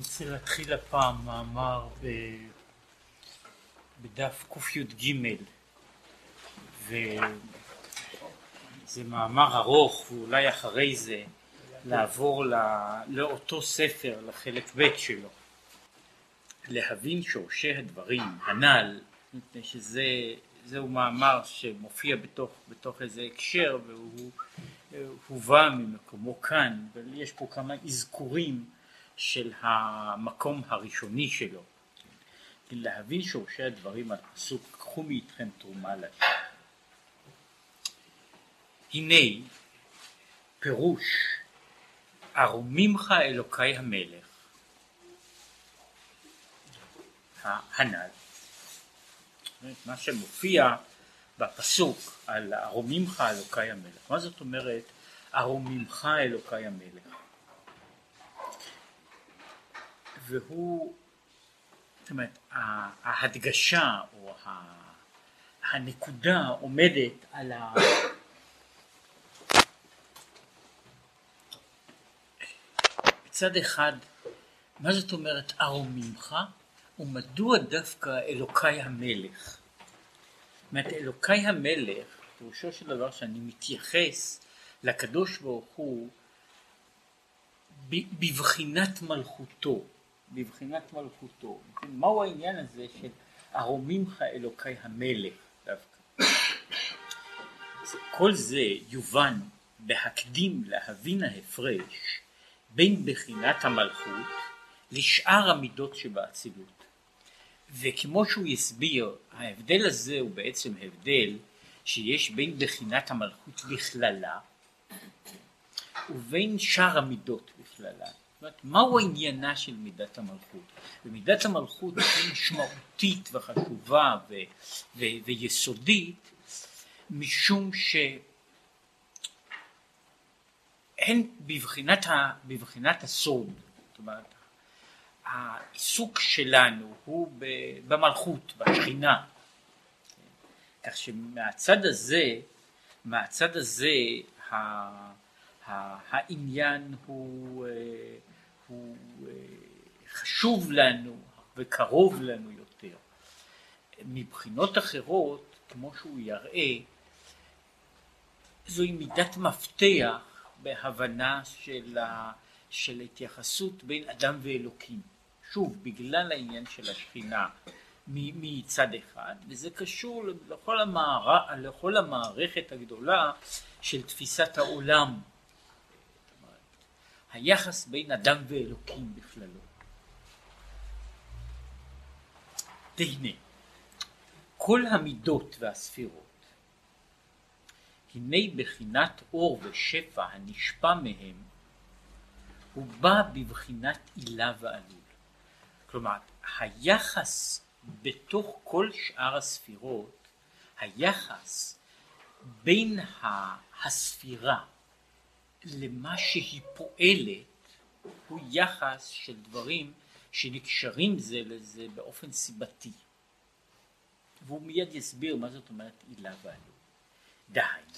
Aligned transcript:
רוצה 0.00 0.24
להתחיל 0.24 0.72
הפעם 0.72 1.24
מאמר 1.24 1.88
ב... 2.02 2.06
בדף 4.02 4.44
קי"ג 4.52 5.14
וזה 6.86 7.18
מאמר 9.04 9.56
ארוך 9.56 10.06
ואולי 10.12 10.48
אחרי 10.48 10.96
זה 10.96 11.22
לעבור 11.84 12.44
לא... 12.44 12.56
לאותו 13.08 13.62
ספר, 13.62 14.20
לחלק 14.28 14.64
ב' 14.76 14.96
שלו. 14.96 15.28
להבין 16.68 17.22
שורשי 17.22 17.76
הדברים 17.76 18.22
הנ"ל, 18.44 19.00
מפני 19.34 19.64
שזה 19.64 20.04
זהו 20.66 20.88
מאמר 20.88 21.40
שמופיע 21.44 22.16
בתוך, 22.16 22.50
בתוך 22.68 23.02
איזה 23.02 23.22
הקשר 23.32 23.78
והוא 23.86 24.30
הובא 25.28 25.68
ממקומו 25.68 26.40
כאן, 26.40 26.86
אבל 26.92 27.02
יש 27.14 27.32
פה 27.32 27.46
כמה 27.50 27.74
אזכורים 27.84 28.64
של 29.20 29.52
המקום 29.60 30.62
הראשוני 30.68 31.28
שלו. 31.30 31.62
להבין 32.70 33.22
שורשי 33.22 33.62
הדברים 33.62 34.12
על 34.12 34.18
פסוק 34.34 34.62
קחו 34.72 35.02
מאיתכם 35.02 35.48
תרומה 35.58 35.96
לשם. 35.96 36.24
הנה 38.94 39.46
פירוש 40.60 41.02
ערומימך 42.34 43.14
אלוקי 43.20 43.76
המלך 43.76 44.26
הנ"ל 47.44 48.08
מה 49.86 49.96
שמופיע 49.96 50.76
בפסוק 51.38 51.98
על 52.26 52.52
ערומימך 52.52 53.24
אלוקי 53.30 53.70
המלך 53.70 54.10
מה 54.10 54.18
זאת 54.18 54.40
אומרת 54.40 54.84
ערומימך 55.32 56.08
אלוקי 56.20 56.66
המלך 56.66 57.19
והוא, 60.30 60.94
זאת 62.02 62.10
אומרת, 62.10 62.38
ההדגשה 63.02 64.00
או 64.12 64.34
הנקודה 65.72 66.46
עומדת 66.60 67.12
על 67.32 67.52
ה... 67.52 67.74
מצד 73.26 73.56
אחד, 73.56 73.92
מה 74.80 74.92
זאת 74.92 75.12
אומרת 75.12 75.52
ארוממך 75.60 76.36
ומדוע 76.98 77.58
דווקא 77.58 78.18
אלוקי 78.28 78.68
המלך? 78.68 79.46
זאת 79.46 80.70
אומרת, 80.70 80.92
אלוקי 80.92 81.32
המלך, 81.32 82.06
פירושו 82.38 82.72
של 82.72 82.86
דבר 82.86 83.10
שאני 83.10 83.38
מתייחס 83.38 84.40
לקדוש 84.82 85.38
ברוך 85.38 85.68
הוא 85.74 86.08
בבחינת 87.90 89.02
מלכותו. 89.02 89.84
בבחינת 90.34 90.92
מלכותו. 90.92 91.60
מהו 91.88 92.22
העניין 92.22 92.56
הזה 92.56 92.86
של 93.00 93.08
ארומימך 93.54 94.22
אלוקי 94.22 94.74
המלך 94.82 95.32
דווקא? 95.66 96.00
כל 98.10 98.32
זה 98.34 98.62
יובן 98.88 99.34
בהקדים 99.78 100.62
להבין 100.66 101.22
ההפרש 101.22 102.20
בין 102.70 103.04
בחינת 103.04 103.64
המלכות 103.64 104.26
לשאר 104.92 105.50
המידות 105.50 105.96
שבאצילות. 105.96 106.84
וכמו 107.72 108.24
שהוא 108.24 108.46
יסביר, 108.46 109.16
ההבדל 109.32 109.86
הזה 109.86 110.20
הוא 110.20 110.30
בעצם 110.30 110.72
הבדל 110.82 111.38
שיש 111.84 112.30
בין 112.30 112.58
בחינת 112.58 113.10
המלכות 113.10 113.64
בכללה 113.70 114.38
ובין 116.10 116.58
שאר 116.58 116.98
המידות 116.98 117.50
בכללה. 117.60 118.06
אומרת, 118.42 118.64
מהו 118.64 118.98
עניינה 118.98 119.56
של 119.56 119.74
מידת 119.74 120.18
המלכות? 120.18 120.62
ומידת 121.04 121.44
המלכות 121.44 121.94
היא 121.98 122.04
משמעותית 122.32 123.28
וחשובה 123.32 124.16
ו- 124.28 124.34
ו- 124.96 125.04
ויסודית 125.24 126.30
משום 127.10 127.70
שהן 127.72 128.18
בבחינת, 131.40 132.06
ה- 132.06 132.32
בבחינת 132.44 133.02
הסוד, 133.02 133.52
זאת 133.90 133.98
אומרת 133.98 134.34
העיסוק 135.24 136.20
שלנו 136.20 136.94
הוא 137.04 137.32
במלכות, 137.88 138.52
בשכינה, 138.56 139.24
כך 140.86 140.96
שמהצד 140.96 141.84
הזה, 141.84 142.40
מהצד 143.04 143.56
הזה 143.56 143.94
העניין 146.10 146.94
הוא 147.06 147.66
אה, 147.66 147.72
הוא 148.70 148.96
אה, 149.28 149.32
חשוב 150.12 150.72
לנו 150.72 151.16
וקרוב 151.56 152.22
לנו 152.22 152.50
יותר. 152.50 152.96
מבחינות 154.04 154.78
אחרות, 154.78 155.56
כמו 155.68 155.94
שהוא 155.94 156.20
יראה, 156.20 156.76
זוהי 158.66 158.92
מידת 158.92 159.36
מפתח 159.36 160.18
בהבנה 160.62 161.44
של, 161.44 161.98
ה, 161.98 162.32
של 162.70 163.00
התייחסות 163.00 163.84
בין 163.84 164.08
אדם 164.08 164.38
ואלוקים. 164.42 165.00
שוב, 165.52 165.76
בגלל 165.82 166.32
העניין 166.32 166.66
של 166.66 166.90
השכינה 166.90 167.46
מצד 168.06 168.88
אחד, 168.94 169.34
וזה 169.48 169.70
קשור 169.70 170.24
לכל, 170.48 170.80
המער... 170.80 171.54
לכל 171.56 171.96
המערכת 171.96 172.72
הגדולה 172.72 173.32
של 173.80 174.02
תפיסת 174.02 174.58
העולם 174.58 175.20
היחס 177.32 177.86
בין 177.86 178.12
אדם 178.12 178.36
ואלוקים 178.48 179.14
בכללו. 179.14 179.60
והנה, 182.98 183.32
כל 184.56 184.86
המידות 184.86 185.56
והספירות, 185.58 186.46
הנה 188.14 188.36
בחינת 188.56 189.22
אור 189.32 189.60
ושפע 189.62 190.24
הנשפע 190.24 190.94
מהם, 190.94 191.42
הוא 192.74 192.86
בא 192.86 193.22
בבחינת 193.32 193.98
עילה 194.16 194.52
ועלול. 194.60 195.00
כלומר, 195.86 196.18
היחס 196.58 197.64
בתוך 198.02 198.60
כל 198.64 198.90
שאר 198.92 199.36
הספירות, 199.36 200.28
היחס 200.80 201.78
בין 202.62 203.00
הספירה 203.84 204.64
למה 205.64 206.18
שהיא 206.18 206.60
פועלת 206.74 207.46
הוא 208.28 208.40
יחס 208.50 209.08
של 209.08 209.36
דברים 209.42 209.92
שנקשרים 210.32 211.18
זה 211.18 211.40
לזה 211.46 211.86
באופן 211.94 212.32
סיבתי. 212.32 212.92
והוא 214.46 214.62
מיד 214.62 214.94
יסביר 214.94 215.36
מה 215.36 215.50
זאת 215.50 215.68
אומרת 215.68 216.04
עילה 216.08 216.34
ועלול. 216.42 216.60
דהיינו, 217.50 217.92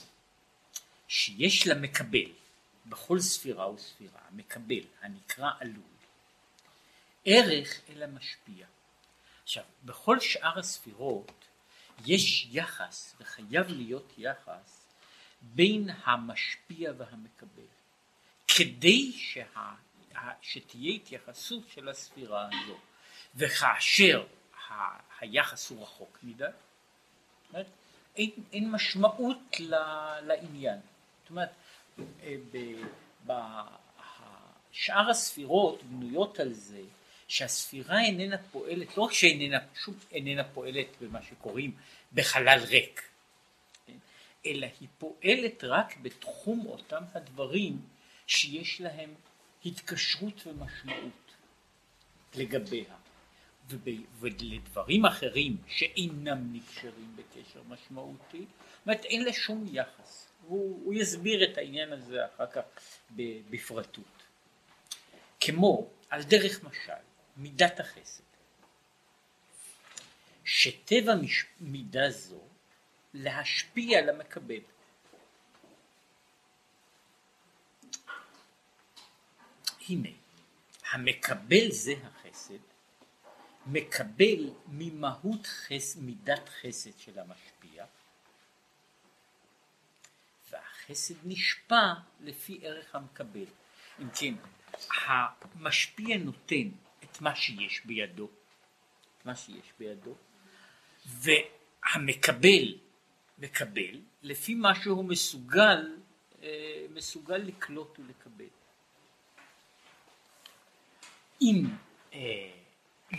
שיש 1.09 1.67
לה 1.67 1.75
מקבל 1.75 2.33
בכל 2.87 3.21
ספירה 3.21 3.71
וספירה, 3.71 4.21
מקבל 4.31 4.85
הנקרא 5.01 5.51
עלול, 5.61 5.83
ערך 7.25 7.81
אל 7.89 8.03
המשפיע. 8.03 8.67
עכשיו, 9.43 9.65
בכל 9.85 10.21
שאר 10.21 10.59
הספירות 10.59 11.33
יש 12.07 12.49
יחס, 12.51 13.17
וחייב 13.21 13.69
להיות 13.69 14.13
יחס, 14.19 14.82
בין 15.43 15.91
המשפיע 16.05 16.93
והמקבל, 16.99 17.63
כדי 18.49 19.13
שה, 19.13 19.75
שתהיה 20.43 20.95
התייחסות 20.95 21.63
של 21.75 21.89
הספירה 21.89 22.49
הזו, 22.49 22.79
וכאשר 23.37 24.27
ה, 24.69 24.73
היחס 25.21 25.71
הוא 25.71 25.83
רחוק 25.83 26.19
מדי, 26.23 26.45
אין, 28.17 28.31
אין 28.53 28.71
משמעות 28.71 29.61
ל, 29.61 29.75
לעניין. 30.23 30.79
זאת 31.23 31.31
אומרת, 31.31 31.51
אה, 33.29 33.63
שאר 34.73 35.11
הספירות 35.11 35.83
בנויות 35.83 36.41
על 36.41 36.53
זה 36.53 36.83
שהספירה 37.29 38.01
איננה 38.01 38.37
פועלת, 38.39 38.97
לא 38.97 39.03
רק 39.03 39.13
שאיננה, 39.13 39.59
פשוט 39.75 39.97
איננה 40.13 40.45
פועלת 40.45 40.87
במה 41.01 41.23
שקוראים 41.23 41.77
בחלל 42.13 42.59
ריק, 42.59 43.09
אלא 44.47 44.67
היא 44.81 44.89
פועלת 44.99 45.65
רק 45.65 45.97
בתחום 46.03 46.67
אותם 46.67 47.03
הדברים 47.15 47.81
שיש 48.27 48.81
להם 48.81 49.15
התקשרות 49.65 50.47
ומשמעות 50.47 51.35
לגביה. 52.35 52.95
ולדברים 54.21 55.05
אחרים 55.05 55.57
שאינם 55.67 56.53
נקשרים 56.53 57.17
בקשר 57.17 57.63
משמעותי, 57.69 58.39
זאת 58.39 58.87
אומרת 58.87 59.05
אין 59.05 59.25
לה 59.25 59.33
שום 59.33 59.67
יחס. 59.73 60.29
הוא, 60.47 60.81
הוא 60.85 60.95
יסביר 60.95 61.45
את 61.45 61.59
העניין 61.59 61.93
הזה 61.93 62.27
אחר 62.27 62.47
כך 62.47 62.63
בפרטות. 63.51 64.23
כמו 65.41 65.91
על 66.11 66.23
דרך 66.23 66.65
משל, 66.65 66.93
מידת 67.37 67.81
החסד. 67.81 68.23
שטבע 70.45 71.13
מידה 71.61 72.11
זו 72.11 72.41
להשפיע 73.15 73.99
על 73.99 74.09
המקבל. 74.09 74.61
הנה, 79.89 80.09
המקבל 80.91 81.71
זה 81.71 81.95
החסד, 82.03 82.59
מקבל 83.67 84.51
ממהות 84.67 85.47
חס, 85.47 85.97
מידת 85.97 86.49
חסד 86.49 86.99
של 86.99 87.19
המשפיע, 87.19 87.85
והחסד 90.51 91.15
נשפע 91.25 91.93
לפי 92.21 92.61
ערך 92.63 92.95
המקבל. 92.95 93.47
אם 94.01 94.09
כן, 94.11 94.35
המשפיע 95.03 96.17
נותן 96.17 96.69
את 97.05 97.21
מה 97.21 97.37
שיש 97.37 97.81
בידו, 97.85 98.29
את 99.19 99.27
מה 99.27 99.37
שיש 99.37 99.73
בידו, 99.79 100.15
והמקבל 101.07 102.79
מקבל 103.43 104.01
לפי 104.23 104.55
מה 104.55 104.75
שהוא 104.75 105.05
מסוגל, 105.05 105.97
אה, 106.43 106.87
מסוגל 106.95 107.37
לקלוט 107.37 107.99
ולקבל. 107.99 108.49
אם 111.43 111.65
אה, 112.13 112.53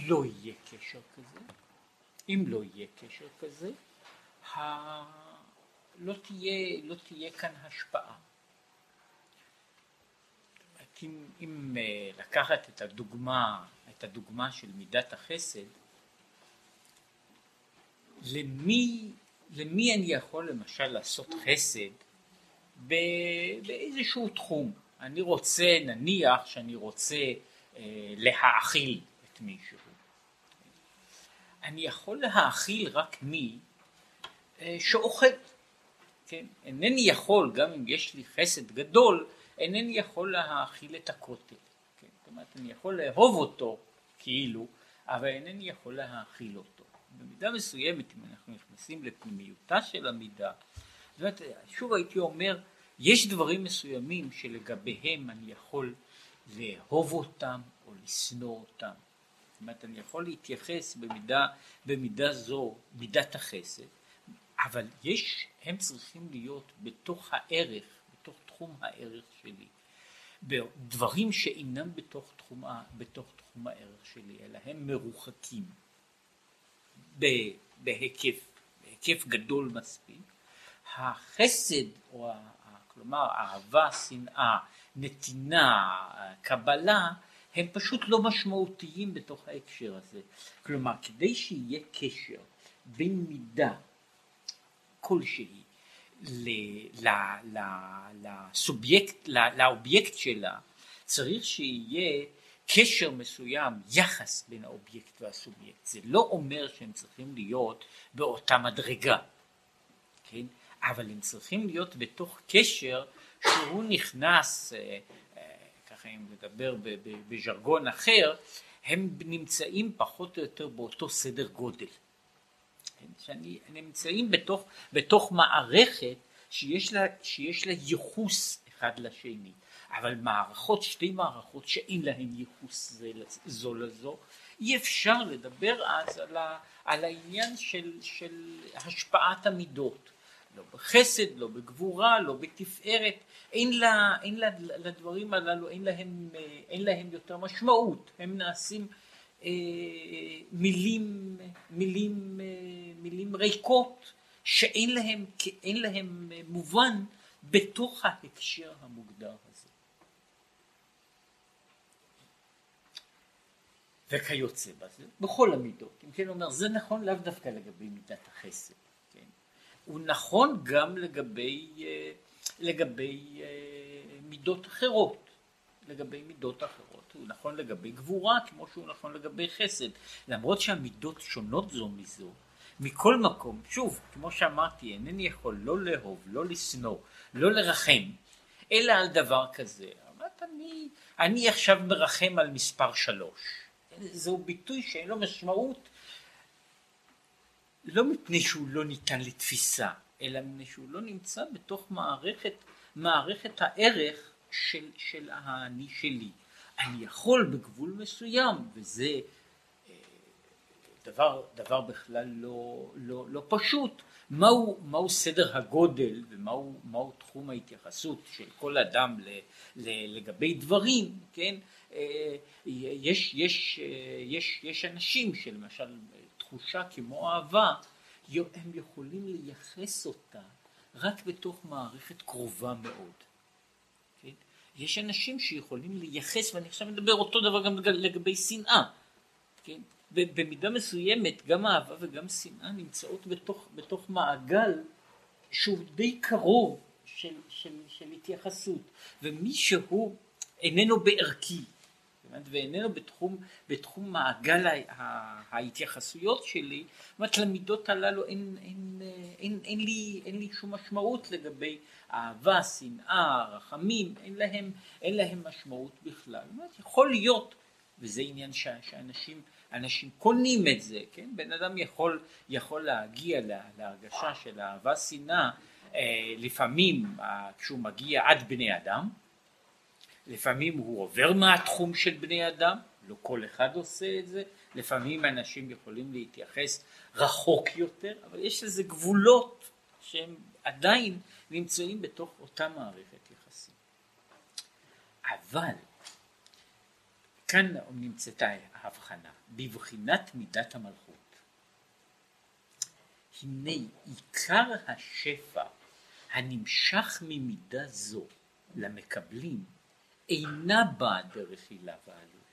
לא 0.08 0.26
יהיה 0.26 0.54
קשר 0.72 1.02
כזה, 1.16 1.40
אם 2.30 2.44
לא 2.48 2.64
יהיה 2.64 2.88
קשר 3.02 3.28
כזה, 3.40 3.72
ה... 4.54 4.60
לא, 6.00 6.14
תהיה, 6.14 6.82
לא 6.84 6.96
תהיה 6.96 7.32
כאן 7.32 7.54
השפעה. 7.56 8.18
אם, 11.04 11.26
אם 11.42 11.78
אה, 11.78 12.12
לקחת 12.18 12.70
את 12.70 12.82
הדוגמה, 12.82 13.66
את 13.90 14.04
הדוגמה 14.04 14.52
של 14.52 14.72
מידת 14.76 15.14
החסד, 15.14 15.66
למי, 18.24 19.12
למי 19.52 19.96
אני 19.96 20.06
יכול 20.06 20.50
למשל 20.50 20.88
לעשות 20.88 21.34
חסד 21.46 21.94
באיזשהו 22.78 24.30
תחום? 24.30 24.72
אני 25.00 25.22
רוצה, 25.22 25.80
נניח 25.86 26.46
שאני 26.46 26.76
רוצה 26.76 27.16
אה, 27.78 27.84
להאכיל 28.18 29.00
את 29.24 29.42
מישהו. 29.42 29.78
אני 31.64 31.82
יכול 31.82 32.22
להאכיל 32.22 32.90
רק 32.90 33.18
מי 33.22 33.58
אה, 34.62 34.78
שאוכל. 34.80 35.26
כן? 36.28 36.46
אינני 36.66 37.02
יכול, 37.02 37.52
גם 37.54 37.74
אם 37.74 37.88
יש 37.88 38.14
לי 38.14 38.24
חסד 38.26 38.72
גדול, 38.72 39.28
אינני 39.58 39.98
יכול 39.98 40.32
להאכיל 40.32 40.96
את 40.96 41.10
הכותל. 41.10 41.56
כן? 42.02 42.08
זאת 42.20 42.28
אומרת, 42.28 42.48
אני 42.56 42.72
יכול 42.72 43.02
לאהוב 43.02 43.36
אותו 43.36 43.78
כאילו, 44.20 44.68
אבל 45.08 45.28
אינני 45.28 45.70
יכול 45.70 45.96
להאכיל 45.96 46.58
אותו. 46.58 46.73
במידה 47.18 47.52
מסוימת, 47.52 48.06
אם 48.18 48.32
אנחנו 48.32 48.54
נכנסים 48.54 49.04
לפנימיותה 49.04 49.82
של 49.82 50.08
המידה, 50.08 50.52
זאת 51.12 51.20
אומרת, 51.20 51.42
שוב 51.68 51.94
הייתי 51.94 52.20
אומר, 52.20 52.60
יש 53.00 53.28
דברים 53.28 53.64
מסוימים 53.64 54.32
שלגביהם 54.32 55.30
אני 55.30 55.52
יכול 55.52 55.96
לאהוב 56.58 57.14
אותם 57.14 57.62
או 57.88 57.92
לשנוא 58.04 58.60
אותם. 58.60 58.94
זאת 59.52 59.62
אומרת, 59.62 59.86
אני 59.86 60.00
יכול 60.00 60.24
להתייחס 60.24 60.96
במידה, 60.96 61.48
במידה 61.86 62.34
זו, 62.34 62.76
מידת 63.00 63.36
החסד, 63.36 63.84
אבל 64.66 64.88
יש, 65.04 65.48
הם 65.64 65.78
צריכים 65.78 66.28
להיות 66.32 66.72
בתוך 66.84 67.30
הערך, 67.32 67.84
בתוך 68.14 68.36
תחום 68.46 68.78
הערך 68.82 69.24
שלי. 69.42 69.68
דברים 70.88 71.32
שאינם 71.32 71.96
בתוך 71.96 72.34
תחום, 72.38 72.64
בתוך 72.98 73.26
תחום 73.36 73.68
הערך 73.68 74.06
שלי, 74.14 74.38
אלא 74.46 74.60
הם 74.66 74.88
מרוחקים 74.88 75.64
בהיקף, 77.78 78.48
בהיקף 78.84 79.28
גדול 79.28 79.72
מספיק. 79.74 80.22
החסד, 80.96 81.86
או 82.12 82.32
כלומר 82.88 83.28
אהבה, 83.38 83.92
שנאה, 83.92 84.58
נתינה, 84.96 85.98
קבלה, 86.42 87.08
הם 87.56 87.68
פשוט 87.74 88.02
לא 88.08 88.22
משמעותיים 88.22 89.14
בתוך 89.14 89.48
ההקשר 89.48 89.96
הזה. 89.96 90.22
כלומר, 90.66 90.94
כדי 91.02 91.36
שיהיה 91.36 91.80
קשר 91.92 92.42
בין 92.86 93.26
מידה 93.30 93.74
כלשהי 95.00 95.64
לסובייקט, 98.22 99.28
לאובייקט 99.28 100.14
שלה, 100.14 100.60
צריך 101.06 101.44
שיהיה 101.44 102.26
קשר 102.76 103.12
מסוים, 103.12 103.74
יחס 103.90 104.46
בין 104.48 104.64
האובייקט 104.66 105.22
והסובייקט. 105.22 105.86
זה 105.86 106.00
לא 106.04 106.20
אומר 106.20 106.68
שהם 106.68 106.92
צריכים 106.92 107.36
להיות 107.36 107.86
באותה 108.14 108.58
מדרגה, 108.58 109.18
כן? 110.30 110.46
אבל 110.84 111.10
הם 111.10 111.20
צריכים 111.20 111.68
להיות 111.68 111.96
בתוך 111.96 112.40
קשר 112.48 113.06
שהוא 113.42 113.84
נכנס, 113.84 114.74
אה, 114.74 115.00
אה, 115.38 115.44
ככה 115.90 116.10
אם 116.10 116.26
לדבר 116.32 116.76
בז'רגון 117.28 117.88
אחר, 117.88 118.36
הם 118.86 119.10
נמצאים 119.26 119.94
פחות 119.98 120.38
או 120.38 120.44
יותר 120.44 120.68
באותו 120.68 121.10
סדר 121.10 121.48
גודל. 121.48 121.88
כן? 123.00 123.06
שאני 123.26 123.60
נמצאים 123.70 124.32
בתוך, 124.32 124.66
בתוך 124.94 125.32
מערכת 125.32 126.18
שיש 126.50 126.94
לה, 126.94 127.06
שיש 127.24 127.68
לה 127.68 127.74
ייחוס 127.74 128.64
אחד 128.70 129.00
לשני. 129.00 129.52
אבל 130.00 130.16
מערכות, 130.16 130.84
שתי 130.84 131.12
מערכות 131.12 131.68
שאין 131.68 132.02
להן 132.02 132.30
ייחוס 132.34 133.02
זו 133.46 133.74
לזו, 133.74 134.18
אי 134.60 134.76
אפשר 134.76 135.24
לדבר 135.24 135.84
אז 135.88 136.18
על, 136.18 136.38
ה, 136.38 136.58
על 136.86 137.04
העניין 137.04 137.58
של, 137.58 137.94
של 138.02 138.60
השפעת 138.76 139.46
המידות. 139.46 140.10
לא 140.58 140.64
בחסד, 140.74 141.38
לא 141.38 141.48
בגבורה, 141.48 142.20
לא 142.20 142.34
בתפארת, 142.34 143.16
אין, 143.54 143.80
לה, 143.80 144.16
אין 144.24 144.36
לה, 144.36 144.50
לדברים 144.60 145.34
הללו, 145.34 145.70
אין 145.70 145.84
להם, 145.84 146.30
אין 146.70 146.84
להם 146.84 147.10
יותר 147.12 147.38
משמעות, 147.38 148.12
הם 148.20 148.38
נעשים 148.38 148.88
אה, 149.44 149.50
מילים, 150.52 151.38
מילים, 151.70 152.42
אה, 152.44 152.94
מילים 153.02 153.36
ריקות 153.36 154.14
שאין 154.44 154.96
להם, 154.96 155.26
להם 155.64 156.32
מובן 156.48 157.04
בתוך 157.44 158.06
ההקשר 158.06 158.74
המוגדר 158.82 159.36
הזה. 159.52 159.53
וכיוצא 164.14 164.72
בזה, 164.80 165.04
בכל 165.22 165.54
המידות. 165.54 166.04
אם 166.04 166.12
כן 166.12 166.28
אומר, 166.28 166.50
זה 166.50 166.70
נכון 166.70 167.04
לאו 167.04 167.16
דווקא 167.16 167.50
לגבי 167.50 167.90
מידת 167.90 168.28
החסד. 168.28 168.74
הוא 169.86 170.00
נכון 170.00 170.62
גם 170.64 170.98
לגבי, 170.98 171.72
אה, 171.78 172.12
לגבי 172.60 173.42
אה, 173.42 173.48
מידות 174.22 174.68
אחרות. 174.68 175.30
לגבי 175.88 176.22
מידות 176.22 176.64
אחרות. 176.64 177.12
הוא 177.14 177.28
נכון 177.28 177.56
לגבי 177.56 177.92
גבורה 177.92 178.40
כמו 178.50 178.68
שהוא 178.68 178.88
נכון 178.88 179.14
לגבי 179.14 179.50
חסד. 179.50 179.90
למרות 180.28 180.62
שהמידות 180.62 181.22
שונות 181.22 181.72
זו 181.72 181.90
מזו, 181.90 182.32
מכל 182.80 183.18
מקום, 183.20 183.62
שוב, 183.70 184.00
כמו 184.14 184.32
שאמרתי, 184.32 184.94
אינני 184.94 185.28
יכול 185.28 185.60
לא 185.64 185.80
לאהוב, 185.80 186.24
לא 186.26 186.46
לשנוא, 186.46 186.98
לא 187.34 187.52
לרחם, 187.52 188.04
אלא 188.72 188.92
על 188.92 189.08
דבר 189.08 189.46
כזה. 189.54 189.90
אמרת, 190.18 190.44
אני, 190.44 190.90
אני 191.20 191.50
עכשיו 191.50 191.80
מרחם 191.88 192.40
על 192.40 192.50
מספר 192.50 192.94
שלוש. 192.94 193.42
זהו 194.00 194.38
ביטוי 194.38 194.82
שאין 194.82 195.08
לו 195.08 195.16
משמעות 195.16 195.90
לא 197.86 198.04
מפני 198.04 198.42
שהוא 198.42 198.68
לא 198.68 198.86
ניתן 198.86 199.22
לתפיסה, 199.22 199.90
אלא 200.22 200.42
מפני 200.42 200.66
שהוא 200.66 200.90
לא 200.90 201.02
נמצא 201.02 201.42
בתוך 201.54 201.86
מערכת, 201.90 202.54
מערכת 202.96 203.62
הערך 203.62 204.32
של, 204.52 204.92
של 204.98 205.30
האני 205.32 205.88
שלי. 205.90 206.30
אני 206.80 207.06
יכול 207.06 207.50
בגבול 207.54 207.96
מסוים, 207.98 208.56
וזה 208.74 209.20
אה, 209.90 209.96
דבר, 211.06 211.44
דבר 211.56 211.82
בכלל 211.82 212.28
לא, 212.28 212.92
לא, 212.96 213.26
לא 213.30 213.46
פשוט, 213.50 214.02
מהו, 214.30 214.80
מהו 214.86 215.10
סדר 215.10 215.58
הגודל 215.58 216.24
ומהו 216.30 216.80
מהו 216.84 217.14
תחום 217.18 217.50
ההתייחסות 217.50 218.22
של 218.32 218.46
כל 218.60 218.78
אדם 218.78 219.20
ל, 219.20 219.30
ל, 219.76 220.18
לגבי 220.18 220.54
דברים, 220.54 221.20
כן? 221.34 221.56
אה, 221.94 222.36
יש, 222.66 223.34
יש, 223.34 223.80
אה, 223.84 223.88
יש, 224.22 224.60
יש 224.64 224.86
אנשים 224.86 225.36
שלמשל 225.36 226.00
תחושה 226.38 226.84
כמו 226.84 227.32
אהבה, 227.32 227.74
הם 228.30 228.72
יכולים 228.74 229.28
לייחס 229.28 230.06
אותה 230.06 230.42
רק 230.96 231.26
בתוך 231.26 231.60
מערכת 231.64 232.22
קרובה 232.22 232.74
מאוד. 232.74 233.14
כן? 234.22 234.34
יש 234.78 234.98
אנשים 234.98 235.40
שיכולים 235.40 235.98
לייחס, 235.98 236.56
ואני 236.56 236.68
עכשיו 236.68 236.88
מדבר 236.88 237.14
אותו 237.14 237.42
דבר 237.42 237.64
גם 237.64 237.78
לגבי 237.80 238.36
שנאה. 238.36 238.84
כן? 239.64 239.82
במידה 240.12 240.70
מסוימת 240.70 241.46
גם 241.46 241.66
אהבה 241.66 241.96
וגם 242.00 242.30
שנאה 242.30 242.72
נמצאות 242.72 243.28
בתוך, 243.28 243.68
בתוך 243.76 244.10
מעגל 244.10 244.72
שהוא 245.52 245.80
די 245.96 246.20
קרוב 246.22 246.80
של, 247.06 247.36
של, 247.50 247.74
של 247.88 248.12
התייחסות, 248.12 248.82
ומי 249.24 249.54
שהוא 249.54 250.16
איננו 250.62 251.00
בערכי, 251.00 251.62
ואיננו 252.46 252.94
בתחום, 252.94 253.38
בתחום 253.70 254.10
מעגל 254.10 254.68
ההתייחסויות 255.52 256.44
שלי, 256.44 256.84
זאת 256.84 257.20
אומרת 257.20 257.38
למידות 257.38 257.90
הללו 257.90 258.26
אין, 258.26 258.58
אין, 258.62 259.02
אין, 259.40 259.60
אין, 259.66 259.80
לי, 259.80 260.22
אין 260.26 260.38
לי 260.40 260.50
שום 260.54 260.74
משמעות 260.74 261.32
לגבי 261.32 261.78
אהבה, 262.14 262.64
שנאה, 262.64 263.46
רחמים, 263.56 264.14
אין 264.24 264.36
להם, 264.36 264.72
אין 265.02 265.18
להם 265.18 265.44
משמעות 265.48 265.92
בכלל. 266.04 266.42
זאת 266.46 266.52
אומרת, 266.58 266.80
יכול 266.80 267.10
להיות 267.10 267.56
וזה 268.00 268.22
עניין 268.22 268.54
ש, 268.54 268.68
שאנשים 268.90 269.42
אנשים 269.74 270.10
קונים 270.18 270.68
את 270.68 270.82
זה, 270.82 271.00
כן? 271.12 271.30
בן 271.36 271.52
אדם 271.52 271.78
יכול, 271.78 272.20
יכול 272.50 272.84
להגיע 272.86 273.42
לה, 273.42 273.62
להרגשה 273.78 274.36
של 274.36 274.60
אהבה 274.60 274.96
שנאה 274.96 275.50
אה, 275.96 276.00
לפעמים 276.38 277.06
אה, 277.20 277.50
כשהוא 277.58 277.80
מגיע 277.80 278.22
עד 278.26 278.44
בני 278.48 278.78
אדם, 278.78 279.10
לפעמים 280.28 280.78
הוא 280.78 281.04
עובר 281.04 281.34
מהתחום 281.34 281.94
של 281.96 282.14
בני 282.14 282.48
אדם, 282.48 282.78
לא 283.08 283.16
כל 283.22 283.46
אחד 283.46 283.76
עושה 283.76 284.20
את 284.20 284.28
זה, 284.28 284.44
לפעמים 284.76 285.26
אנשים 285.26 285.72
יכולים 285.72 286.14
להתייחס 286.14 286.84
רחוק 287.16 287.78
יותר, 287.78 288.14
אבל 288.26 288.40
יש 288.40 288.64
לזה 288.64 288.84
גבולות 288.84 289.70
שהם 290.02 290.36
עדיין 290.64 291.20
נמצאים 291.52 292.02
בתוך 292.02 292.36
אותה 292.40 292.70
מערכת 292.70 293.32
יחסים. 293.32 293.74
אבל 295.26 295.76
כאן 297.48 297.74
נמצאת 297.92 298.44
ההבחנה, 298.74 299.30
בבחינת 299.50 300.32
מידת 300.36 300.76
המלכות. 300.76 301.14
הנה 303.44 303.72
עיקר 304.06 304.72
השפע 304.88 305.64
הנמשך 306.34 307.24
ממידה 307.28 307.88
זו 307.88 308.26
למקבלים 308.76 309.66
אינה 310.30 310.84
באה 310.98 311.22
דרך 311.22 311.60
הילה 311.70 311.96
ועלול, 312.08 312.44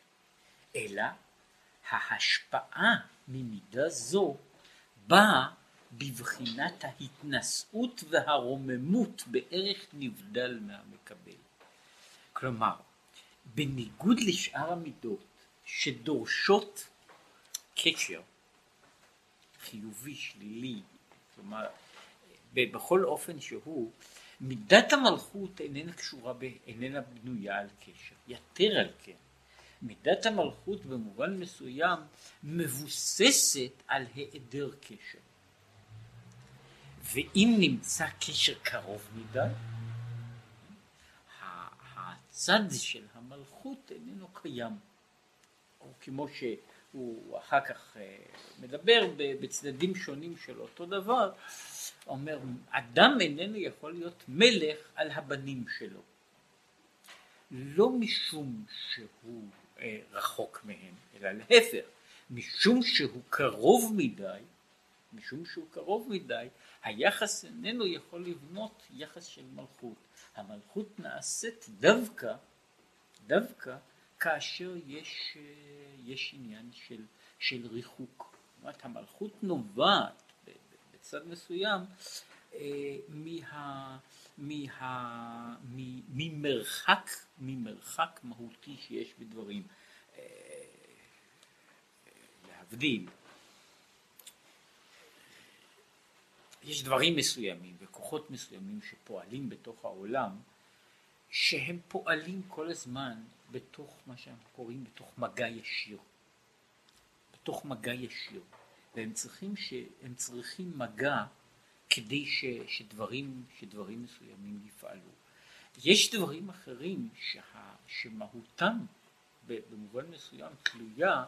אלא 0.77 1.03
ההשפעה 1.91 2.97
ממידה 3.29 3.89
זו 3.89 4.37
באה 5.07 5.49
בבחינת 5.93 6.85
ההתנשאות 6.85 8.05
והרוממות 8.09 9.23
בערך 9.27 9.87
נבדל 9.93 10.59
מהמקבל. 10.63 11.41
כלומר, 12.33 12.75
בניגוד 13.55 14.21
לשאר 14.21 14.73
המידות 14.73 15.25
שדורשות 15.65 16.89
קשר 17.75 18.21
חיובי, 19.61 20.15
שלילי, 20.15 20.81
כלומר, 21.35 21.67
בכל 22.55 23.05
אופן 23.05 23.41
שהוא, 23.41 23.93
מידת 24.41 24.93
המלכות 24.93 25.61
איננה 25.61 25.93
קשורה, 25.93 26.33
ב, 26.33 26.45
איננה 26.67 27.01
בנויה 27.01 27.59
על 27.59 27.69
קשר. 27.81 28.15
יתר 28.29 28.79
על 28.79 28.91
כן, 29.03 29.13
מידת 29.83 30.27
המלכות 30.27 30.85
במובן 30.85 31.37
מסוים 31.37 31.99
מבוססת 32.43 33.73
על 33.89 34.07
היעדר 34.15 34.71
קשר. 34.81 35.19
ואם 37.03 37.57
נמצא 37.59 38.07
קשר 38.21 38.55
קרוב 38.63 39.09
מדי, 39.17 39.49
הצד 41.97 42.71
של 42.71 43.07
המלכות 43.15 43.93
איננו 43.95 44.29
קיים. 44.29 44.73
או 45.81 45.93
כמו 46.01 46.27
שהוא 46.29 47.39
אחר 47.39 47.61
כך 47.61 47.97
אה, 47.97 48.17
מדבר 48.61 49.11
בצדדים 49.17 49.95
שונים 49.95 50.37
של 50.37 50.61
אותו 50.61 50.87
דבר, 50.87 51.33
אומר, 52.07 52.39
אדם 52.71 53.19
איננו 53.21 53.57
יכול 53.57 53.93
להיות 53.93 54.25
מלך 54.29 54.79
על 54.95 55.11
הבנים 55.11 55.65
שלו. 55.79 56.01
לא 57.51 57.91
משום 57.91 58.65
שהוא 58.93 59.49
אה, 59.81 60.01
רחוק 60.13 60.61
מהם, 60.65 60.95
אלא 61.15 61.31
להפך, 61.33 61.85
משום 62.31 62.83
שהוא 62.83 63.23
קרוב 63.31 63.95
מדי, 63.97 64.41
משום 65.13 65.45
שהוא 65.45 65.67
קרוב 65.71 66.09
מדי, 66.11 66.49
היחס 66.83 67.45
איננו 67.45 67.87
יכול 67.87 68.27
לבנות 68.27 68.83
יחס 68.91 69.25
של 69.25 69.45
מלכות. 69.55 69.97
המלכות 70.35 71.01
נעשית 71.01 71.67
דווקא, 71.81 72.35
דווקא 73.27 73.77
כאשר 74.21 74.75
יש, 74.87 75.37
אה, 75.37 75.43
יש 76.05 76.35
עניין 76.35 76.71
של, 76.73 77.05
של 77.39 77.67
ריחוק. 77.67 78.37
זאת 78.57 78.63
אומרת, 78.63 78.85
המלכות 78.85 79.43
נובעת 79.43 80.30
בצד 81.01 81.27
מסוים 81.27 81.81
אה, 82.55 82.97
מה, 83.09 83.99
מה, 84.39 85.57
ממרחק, 86.09 87.11
ממרחק 87.39 88.21
מהותי 88.23 88.77
שיש 88.77 89.15
בדברים. 89.19 89.63
אה, 90.19 90.23
להבדיל, 92.49 93.07
יש 96.65 96.83
דברים 96.83 97.17
מסוימים 97.17 97.77
וכוחות 97.81 98.31
מסוימים 98.31 98.81
שפועלים 98.83 99.49
בתוך 99.49 99.85
העולם 99.85 100.37
שהם 101.31 101.81
פועלים 101.89 102.43
כל 102.49 102.71
הזמן 102.71 103.23
בתוך 103.51 103.97
מה 104.07 104.17
שאנחנו 104.17 104.49
קוראים 104.53 104.85
בתוך 104.85 105.19
מגע 105.19 105.49
ישיר. 105.49 105.99
בתוך 107.33 107.65
מגע 107.65 107.93
ישיר. 107.93 108.41
והם 108.95 109.13
צריכים, 109.13 109.57
ש, 109.57 109.75
הם 110.03 110.15
צריכים 110.15 110.73
מגע 110.79 111.25
כדי 111.91 112.27
ש, 112.27 112.45
שדברים, 112.69 113.45
שדברים 113.61 114.03
מסוימים 114.03 114.61
יפעלו. 114.67 115.11
יש 115.85 116.15
דברים 116.15 116.49
אחרים 116.49 117.09
שה, 117.33 117.75
שמהותם 117.87 118.79
במובן 119.47 120.07
מסוים 120.11 120.53
תלויה 120.63 121.25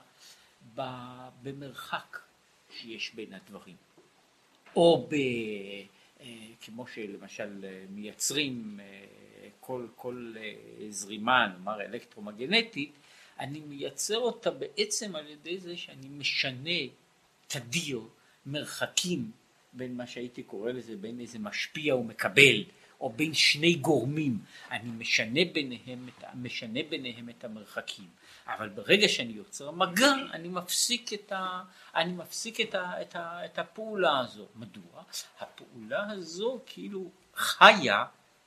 במרחק 1.42 2.18
שיש 2.70 3.14
בין 3.14 3.32
הדברים. 3.32 3.76
או 4.76 5.06
ב, 5.10 5.14
אה, 6.20 6.26
כמו 6.60 6.86
שלמשל 6.86 7.64
מייצרים 7.90 8.80
אה, 8.82 9.04
כל, 9.60 9.86
כל 9.96 10.34
אה, 10.36 10.90
זרימה, 10.90 11.46
נאמר 11.46 11.80
אלקטרומגנטית, 11.80 12.92
אני 13.40 13.60
מייצר 13.60 14.18
אותה 14.18 14.50
בעצם 14.50 15.16
על 15.16 15.28
ידי 15.28 15.58
זה 15.58 15.76
שאני 15.76 16.08
משנה 16.08 16.80
תדיר 17.52 18.00
מרחקים 18.46 19.30
בין 19.72 19.96
מה 19.96 20.06
שהייתי 20.06 20.42
קורא 20.42 20.72
לזה, 20.72 20.96
בין 20.96 21.20
איזה 21.20 21.38
משפיע 21.38 21.96
ומקבל, 21.96 22.64
או 23.00 23.12
בין 23.12 23.34
שני 23.34 23.74
גורמים, 23.74 24.38
אני 24.70 24.90
משנה 24.90 25.40
ביניהם, 25.52 26.08
משנה 26.34 26.80
ביניהם 26.88 27.28
את 27.28 27.44
המרחקים. 27.44 28.08
אבל 28.46 28.68
ברגע 28.68 29.08
שאני 29.08 29.32
יוצר 29.32 29.70
מגע, 29.70 30.12
אני 30.32 30.48
מפסיק 30.48 31.12
את, 31.12 31.32
ה, 31.32 31.62
אני 31.94 32.12
מפסיק 32.12 32.60
את, 32.60 32.74
ה, 32.74 33.02
את, 33.02 33.16
ה, 33.16 33.44
את 33.44 33.58
הפעולה 33.58 34.18
הזו. 34.18 34.46
מדוע? 34.54 35.02
הפעולה 35.40 36.10
הזו 36.10 36.60
כאילו 36.66 37.10
חיה 37.34 38.04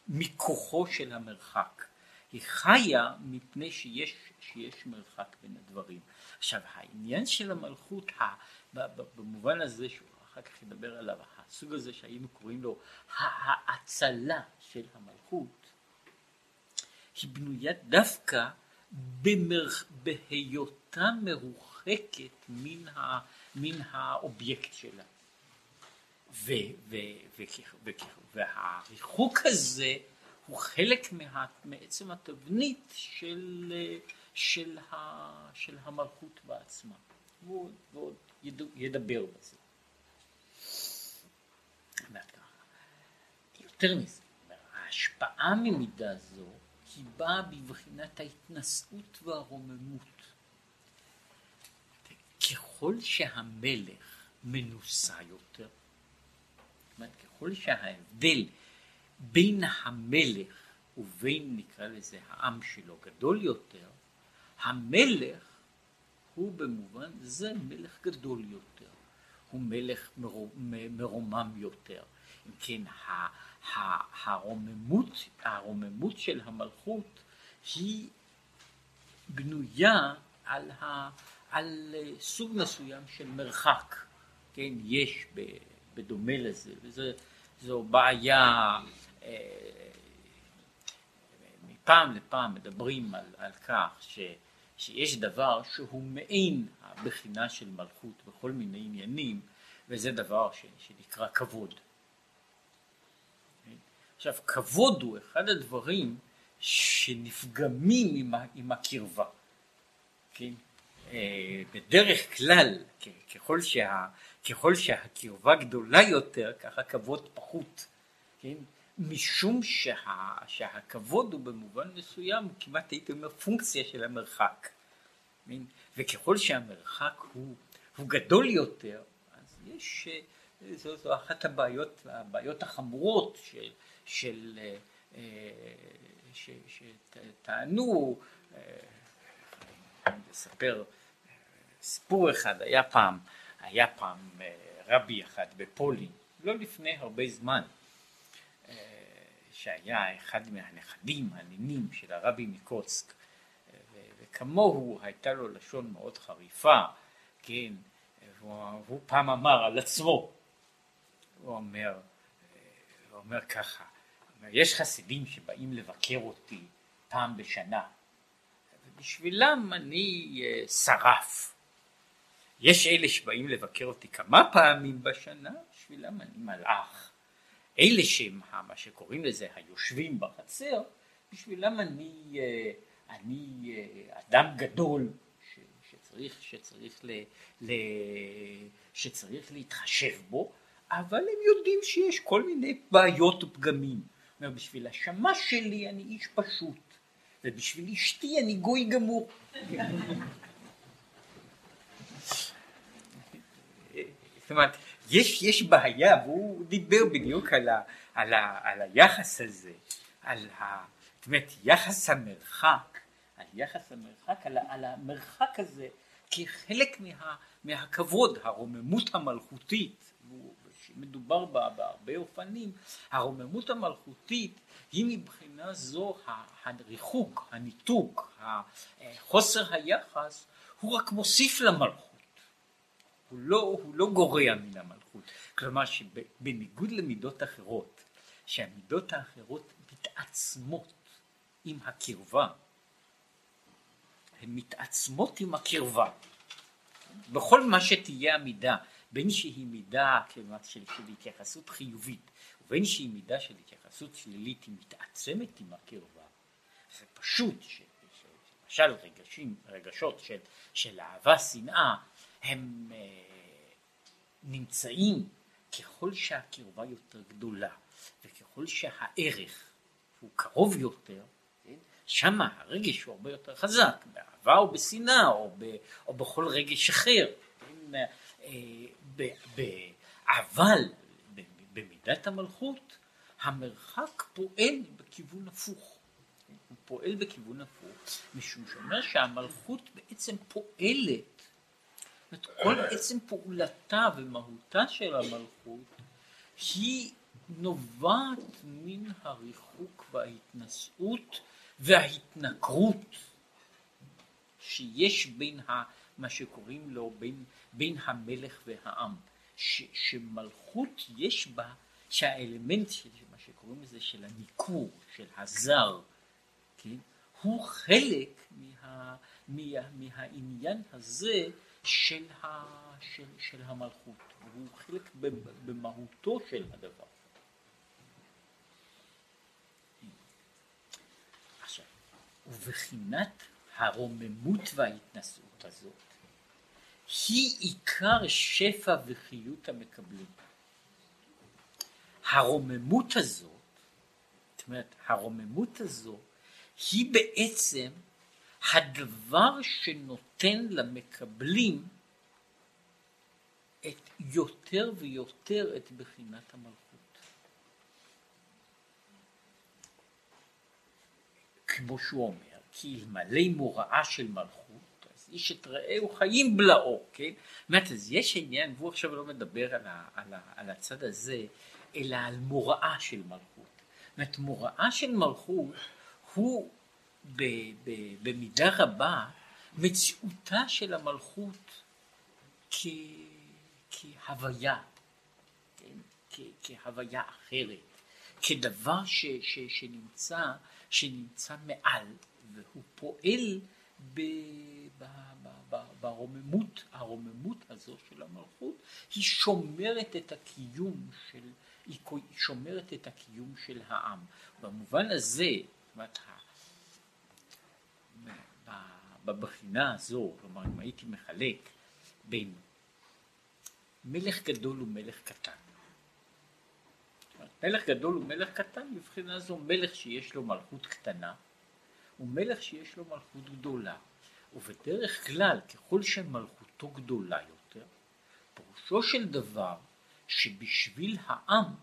מכוחו 0.07 0.87
של 0.87 1.13
המרחק. 1.13 1.85
היא 2.31 2.41
חיה 2.45 3.13
מפני 3.21 3.71
שיש, 3.71 4.15
שיש 4.39 4.85
מרחק 4.85 5.35
בין 5.41 5.55
הדברים. 5.57 5.99
עכשיו 6.37 6.59
העניין 6.73 7.25
של 7.25 7.51
המלכות 7.51 8.11
במובן 9.15 9.61
הזה 9.61 9.89
שהוא 9.89 10.07
אחר 10.23 10.41
כך 10.41 10.61
ידבר 10.61 10.97
עליו, 10.97 11.17
הסוג 11.37 11.73
הזה 11.73 11.93
שהיינו 11.93 12.27
קוראים 12.27 12.63
לו 12.63 12.79
האצלה 13.17 14.41
של 14.59 14.83
המלכות, 14.93 15.71
היא 17.21 17.29
בנויה 17.33 17.73
דווקא 17.83 18.47
במרח... 19.21 19.85
בהיותה 20.03 21.05
מרוחקת 21.23 22.45
מן, 22.49 22.87
ה... 22.87 23.19
מן 23.55 23.81
האובייקט 23.91 24.73
שלה. 24.73 25.03
ו... 26.33 26.51
ו... 26.87 26.95
ו... 27.37 27.43
ו... 27.85 27.91
והריחוק 28.33 29.39
הזה 29.45 29.97
הוא 30.45 30.57
חלק 30.57 31.13
מה... 31.13 31.45
מעצם 31.65 32.11
התבנית 32.11 32.93
של, 32.95 33.73
של, 34.33 34.77
ה... 34.91 35.49
של 35.53 35.77
המלכות 35.83 36.39
בעצמה. 36.43 36.95
ועוד, 37.45 37.71
ועוד 37.93 38.15
ידבר 38.75 39.25
בזה. 39.25 39.55
יותר 43.85 43.95
מזה, 43.95 44.21
ההשפעה 44.73 45.55
ממידה 45.55 46.15
זו 46.15 46.45
היא 46.95 47.05
באה 47.17 47.41
בבחינת 47.41 48.19
ההתנשאות 48.19 49.19
והרוממות. 49.23 50.01
ככל 52.51 52.99
שהמלך 52.99 54.27
מנוסה 54.43 55.21
יותר, 55.21 55.67
אומרת, 56.97 57.11
ככל 57.23 57.53
שההבדל 57.53 58.45
בין 59.19 59.63
המלך 59.63 60.55
ובין 60.97 61.57
נקרא 61.57 61.87
לזה 61.87 62.19
העם 62.29 62.61
שלו 62.61 62.97
גדול 63.01 63.41
יותר, 63.43 63.89
המלך 64.61 65.43
הוא 66.35 66.51
במובן 66.55 67.11
זה 67.21 67.53
מלך 67.67 67.99
גדול 68.01 68.45
יותר, 68.49 68.91
הוא 69.51 69.61
מלך 69.61 70.09
מרומם 70.89 71.51
יותר. 71.55 72.03
אם 72.47 72.51
כן, 72.59 72.81
הרוממות, 74.23 75.29
הרוממות 75.43 76.17
של 76.17 76.41
המלכות 76.45 77.23
היא 77.75 78.09
בנויה 79.29 80.13
על, 80.45 80.71
ה, 80.71 81.09
על 81.51 81.95
סוג 82.19 82.51
מסוים 82.55 83.03
של 83.07 83.27
מרחק, 83.27 83.95
כן, 84.53 84.73
יש 84.83 85.25
בדומה 85.93 86.37
לזה, 86.37 86.73
וזו 86.81 87.83
בעיה, 87.83 88.77
אה, 89.23 89.89
מפעם 91.67 92.15
לפעם 92.15 92.53
מדברים 92.53 93.15
על, 93.15 93.25
על 93.37 93.51
כך 93.51 93.89
ש... 93.99 94.19
שיש 94.77 95.17
דבר 95.17 95.61
שהוא 95.63 96.03
מעין 96.03 96.67
הבחינה 96.81 97.49
של 97.49 97.69
מלכות 97.69 98.23
בכל 98.27 98.51
מיני 98.51 98.77
עניינים, 98.77 99.41
וזה 99.89 100.11
דבר 100.11 100.51
ש, 100.51 100.65
שנקרא 100.77 101.27
כבוד. 101.33 101.73
עכשיו, 104.15 104.33
כבוד 104.45 105.01
הוא 105.01 105.17
אחד 105.17 105.49
הדברים 105.49 106.17
שנפגמים 106.59 108.15
עם, 108.15 108.33
עם 108.55 108.71
הקרבה. 108.71 109.25
כן? 110.33 110.53
אה, 111.11 111.61
בדרך 111.73 112.37
כלל, 112.37 112.77
ככל, 113.35 113.61
שה, 113.61 114.07
ככל 114.49 114.75
שהקרבה 114.75 115.55
גדולה 115.55 116.01
יותר, 116.01 116.53
ככה 116.59 116.83
כבוד 116.83 117.29
פחות. 117.33 117.85
כן? 118.41 118.55
משום 118.97 119.63
שה, 119.63 120.35
שהכבוד 120.47 121.33
הוא 121.33 121.41
במובן 121.41 121.91
מסוים 121.95 122.49
כמעט 122.59 122.91
הייתי 122.91 123.11
אומר 123.11 123.29
פונקציה 123.29 123.83
של 123.83 124.03
המרחק. 124.03 124.69
וככל 125.97 126.37
שהמרחק 126.37 127.17
הוא, 127.33 127.55
הוא 127.97 128.09
גדול 128.09 128.49
יותר, 128.49 129.01
אז 129.37 129.57
יש, 129.65 130.07
זו, 130.71 130.95
זו 130.95 131.15
אחת 131.15 131.45
הבעיות, 131.45 132.01
הבעיות 132.05 132.63
החמורות 132.63 133.37
של, 133.43 133.71
של, 134.05 134.59
אה, 135.15 135.21
שטענו, 136.67 138.19
לספר 140.29 140.83
סיפור 141.81 142.31
אחד, 142.31 142.61
היה 142.61 142.83
פעם, 142.83 143.19
היה 143.59 143.87
פעם 143.87 144.29
אה, 144.41 144.55
רבי 144.87 145.23
אחד 145.23 145.45
בפולין, 145.57 146.11
לא 146.43 146.55
לפני 146.55 146.95
הרבה 146.97 147.23
זמן, 147.27 147.61
אה, 147.61 147.84
שהיה 149.55 150.15
אחד 150.15 150.51
מהנכדים, 150.51 151.29
הנינים 151.33 151.91
של 151.91 152.13
הרבי 152.13 152.45
מקוצק, 152.45 153.13
וכמוהו 154.19 154.99
הייתה 155.01 155.33
לו 155.33 155.47
לשון 155.47 155.91
מאוד 155.93 156.17
חריפה, 156.17 156.81
כן, 157.43 157.73
והוא, 158.39 158.99
פעם 159.05 159.29
אמר 159.29 159.63
על 159.63 159.79
עצמו, 159.79 160.31
הוא 161.41 161.55
אומר, 161.55 161.93
הוא 163.11 163.19
אומר 163.19 163.41
ככה, 163.41 163.83
יש 164.49 164.75
חסידים 164.75 165.25
שבאים 165.25 165.73
לבקר 165.73 166.17
אותי 166.17 166.61
פעם 167.07 167.37
בשנה, 167.37 167.83
ובשבילם 168.85 169.71
אני 169.73 170.41
אה, 170.43 170.67
שרף. 170.67 171.55
יש 172.59 172.87
אלה 172.87 173.09
שבאים 173.09 173.47
לבקר 173.47 173.85
אותי 173.85 174.07
כמה 174.07 174.49
פעמים 174.53 175.03
בשנה, 175.03 175.51
בשבילם 175.71 176.21
אני 176.21 176.37
מלאך. 176.37 177.11
אלה 177.79 178.03
שהם 178.03 178.41
מה 178.67 178.75
שקוראים 178.75 179.25
לזה 179.25 179.47
היושבים 179.55 180.19
בחצר, 180.19 180.83
בשבילם 181.33 181.79
אני, 181.79 182.39
אה, 182.39 182.71
אני 183.09 183.75
אה, 183.77 184.19
אדם 184.29 184.45
גדול 184.57 185.09
ש, 185.53 185.59
שצריך, 185.91 186.41
שצריך, 186.41 186.99
ל, 187.03 187.11
ל, 187.61 187.71
שצריך 188.93 189.51
להתחשב 189.51 190.21
בו, 190.29 190.51
אבל 190.91 191.17
הם 191.17 191.55
יודעים 191.57 191.79
שיש 191.83 192.19
כל 192.19 192.43
מיני 192.43 192.79
בעיות 192.91 193.43
ופגמים. 193.43 194.15
בשביל 194.39 194.87
השמש 194.87 195.37
שלי 195.49 195.89
אני 195.89 196.01
איש 196.01 196.27
פשוט, 196.35 196.79
ובשביל 197.43 197.89
אשתי 197.93 198.39
אני 198.39 198.53
גוי 198.53 198.83
גמור. 198.83 199.29
זאת 203.93 204.51
אומרת, 204.51 204.77
יש, 205.09 205.43
יש 205.43 205.63
בעיה, 205.63 206.15
והוא 206.25 206.65
דיבר 206.65 207.05
בדיוק 207.13 207.53
על, 207.53 207.69
ה, 207.69 207.81
על, 208.13 208.33
ה, 208.33 208.59
על 208.63 208.81
היחס 208.81 209.41
הזה, 209.41 209.71
על 210.21 210.47
ה, 210.59 210.85
זאת 211.17 211.27
אומרת, 211.27 211.51
יחס 211.63 212.09
המרחק, 212.09 212.99
על 213.37 213.45
יחס 213.53 213.91
המרחק, 213.91 214.45
על, 214.45 214.57
על 214.69 214.85
המרחק 214.85 215.59
הזה 215.59 215.87
כחלק 216.31 216.99
מה, 216.99 217.35
מהכבוד, 217.63 218.39
הרוממות 218.43 219.15
המלכותית, 219.15 220.11
מדובר 220.95 221.45
בה 221.45 221.69
בהרבה 221.69 222.15
אופנים, 222.15 222.71
הרוממות 223.11 223.69
המלכותית 223.69 224.59
היא 224.91 225.05
מבחינה 225.17 225.73
זו 225.73 226.17
הריחוק, 226.63 227.47
הניתוק, 227.51 228.39
חוסר 229.19 229.73
היחס, 229.73 230.47
הוא 230.79 230.97
רק 230.97 231.11
מוסיף 231.11 231.61
למלכות. 231.61 232.14
הוא 233.35 233.41
לא, 233.41 233.61
הוא 233.61 233.95
לא 233.95 234.09
גורע 234.13 234.55
מן 234.55 234.77
המלכות. 234.77 235.23
כלומר 235.57 235.85
שבניגוד 235.85 236.91
למידות 236.91 237.43
אחרות, 237.43 238.03
שהמידות 238.45 239.13
האחרות 239.13 239.73
מתעצמות 239.91 240.93
עם 241.65 241.79
הקרבה, 241.85 242.47
הן 244.41 244.49
מתעצמות 244.49 245.39
עם 245.39 245.55
הקרבה. 245.55 246.11
בכל 247.31 247.63
מה 247.63 247.81
שתהיה 247.81 248.35
המידה, 248.35 248.75
בין 249.11 249.29
שהיא 249.29 249.65
מידה 249.65 250.21
כלומר 250.33 250.57
של, 250.63 250.83
של 250.97 251.03
התייחסות 251.11 251.69
חיובית 251.69 252.31
ובין 252.61 252.85
שהיא 252.85 253.09
מידה 253.09 253.39
של 253.39 253.53
התייחסות 253.59 254.15
שלילית 254.15 254.63
היא 254.63 254.75
מתעצמת 254.79 255.59
עם 255.59 255.73
הקרבה 255.73 256.25
זה 256.99 257.05
פשוט 257.13 257.55
שלמשל 257.61 258.95
רגשים, 259.03 259.55
רגשות 259.67 260.19
של, 260.19 260.39
של 260.73 260.99
אהבה 260.99 261.39
שנאה 261.39 261.95
הם 262.45 262.89
אה, 262.91 262.97
נמצאים 264.43 265.27
ככל 265.79 266.13
שהקרבה 266.13 266.85
יותר 266.85 267.21
גדולה 267.27 267.73
וככל 268.25 268.67
שהערך 268.67 269.63
הוא 270.19 270.29
קרוב 270.35 270.77
יותר 270.77 271.21
כן? 271.63 271.75
שם 272.05 272.41
הרגש 272.41 273.03
הוא 273.03 273.15
הרבה 273.15 273.31
יותר 273.31 273.55
חזק 273.55 274.05
באהבה 274.13 274.57
או 274.57 274.71
בשנאה 274.71 275.27
או, 275.27 275.55
ב, 275.57 275.75
או 276.07 276.13
בכל 276.13 276.47
רגש 276.47 276.89
אחר 276.89 277.25
כן? 277.59 278.01
אבל 280.27 280.83
במידת 281.73 282.27
המלכות 282.27 282.97
המרחק 283.41 284.23
פועל 284.33 284.79
בכיוון 284.97 285.47
הפוך. 285.47 285.97
הוא 286.69 286.77
פועל 286.85 287.15
בכיוון 287.15 287.61
הפוך, 287.61 287.89
משום 288.35 288.65
שאומר 288.73 289.01
שהמלכות 289.01 289.89
בעצם 289.95 290.35
פועלת, 290.47 291.34
את 292.33 292.45
כל 292.63 292.79
עצם 292.79 293.17
פעולתה 293.27 294.07
ומהותה 294.17 294.87
של 294.87 295.15
המלכות 295.15 296.01
היא 296.75 297.11
נובעת 297.49 298.63
מן 298.63 299.11
הריחוק 299.21 300.05
וההתנשאות 300.11 301.39
וההתנכרות 301.79 303.15
שיש 304.59 305.25
בין 305.25 305.59
ה, 305.59 305.83
מה 306.17 306.29
שקוראים 306.29 306.93
לו 306.93 307.13
בין 307.19 307.43
בין 307.73 307.97
המלך 308.05 308.61
והעם, 308.65 309.15
ש, 309.55 309.83
שמלכות 309.93 311.09
יש 311.17 311.47
בה, 311.47 311.73
שהאלמנט 312.09 312.89
של 312.89 313.09
מה 313.31 313.37
שקוראים 313.37 313.81
לזה 313.81 314.01
של 314.01 314.25
הניכור, 314.25 314.91
של 315.15 315.25
הזר, 315.37 316.01
כן, 316.77 316.97
הוא 317.41 317.63
חלק 317.63 318.29
מה, 318.51 319.15
מה, 319.47 319.89
מהעניין 319.91 320.81
הזה 320.93 321.47
של, 321.85 322.25
ה, 322.43 322.63
של, 323.39 323.61
המלכות, 323.65 324.15
הוא 324.53 324.67
חלק 324.77 325.01
במהותו 325.65 326.39
של 326.49 326.65
הדבר. 326.73 327.05
עכשיו, 331.61 331.85
ובחינת 332.47 333.43
הרוממות 333.77 334.61
וההתנשאות 334.75 335.65
הזאת 335.65 335.93
היא 337.27 337.57
עיקר 337.59 338.27
שפע 338.27 338.95
וחיות 339.05 339.69
המקבלים. 339.69 340.25
הרוממות 342.29 343.15
הזאת, 343.15 343.51
זאת 344.57 344.67
אומרת, 344.67 344.95
הרוממות 345.07 345.81
הזו 345.81 346.19
היא 346.91 347.13
בעצם 347.13 347.91
הדבר 348.73 349.61
שנותן 349.61 350.65
למקבלים 350.69 351.87
את 353.87 354.09
יותר 354.19 354.91
ויותר 354.97 355.77
את 355.77 355.91
בחינת 355.91 356.53
המלכות. 356.53 356.75
כמו 361.67 361.99
שהוא 361.99 362.27
אומר, 362.27 362.57
כי 362.71 362.99
אלמלא 362.99 363.41
מוראה 363.55 364.03
של 364.03 364.27
מלכות 364.27 364.65
איש 365.31 365.51
את 365.51 365.67
רעהו 365.67 366.09
חיים 366.09 366.57
בלעו, 366.57 367.03
כן? 367.13 367.31
זאת 367.69 367.91
אז 367.91 368.11
יש 368.11 368.37
עניין, 368.37 368.73
והוא 368.77 368.89
עכשיו 368.89 369.15
לא 369.15 369.25
מדבר 369.25 369.75
על, 369.75 369.87
ה, 369.87 370.03
על, 370.15 370.33
ה, 370.33 370.39
על 370.55 370.69
הצד 370.69 371.03
הזה, 371.03 371.45
אלא 371.95 372.15
על 372.15 372.35
מוראה 372.35 372.95
של 372.99 373.21
מלכות. 373.23 373.45
זאת 373.57 374.17
אומרת, 374.17 374.37
מוראה 374.37 374.91
של 374.91 375.11
מלכות 375.11 375.75
הוא 376.33 376.71
במידה 378.23 378.69
רבה 378.77 379.25
מציאותה 379.77 380.67
של 380.67 380.93
המלכות 380.93 381.81
כהוויה, 383.91 384.81
כן? 385.77 385.97
כ, 386.29 386.39
כהוויה 386.63 387.21
אחרת, 387.29 387.95
כדבר 388.41 389.05
ש, 389.05 389.25
ש, 389.41 389.59
שנמצא, 389.69 390.51
שנמצא 390.89 391.55
מעל, 391.65 392.07
והוא 392.53 392.83
פועל 392.95 393.59
ברוממות, 395.99 396.83
הרוממות 396.91 397.57
הזו 397.69 397.97
של 398.09 398.21
המלכות, 398.21 398.75
היא 399.15 399.23
שומרת 399.23 400.15
את 400.15 400.31
הקיום 400.31 401.09
של, 401.31 401.49
היא 401.85 401.99
שומרת 402.35 402.93
את 402.93 403.07
הקיום 403.07 403.53
של 403.65 403.81
העם. 403.87 404.19
במובן 404.61 405.11
הזה, 405.11 405.51
זאת 405.55 405.95
אומרת, 405.95 406.19
בבחינה 409.25 409.93
הזו, 409.93 410.33
כלומר 410.41 410.65
אם 410.65 410.79
הייתי 410.79 411.05
מחלק 411.05 411.69
בין 412.23 412.53
מלך 414.05 414.43
גדול 414.43 414.81
ומלך 414.81 415.21
קטן. 415.23 415.51
מלך 417.63 417.85
גדול 417.85 418.17
ומלך 418.17 418.53
קטן, 418.53 418.87
מבחינה 418.95 419.39
זו 419.39 419.57
מלך 419.57 419.95
שיש 419.95 420.35
לו 420.35 420.43
מלכות 420.43 420.85
קטנה 420.85 421.33
ומלך 422.19 422.61
שיש 422.61 422.97
לו 422.97 423.05
מלכות 423.05 423.49
גדולה. 423.49 423.97
ובדרך 424.55 425.27
כלל, 425.27 425.61
ככל 425.73 426.03
שמלכותו 426.03 426.87
גדולה 426.87 427.37
יותר, 427.49 427.85
פירושו 428.53 429.03
של 429.03 429.25
דבר 429.27 429.77
שבשביל 430.27 431.17
העם 431.25 431.73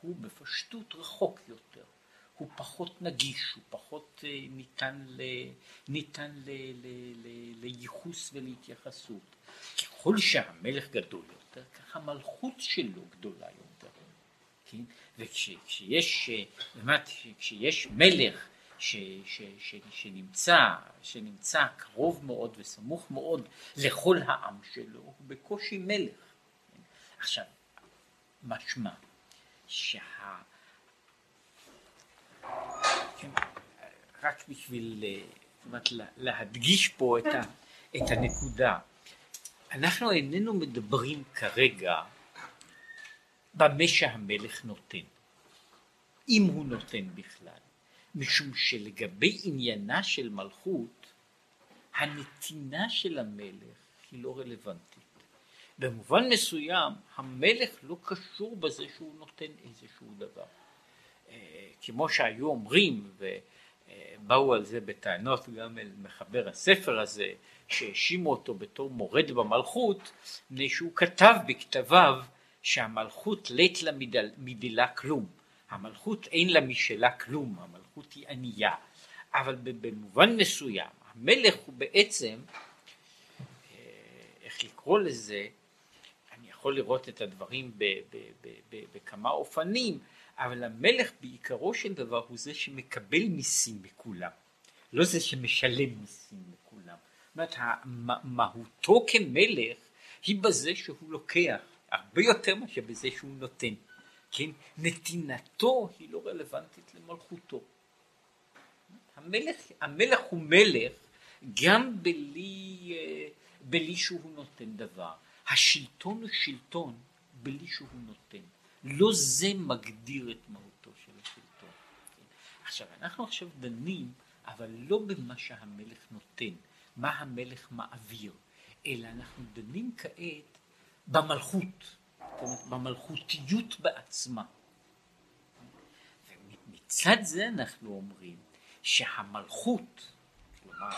הוא 0.00 0.16
בפשטות 0.16 0.94
רחוק 0.94 1.40
יותר. 1.48 1.84
הוא 2.40 2.48
פחות 2.56 3.02
נגיש, 3.02 3.52
הוא 3.54 3.62
פחות 3.70 4.24
אה, 4.24 4.40
ניתן, 4.50 5.04
ל, 5.08 5.22
ניתן 5.88 6.30
ל, 6.44 6.50
ל, 6.50 6.86
ל, 7.22 7.54
לייחוס 7.60 8.30
ולהתייחסות. 8.32 9.36
ככל 9.82 10.18
שהמלך 10.18 10.90
גדול 10.90 11.24
יותר, 11.32 11.64
כך 11.74 11.96
המלכות 11.96 12.54
שלו 12.58 13.02
גדולה 13.10 13.46
יותר. 13.46 13.92
כן? 14.66 14.84
וכשיש, 15.18 16.30
באמת, 16.74 17.10
כשיש 17.38 17.86
מלך 17.86 18.48
ש, 18.78 18.96
ש, 19.24 19.42
ש, 19.58 19.74
שנמצא, 19.90 20.74
שנמצא 21.02 21.66
קרוב 21.76 22.24
מאוד 22.24 22.54
וסמוך 22.58 23.10
מאוד 23.10 23.48
לכל 23.76 24.18
העם 24.26 24.58
שלו, 24.72 25.00
הוא 25.00 25.14
בקושי 25.26 25.78
מלך. 25.78 26.20
עכשיו, 27.18 27.44
משמע 28.42 28.90
שה... 29.66 30.00
כן, 33.18 33.30
רק 34.22 34.44
בשביל 34.48 35.04
אומרת, 35.66 35.88
להדגיש 36.16 36.88
פה 36.88 37.18
את, 37.18 37.26
ה, 37.26 37.40
את 37.96 38.10
הנקודה. 38.10 38.78
אנחנו 39.72 40.10
איננו 40.10 40.54
מדברים 40.54 41.22
כרגע 41.34 42.02
במה 43.54 43.88
שהמלך 43.88 44.64
נותן, 44.64 45.06
אם 46.28 46.42
הוא 46.54 46.64
נותן 46.64 47.14
בכלל, 47.14 47.60
משום 48.14 48.54
שלגבי 48.54 49.40
עניינה 49.44 50.02
של 50.02 50.28
מלכות, 50.28 51.06
הנתינה 51.94 52.90
של 52.90 53.18
המלך 53.18 53.76
היא 54.10 54.22
לא 54.22 54.38
רלוונטית. 54.38 55.00
במובן 55.78 56.28
מסוים 56.28 56.92
המלך 57.16 57.70
לא 57.82 57.96
קשור 58.02 58.56
בזה 58.56 58.84
שהוא 58.96 59.18
נותן 59.18 59.52
איזשהו 59.64 60.14
דבר. 60.18 60.44
כמו 61.82 62.08
שהיו 62.08 62.46
אומרים 62.46 63.10
ובאו 63.18 64.54
על 64.54 64.64
זה 64.64 64.80
בטענות 64.80 65.48
גם 65.48 65.78
אל 65.78 65.90
מחבר 66.02 66.48
הספר 66.48 67.00
הזה 67.00 67.32
שהאשימו 67.68 68.30
אותו 68.30 68.54
בתור 68.54 68.90
מורד 68.90 69.30
במלכות 69.30 70.12
מפני 70.50 70.68
שהוא 70.68 70.92
כתב 70.94 71.34
בכתביו 71.46 72.22
שהמלכות 72.62 73.50
לית 73.50 73.82
לה 73.82 73.90
מדילה 74.38 74.88
כלום. 74.88 75.26
המלכות 75.70 76.26
אין 76.26 76.52
לה 76.52 76.60
משלה 76.60 77.10
כלום 77.10 77.56
המלכות 77.58 78.12
היא 78.12 78.24
ענייה. 78.28 78.74
אבל 79.34 79.56
במובן 79.62 80.36
מסוים 80.36 80.90
המלך 81.14 81.54
הוא 81.66 81.74
בעצם 81.74 82.38
אה, 83.40 83.76
איך 84.42 84.64
לקרוא 84.64 84.98
לזה? 84.98 85.46
אני 86.38 86.50
יכול 86.50 86.76
לראות 86.76 87.08
את 87.08 87.20
הדברים 87.20 87.72
בכמה 88.94 89.30
אופנים 89.30 89.98
אבל 90.40 90.64
המלך 90.64 91.10
בעיקרו 91.20 91.74
של 91.74 91.92
דבר 91.94 92.24
הוא 92.28 92.38
זה 92.38 92.54
שמקבל 92.54 93.24
מיסים 93.28 93.82
מכולם, 93.82 94.30
לא 94.92 95.04
זה 95.04 95.20
שמשלם 95.20 96.00
מיסים 96.00 96.38
מכולם. 96.52 96.96
זאת 97.34 97.56
אומרת, 97.56 97.56
מהותו 98.24 99.04
כמלך 99.08 99.76
היא 100.26 100.42
בזה 100.42 100.74
שהוא 100.74 101.10
לוקח, 101.12 101.60
הרבה 101.90 102.22
יותר 102.22 102.54
מאשר 102.54 102.80
בזה 102.86 103.08
שהוא 103.10 103.30
נותן. 103.30 103.74
כן? 104.30 104.50
נתינתו 104.78 105.90
היא 105.98 106.08
לא 106.10 106.22
רלוונטית 106.26 106.94
למלכותו. 106.94 107.60
המלך, 109.16 109.56
המלך 109.80 110.20
הוא 110.30 110.40
מלך 110.42 110.92
גם 111.62 112.02
בלי, 112.02 112.78
אה, 112.92 113.28
בלי 113.60 113.96
שהוא 113.96 114.30
נותן 114.34 114.76
דבר. 114.76 115.12
השלטון 115.48 116.22
הוא 116.22 116.30
שלטון 116.32 116.94
בלי 117.42 117.66
שהוא 117.66 117.88
נותן. 118.06 118.44
לא 118.84 119.10
זה 119.12 119.48
מגדיר 119.54 120.30
את 120.30 120.48
מהותו 120.48 120.90
של 121.04 121.12
השלטון. 121.22 121.70
עכשיו, 122.64 122.86
אנחנו 123.00 123.24
עכשיו 123.24 123.48
דנים, 123.60 124.12
אבל 124.46 124.70
לא 124.70 124.98
במה 125.06 125.38
שהמלך 125.38 125.98
נותן, 126.10 126.54
מה 126.96 127.10
המלך 127.10 127.68
מעביר, 127.70 128.32
אלא 128.86 129.08
אנחנו 129.08 129.44
דנים 129.52 129.92
כעת 129.98 130.58
במלכות, 131.06 131.96
זאת 132.18 132.42
אומרת, 132.42 132.66
במלכותיות 132.68 133.80
בעצמה. 133.80 134.44
ומצד 136.68 137.16
זה 137.22 137.48
אנחנו 137.48 137.90
אומרים 137.90 138.36
שהמלכות, 138.82 140.12
כלומר, 140.62 140.90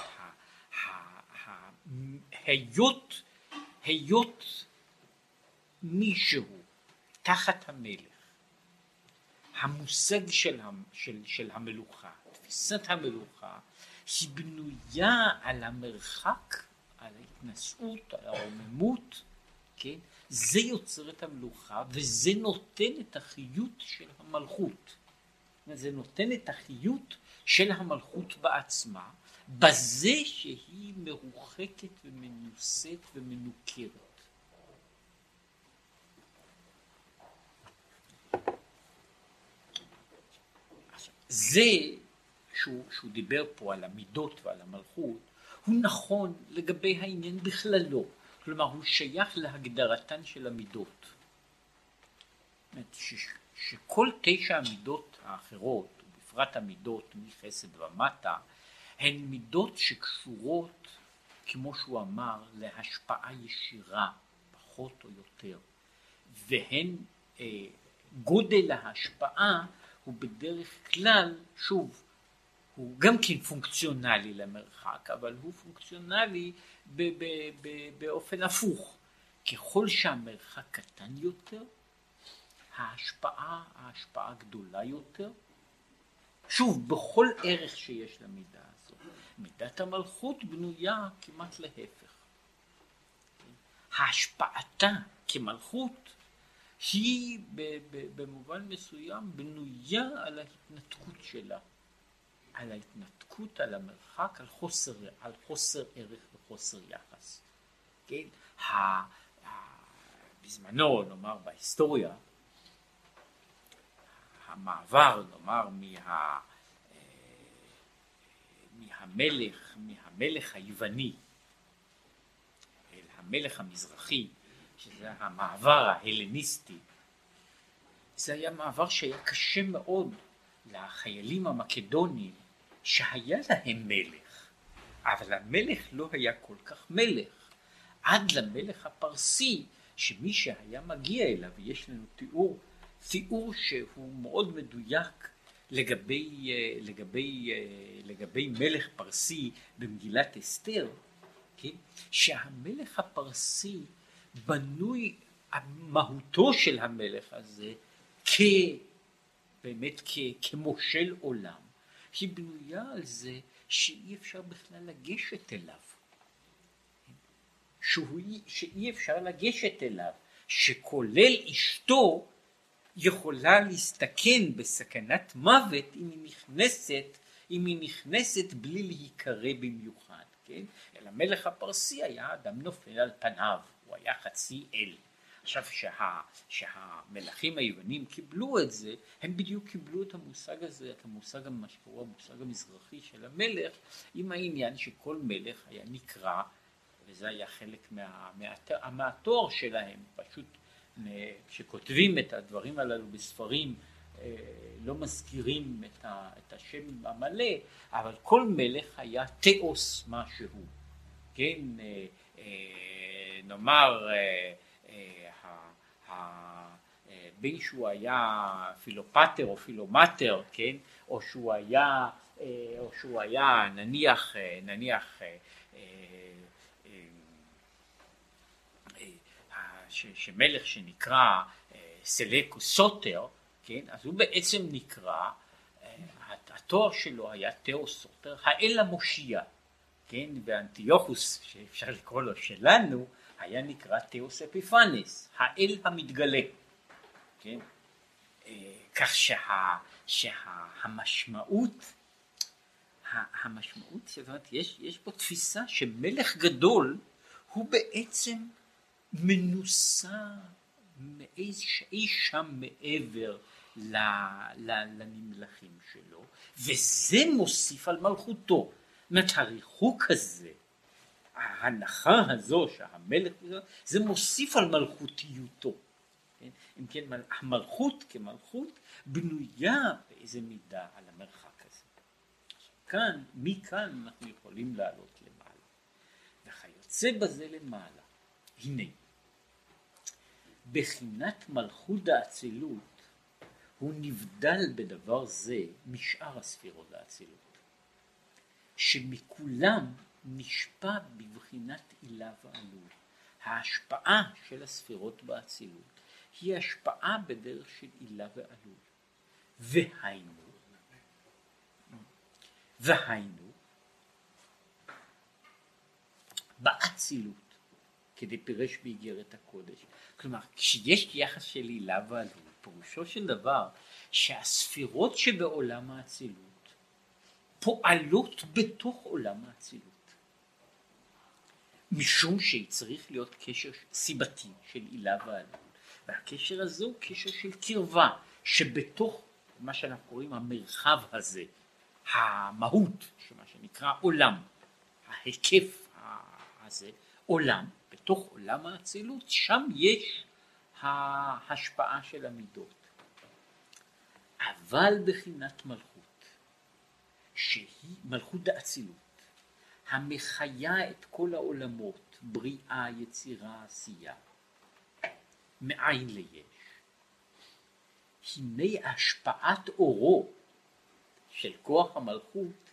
היות, 2.44 3.22
היות 3.84 4.64
מישהו 5.82 6.61
תחת 7.22 7.68
המלך. 7.68 8.12
המושג 9.60 10.30
של, 10.30 10.60
של, 10.92 11.22
של 11.24 11.50
המלוכה, 11.50 12.10
תפיסת 12.32 12.90
המלוכה, 12.90 13.58
היא 14.20 14.28
בנויה 14.28 15.28
על 15.42 15.64
המרחק, 15.64 16.56
על 16.98 17.12
ההתנשאות, 17.20 18.14
על 18.14 18.26
הרוממות, 18.26 19.22
כן? 19.76 19.98
זה 20.28 20.60
יוצר 20.60 21.10
את 21.10 21.22
המלוכה 21.22 21.84
וזה 21.90 22.30
נותן 22.36 23.00
את 23.00 23.16
החיות 23.16 23.78
של 23.78 24.08
המלכות. 24.18 24.96
זה 25.74 25.90
נותן 25.90 26.32
את 26.32 26.48
החיות 26.48 27.16
של 27.44 27.72
המלכות 27.72 28.36
בעצמה, 28.40 29.10
בזה 29.48 30.16
שהיא 30.24 30.94
מרוחקת 30.96 31.88
ומנוסית 32.04 33.00
ומנוכרת. 33.14 34.11
זה 41.32 41.70
שהוא, 42.54 42.84
שהוא 42.92 43.10
דיבר 43.10 43.44
פה 43.54 43.74
על 43.74 43.84
המידות 43.84 44.40
ועל 44.42 44.60
המלכות, 44.60 45.18
הוא 45.64 45.74
נכון 45.82 46.34
לגבי 46.50 46.98
העניין 47.00 47.38
בכללו. 47.38 48.04
כלומר, 48.44 48.64
הוא 48.64 48.84
שייך 48.84 49.38
להגדרתן 49.38 50.24
של 50.24 50.46
המידות. 50.46 51.06
ש, 52.92 53.14
שכל 53.56 54.10
תשע 54.20 54.56
המידות 54.56 55.18
האחרות, 55.24 56.02
ובפרט 56.02 56.56
המידות 56.56 57.14
מחסד 57.14 57.80
ומטה, 57.80 58.36
הן 58.98 59.16
מידות 59.16 59.78
שקשורות, 59.78 60.88
כמו 61.46 61.74
שהוא 61.74 62.00
אמר, 62.00 62.42
להשפעה 62.58 63.32
ישירה, 63.44 64.08
פחות 64.50 65.04
או 65.04 65.08
יותר, 65.16 65.58
והן 66.48 66.96
אה, 67.40 67.46
גודל 68.24 68.70
ההשפעה 68.70 69.66
הוא 70.04 70.14
בדרך 70.18 70.94
כלל, 70.94 71.34
שוב, 71.56 72.02
הוא 72.74 72.94
גם 72.98 73.18
כן 73.18 73.40
פונקציונלי 73.40 74.34
למרחק, 74.34 75.08
אבל 75.12 75.36
הוא 75.42 75.52
פונקציונלי 75.52 76.52
ב- 76.86 77.02
ב- 77.18 77.50
ב- 77.60 77.98
באופן 77.98 78.42
הפוך. 78.42 78.96
ככל 79.52 79.88
שהמרחק 79.88 80.64
קטן 80.70 81.16
יותר, 81.16 81.62
ההשפעה, 82.76 83.64
ההשפעה 83.74 84.34
גדולה 84.38 84.84
יותר. 84.84 85.30
שוב, 86.48 86.88
בכל 86.88 87.26
ערך 87.44 87.76
שיש 87.76 88.22
למידה 88.22 88.60
הזאת. 88.60 88.98
מידת 89.38 89.80
המלכות 89.80 90.44
בנויה 90.44 91.08
כמעט 91.20 91.58
להפך. 91.58 92.12
השפעתה 93.98 94.90
כמלכות 95.28 96.10
היא 96.92 97.40
במובן 98.14 98.68
מסוים 98.68 99.36
בנויה 99.36 100.08
על 100.24 100.38
ההתנתקות 100.38 101.14
שלה, 101.22 101.58
על 102.54 102.72
ההתנתקות, 102.72 103.60
על 103.60 103.74
המרחק, 103.74 104.40
על 104.40 104.46
חוסר, 104.46 104.94
על 105.20 105.32
חוסר 105.46 105.84
ערך 105.96 106.20
וחוסר 106.34 106.78
יחס. 106.88 107.42
כן? 108.06 108.22
ה, 108.58 108.72
ה, 108.72 109.06
בזמנו, 110.42 111.02
נאמר 111.02 111.38
בהיסטוריה, 111.44 112.14
המעבר, 114.46 115.24
נאמר, 115.30 115.68
מה, 115.68 116.40
מהמלך, 118.78 119.76
מהמלך 119.76 120.54
היווני 120.54 121.12
אל 122.92 123.04
המלך 123.16 123.60
המזרחי, 123.60 124.28
שזה 124.82 125.12
המעבר 125.18 125.88
ההלניסטי, 125.88 126.76
זה 128.16 128.34
היה 128.34 128.50
מעבר 128.50 128.88
שהיה 128.88 129.18
קשה 129.18 129.62
מאוד 129.62 130.14
לחיילים 130.72 131.46
המקדונים 131.46 132.34
שהיה 132.82 133.38
להם 133.50 133.88
מלך, 133.88 134.48
אבל 135.04 135.32
המלך 135.32 135.78
לא 135.92 136.08
היה 136.12 136.32
כל 136.32 136.56
כך 136.64 136.86
מלך. 136.90 137.50
עד 138.02 138.32
למלך 138.32 138.86
הפרסי, 138.86 139.64
שמי 139.96 140.32
שהיה 140.32 140.80
מגיע 140.80 141.26
אליו, 141.26 141.50
יש 141.58 141.88
לנו 141.88 142.04
תיאור, 142.16 142.58
תיאור 143.08 143.54
שהוא 143.54 144.14
מאוד 144.14 144.56
מדויק 144.56 145.28
לגבי, 145.70 146.50
אה, 146.50 146.78
לגבי, 146.80 147.52
אה, 147.52 148.00
לגבי 148.04 148.48
מלך 148.48 148.88
פרסי 148.96 149.50
במגילת 149.78 150.36
אסתר, 150.36 150.88
כן? 151.56 151.76
שהמלך 152.10 152.98
הפרסי 152.98 153.80
בנוי, 154.34 155.16
מהותו 155.78 156.52
של 156.52 156.78
המלך 156.78 157.32
הזה 157.32 157.72
כ... 158.24 158.40
באמת 159.64 160.00
כ, 160.04 160.18
כמושל 160.42 161.16
עולם, 161.20 161.60
היא 162.20 162.28
בנויה 162.34 162.82
על 162.92 163.04
זה 163.04 163.38
שאי 163.68 164.14
אפשר 164.14 164.42
בכלל 164.42 164.82
לגשת 164.86 165.52
אליו. 165.52 165.74
שהוא, 167.80 168.20
שאי 168.46 168.90
אפשר 168.90 169.22
לגשת 169.22 169.82
אליו, 169.82 170.12
שכולל 170.48 171.32
אשתו 171.50 172.26
יכולה 172.96 173.60
להסתכן 173.60 174.56
בסכנת 174.56 175.32
מוות 175.34 175.84
אם 175.96 176.10
היא 176.10 176.24
נכנסת, 176.24 177.18
אם 177.50 177.66
היא 177.66 177.78
נכנסת 177.80 178.54
בלי 178.54 178.82
להיקרא 178.82 179.52
במיוחד, 179.60 180.24
כן? 180.44 180.62
אלא 180.98 181.08
המלך 181.08 181.46
הפרסי 181.46 182.02
היה 182.02 182.34
אדם 182.34 182.62
נופל 182.62 182.98
על 182.98 183.10
פניו, 183.18 183.58
הוא 183.92 183.98
היה 184.04 184.14
חצי 184.22 184.66
אל. 184.74 184.94
עכשיו 185.42 185.64
שה, 185.64 186.20
שהמלכים 186.48 187.58
היוונים 187.58 188.04
קיבלו 188.04 188.58
את 188.58 188.70
זה, 188.70 188.94
הם 189.22 189.36
בדיוק 189.36 189.68
קיבלו 189.68 190.02
את 190.02 190.14
המושג 190.14 190.64
הזה, 190.64 190.90
את 190.90 191.04
המושג, 191.04 191.40
מה 191.50 191.68
שקורא 191.68 192.02
המושג 192.02 192.42
המזרחי 192.42 193.00
של 193.00 193.24
המלך, 193.24 193.72
עם 194.14 194.32
העניין 194.32 194.76
שכל 194.76 195.16
מלך 195.22 195.62
היה 195.68 195.82
נקרא, 195.90 196.42
וזה 197.06 197.28
היה 197.28 197.46
חלק 197.46 197.86
מה, 197.90 198.30
מה, 198.38 198.90
מהתואר 198.90 199.50
שלהם, 199.50 199.98
פשוט 200.16 200.46
כשכותבים 201.48 202.18
את 202.18 202.32
הדברים 202.32 202.78
הללו 202.78 203.06
בספרים 203.06 203.74
אה, 204.20 204.36
לא 204.84 204.94
מזכירים 204.94 205.82
את, 205.84 206.04
ה, 206.04 206.30
את 206.38 206.52
השם 206.52 207.06
המלא, 207.06 207.54
אבל 207.92 208.14
כל 208.22 208.48
מלך 208.48 208.98
היה 208.98 209.26
תיאוס 209.26 210.04
משהו, 210.08 210.48
כן, 211.34 211.60
אה, 211.80 212.06
אה, 212.38 212.91
נאמר 213.46 214.08
בין 217.40 217.60
שהוא 217.60 217.88
היה 217.88 218.70
פילופטר 218.84 219.46
או 219.46 219.56
פילומטר, 219.56 220.42
כן, 220.52 220.76
או 221.08 221.22
שהוא 221.22 221.52
היה, 221.52 222.08
או 222.78 222.90
שהוא 223.00 223.20
היה 223.20 223.68
נניח, 223.74 224.36
נניח 224.62 225.22
שמלך 229.90 230.66
שנקרא 230.66 231.42
סלקוס 232.04 232.74
סוטר, 232.74 233.26
כן, 233.64 233.80
אז 233.88 234.04
הוא 234.04 234.14
בעצם 234.14 234.58
נקרא, 234.72 235.30
התואר 236.50 236.92
שלו 236.92 237.30
היה 237.30 237.52
תאוס 237.52 238.02
סוטר, 238.02 238.36
האל 238.42 238.78
המושיע, 238.78 239.40
כן, 240.08 240.28
ואנטיוכוס, 240.44 241.40
שאפשר 241.42 241.90
לקרוא 241.90 242.22
לו 242.22 242.36
שלנו, 242.36 243.06
היה 243.42 243.62
נקרא 243.62 243.98
תאוס 243.98 244.42
אפיפנס, 244.42 245.28
האל 245.36 245.78
המתגלה, 245.84 246.40
כן? 247.40 247.58
אה, 248.46 248.72
כך 248.94 249.14
שה, 249.14 249.76
שהמשמעות, 250.06 251.92
המשמעות, 253.42 254.08
זאת 254.08 254.28
אומרת, 254.28 254.48
יש, 254.52 254.76
יש 254.80 254.98
פה 254.98 255.12
תפיסה 255.12 255.62
שמלך 255.68 256.36
גדול 256.36 256.98
הוא 257.52 257.70
בעצם 257.70 258.38
מנוסה 259.12 260.18
מאי 261.00 262.06
שם 262.08 262.50
מעבר 262.52 263.38
לנמלכים 264.56 265.78
שלו, 265.92 266.24
וזה 266.58 267.18
מוסיף 267.34 267.88
על 267.88 268.00
מלכותו. 268.00 268.72
זאת 269.02 269.10
אומרת, 269.10 269.30
הריחוק 269.34 270.10
הזה 270.10 270.50
ההנחה 271.34 272.22
הזו 272.30 272.68
שהמלך 272.76 273.32
זה 273.84 274.00
מוסיף 274.00 274.56
על 274.56 274.68
מלכותיותו. 274.68 275.74
כן? 276.38 276.48
אם 276.80 276.86
כן 276.86 277.04
המלכות 277.40 278.04
כמלכות 278.08 278.80
בנויה 279.06 279.80
באיזה 280.10 280.40
מידה 280.40 280.86
על 280.94 281.04
המרחק 281.08 281.62
הזה. 281.66 281.84
כאן, 282.86 283.24
מכאן 283.34 284.02
אנחנו 284.04 284.28
יכולים 284.28 284.76
לעלות 284.76 285.20
למעלה. 285.22 285.52
וכיוצא 286.46 287.12
בזה 287.18 287.48
למעלה, 287.48 288.02
הנה, 288.64 288.82
בחינת 290.72 291.44
מלכות 291.48 292.08
האצילות 292.08 293.02
הוא 293.78 293.92
נבדל 293.96 294.72
בדבר 294.74 295.26
זה 295.26 295.58
משאר 295.86 296.38
הספירות 296.38 296.92
האצילות, 296.92 297.58
שמכולם 298.76 299.92
נשפע 300.24 300.98
בבחינת 301.16 301.94
עילה 302.02 302.32
ועלול. 302.44 302.88
ההשפעה 303.44 304.32
של 304.48 304.62
הספירות 304.62 305.22
באצילות 305.22 306.00
היא 306.40 306.56
השפעה 306.56 307.18
בדרך 307.26 307.68
של 307.80 307.88
עילה 308.00 308.28
ועלול. 308.36 308.78
והיינו, 309.58 310.32
והיינו, 312.80 313.52
באצילות, 316.58 317.34
כדי 318.16 318.38
פירש 318.38 318.76
באיגרת 318.82 319.34
הקודש. 319.34 319.78
כלומר, 320.16 320.38
כשיש 320.56 321.14
יחס 321.14 321.42
של 321.42 321.60
עילה 321.64 322.06
ועלול, 322.08 322.32
פירושו 322.60 323.06
של 323.06 323.26
דבר 323.26 323.68
שהספירות 324.10 325.18
שבעולם 325.18 325.90
האצילות 325.90 326.68
פועלות 327.60 328.42
בתוך 328.52 329.02
עולם 329.02 329.44
האצילות. 329.44 329.91
משום 331.92 332.40
שצריך 332.40 333.10
להיות 333.10 333.36
קשר 333.44 333.70
סיבתי 333.92 334.48
של 334.72 334.80
עילה 334.90 335.16
ועלול, 335.26 335.42
והקשר 336.08 336.62
הזה 336.62 336.84
הוא 336.84 336.94
קשר 337.00 337.30
של 337.30 337.52
קרבה, 337.52 338.08
שבתוך 338.44 339.22
מה 339.60 339.74
שאנחנו 339.74 340.04
קוראים 340.08 340.32
המרחב 340.32 340.98
הזה, 341.12 341.44
המהות, 342.12 343.04
שמה 343.28 343.42
שנקרא 343.52 343.92
עולם, 344.00 344.42
ההיקף 345.06 345.88
הזה, 346.62 346.90
עולם, 347.26 347.64
בתוך 347.90 348.26
עולם 348.30 348.66
האצילות, 348.66 349.30
שם 349.30 349.62
יש 349.74 350.24
ההשפעה 350.80 352.02
של 352.02 352.26
המידות. 352.26 352.74
אבל 354.40 354.94
בחינת 355.04 355.66
מלכות, 355.66 356.24
שהיא 357.34 357.96
מלכות 358.04 358.48
האצילות, 358.48 359.01
המחיה 359.92 360.90
את 360.90 361.06
כל 361.10 361.34
העולמות, 361.34 362.18
בריאה, 362.22 362.86
יצירה, 362.98 363.64
עשייה, 363.64 364.14
מאין 365.60 366.08
ליש. 366.08 366.42
הנה 368.36 368.88
השפעת 368.88 369.68
אורו 369.68 370.28
של 371.30 371.52
כוח 371.62 371.96
המלכות 371.96 372.70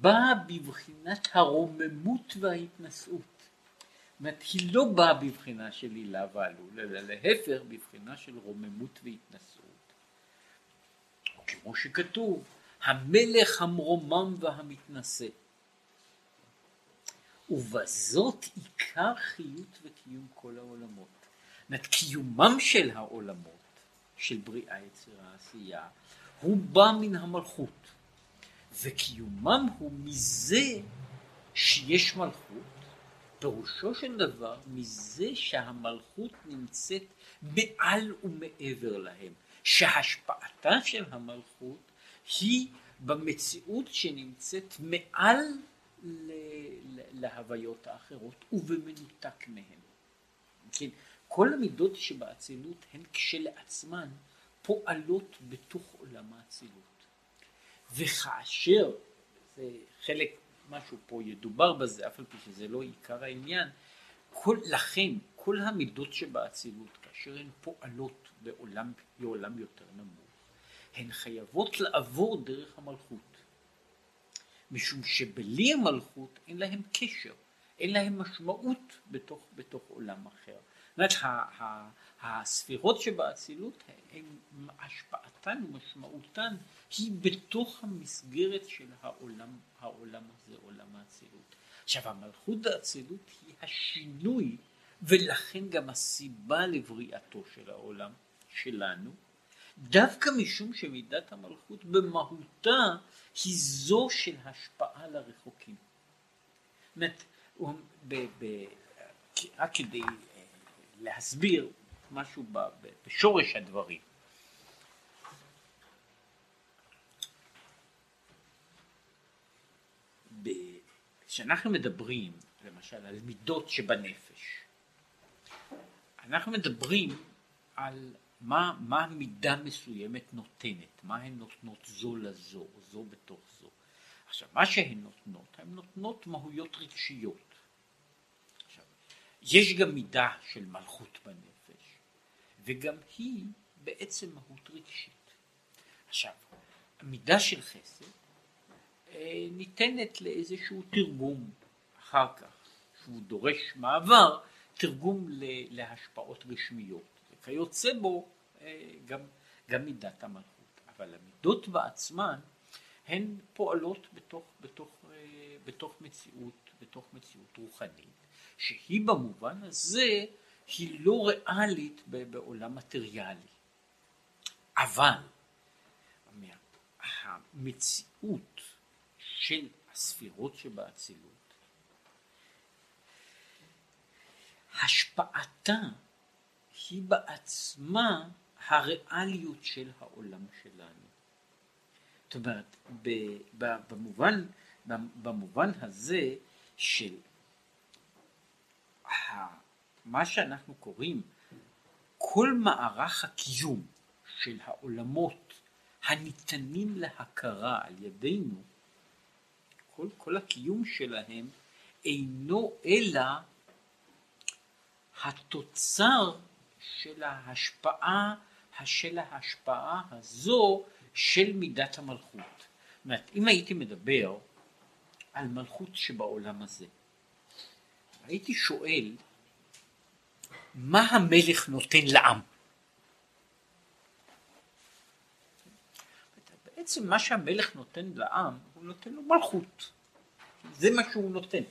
באה 0.00 0.34
בבחינת 0.46 1.28
הרוממות 1.32 2.34
וההתנשאות. 2.40 3.20
זאת 3.20 4.20
אומרת, 4.20 4.42
היא 4.52 4.74
לא 4.74 4.84
באה 4.84 5.14
בבחינה 5.14 5.72
של 5.72 5.90
הילה 5.90 6.26
ועלול, 6.32 6.80
אלא 6.80 7.00
להפך, 7.00 7.62
בבחינה 7.68 8.16
של 8.16 8.38
רוממות 8.38 9.00
והתנשאות. 9.02 9.92
כמו 11.46 11.74
שכתוב, 11.76 12.44
המלך 12.82 13.62
המרומם 13.62 14.34
והמתנשא. 14.38 15.43
ובזאת 17.50 18.46
עיקר 18.56 19.14
חיות 19.14 19.78
וקיום 19.82 20.26
כל 20.34 20.58
העולמות. 20.58 21.08
זאת 21.68 21.86
קיומם 21.86 22.56
של 22.60 22.90
העולמות, 22.90 23.80
של 24.16 24.36
בריאה, 24.36 24.84
יצירה, 24.84 25.34
עשייה, 25.34 25.88
הוא 26.40 26.56
בא 26.56 26.92
מן 27.00 27.16
המלכות. 27.16 27.68
וקיומם 28.82 29.66
הוא 29.78 29.92
מזה 30.04 30.80
שיש 31.54 32.16
מלכות, 32.16 32.62
פירושו 33.38 33.94
של 33.94 34.16
דבר 34.16 34.56
מזה 34.66 35.28
שהמלכות 35.34 36.32
נמצאת 36.46 37.02
מעל 37.42 38.14
ומעבר 38.24 38.98
להם, 38.98 39.32
שהשפעתה 39.64 40.80
של 40.84 41.04
המלכות 41.10 41.90
היא 42.40 42.68
במציאות 43.00 43.86
שנמצאת 43.88 44.74
מעל 44.78 45.38
להוויות 47.12 47.86
האחרות 47.86 48.44
ובמנותק 48.52 49.48
מהן. 49.48 49.78
כן, 50.72 50.88
כל 51.28 51.52
המידות 51.52 51.96
שבאצילות 51.96 52.86
הן 52.92 53.02
כשלעצמן 53.12 54.08
פועלות 54.62 55.36
בתוך 55.48 55.94
עולם 55.98 56.32
האצילות. 56.32 57.06
וכאשר, 57.92 58.90
זה 59.56 59.70
חלק, 60.04 60.30
משהו 60.70 60.96
פה 61.06 61.22
ידובר 61.22 61.72
בזה, 61.72 62.06
אף 62.06 62.18
על 62.18 62.24
פי 62.24 62.36
שזה 62.44 62.68
לא 62.68 62.82
עיקר 62.82 63.24
העניין, 63.24 63.68
כל, 64.32 64.58
לכן 64.64 65.10
כל 65.36 65.58
המידות 65.60 66.12
שבאצילות, 66.12 66.98
כאשר 67.02 67.36
הן 67.38 67.48
פועלות 67.60 68.28
בעולם, 68.42 68.92
בעולם 69.18 69.58
יותר 69.58 69.84
נמוך, 69.96 70.24
הן 70.94 71.12
חייבות 71.12 71.80
לעבור 71.80 72.44
דרך 72.44 72.78
המלכות. 72.78 73.33
משום 74.74 75.04
שבלי 75.04 75.72
המלכות 75.72 76.38
אין 76.48 76.58
להם 76.58 76.82
קשר, 76.92 77.32
אין 77.78 77.92
להם 77.92 78.18
משמעות 78.18 78.98
בתוך, 79.10 79.46
בתוך 79.54 79.82
עולם 79.88 80.26
אחר. 80.26 80.56
זאת 80.96 80.98
אומרת, 80.98 81.12
הספירות 82.22 83.00
שבאצילות, 83.00 83.84
השפעתן 84.78 85.62
ומשמעותן 85.68 86.56
היא 86.98 87.12
בתוך 87.20 87.84
המסגרת 87.84 88.68
של 88.68 88.86
העולם, 89.02 89.48
העולם 89.80 90.22
הזה, 90.22 90.56
עולם 90.62 90.96
האצילות. 90.96 91.54
עכשיו 91.84 92.08
המלכות 92.08 92.62
באצילות 92.62 93.30
היא 93.42 93.54
השינוי 93.62 94.56
ולכן 95.02 95.68
גם 95.68 95.90
הסיבה 95.90 96.66
לבריאתו 96.66 97.44
של 97.54 97.70
העולם 97.70 98.12
שלנו, 98.48 99.10
דווקא 99.78 100.30
משום 100.36 100.74
שמידת 100.74 101.32
המלכות 101.32 101.84
במהותה 101.84 102.96
היא 103.44 103.54
זו 103.56 104.08
של 104.10 104.36
השפעה 104.44 105.08
לרחוקים. 105.08 105.76
זאת 106.96 107.24
רק 109.58 109.70
כדי 109.74 110.02
אה, 110.02 110.08
להסביר 111.00 111.70
משהו 112.10 112.44
בשורש 113.06 113.56
הדברים. 113.56 114.00
כשאנחנו 121.34 121.70
מדברים 121.70 122.32
למשל 122.64 123.06
על 123.06 123.18
מידות 123.24 123.68
שבנפש, 123.68 124.60
אנחנו 126.24 126.52
מדברים 126.52 127.18
על 127.76 128.14
מה, 128.44 128.76
מה 128.80 129.06
מידה 129.06 129.56
מסוימת 129.56 130.34
נותנת, 130.34 131.02
מה 131.02 131.16
הן 131.16 131.38
נותנות 131.38 131.78
זו 131.86 132.16
לזו, 132.16 132.66
זו 132.90 133.04
בתוך 133.04 133.40
זו. 133.60 133.68
עכשיו, 134.26 134.48
מה 134.52 134.66
שהן 134.66 135.00
נותנות, 135.02 135.56
הן 135.58 135.68
נותנות 135.68 136.26
מהויות 136.26 136.76
רגשיות. 136.76 137.54
עכשיו, 138.66 138.84
יש 139.42 139.74
גם 139.74 139.94
מידה 139.94 140.28
של 140.52 140.66
מלכות 140.66 141.18
בנפש, 141.26 141.84
וגם 142.64 142.94
היא 143.18 143.44
בעצם 143.84 144.34
מהות 144.34 144.70
רגשית. 144.70 145.30
עכשיו, 146.08 146.32
המידה 147.00 147.40
של 147.40 147.62
חסד 147.62 148.04
אה, 149.08 149.46
ניתנת 149.50 150.20
לאיזשהו 150.20 150.82
תרגום 150.90 151.50
אחר 151.98 152.26
כך, 152.36 152.66
שהוא 153.04 153.22
דורש 153.22 153.56
מעבר, 153.76 154.40
תרגום 154.74 155.26
להשפעות 155.70 156.46
גשמיות. 156.46 157.02
וכיוצא 157.32 157.92
בו 158.00 158.28
גם, 159.06 159.20
גם 159.68 159.84
מידת 159.84 160.24
המלכות. 160.24 160.80
אבל 160.96 161.14
המידות 161.14 161.68
בעצמן 161.68 162.40
הן 163.06 163.36
פועלות 163.54 164.06
בתוך, 164.14 164.44
בתוך, 164.60 165.04
אה, 165.10 165.56
בתוך 165.64 166.00
מציאות, 166.00 166.70
בתוך 166.80 167.08
מציאות 167.12 167.56
רוחנית, 167.58 168.26
שהיא 168.58 169.06
במובן 169.06 169.62
הזה 169.62 170.24
היא 170.66 171.00
לא 171.00 171.28
ריאלית 171.28 172.02
בעולם 172.06 172.74
מטריאלי. 172.74 173.54
אבל 174.76 175.18
המציאות 177.22 178.60
של 179.18 179.68
הספירות 179.92 180.56
שבאצילות, 180.56 181.54
השפעתה 184.82 185.80
היא 186.88 187.02
בעצמה 187.02 188.28
הריאליות 188.68 189.64
של 189.64 189.90
העולם 190.00 190.46
שלנו. 190.62 191.04
זאת 192.24 192.34
אומרת, 192.34 192.76
במובן, 193.88 194.44
במובן 195.22 195.70
הזה 195.80 196.34
של 196.76 197.14
מה 200.04 200.26
שאנחנו 200.26 200.74
קוראים 200.74 201.22
כל 202.18 202.52
מערך 202.52 203.24
הקיום 203.24 203.86
של 204.38 204.58
העולמות 204.64 205.54
הניתנים 206.04 206.98
להכרה 206.98 207.80
על 207.84 207.94
ידינו, 208.02 208.62
כל, 209.96 210.08
כל 210.16 210.36
הקיום 210.36 210.84
שלהם 210.84 211.48
אינו 212.04 212.72
אלא 212.84 213.20
התוצר 215.24 216.38
של 216.80 217.22
ההשפעה, 217.22 218.34
של 218.84 219.18
ההשפעה 219.18 220.02
הזו 220.10 220.84
של 221.14 221.52
מידת 221.52 221.98
המלכות. 221.98 222.34
זאת 222.34 223.04
אומרת, 223.04 223.30
אם 223.34 223.48
הייתי 223.48 223.74
מדבר 223.74 224.38
על 225.32 225.48
מלכות 225.48 225.96
שבעולם 225.96 226.62
הזה, 226.62 226.86
הייתי 228.24 228.54
שואל, 228.54 229.16
מה 230.74 231.00
המלך 231.00 231.68
נותן 231.68 232.06
לעם? 232.06 232.40
בעצם 236.76 237.08
מה 237.08 237.18
שהמלך 237.18 237.76
נותן 237.76 238.10
לעם, 238.14 238.58
הוא 238.74 238.84
נותן 238.84 239.12
לו 239.12 239.22
מלכות. 239.22 239.90
זה 240.72 240.90
מה 240.90 241.02
שהוא 241.12 241.30
נותן. 241.30 241.62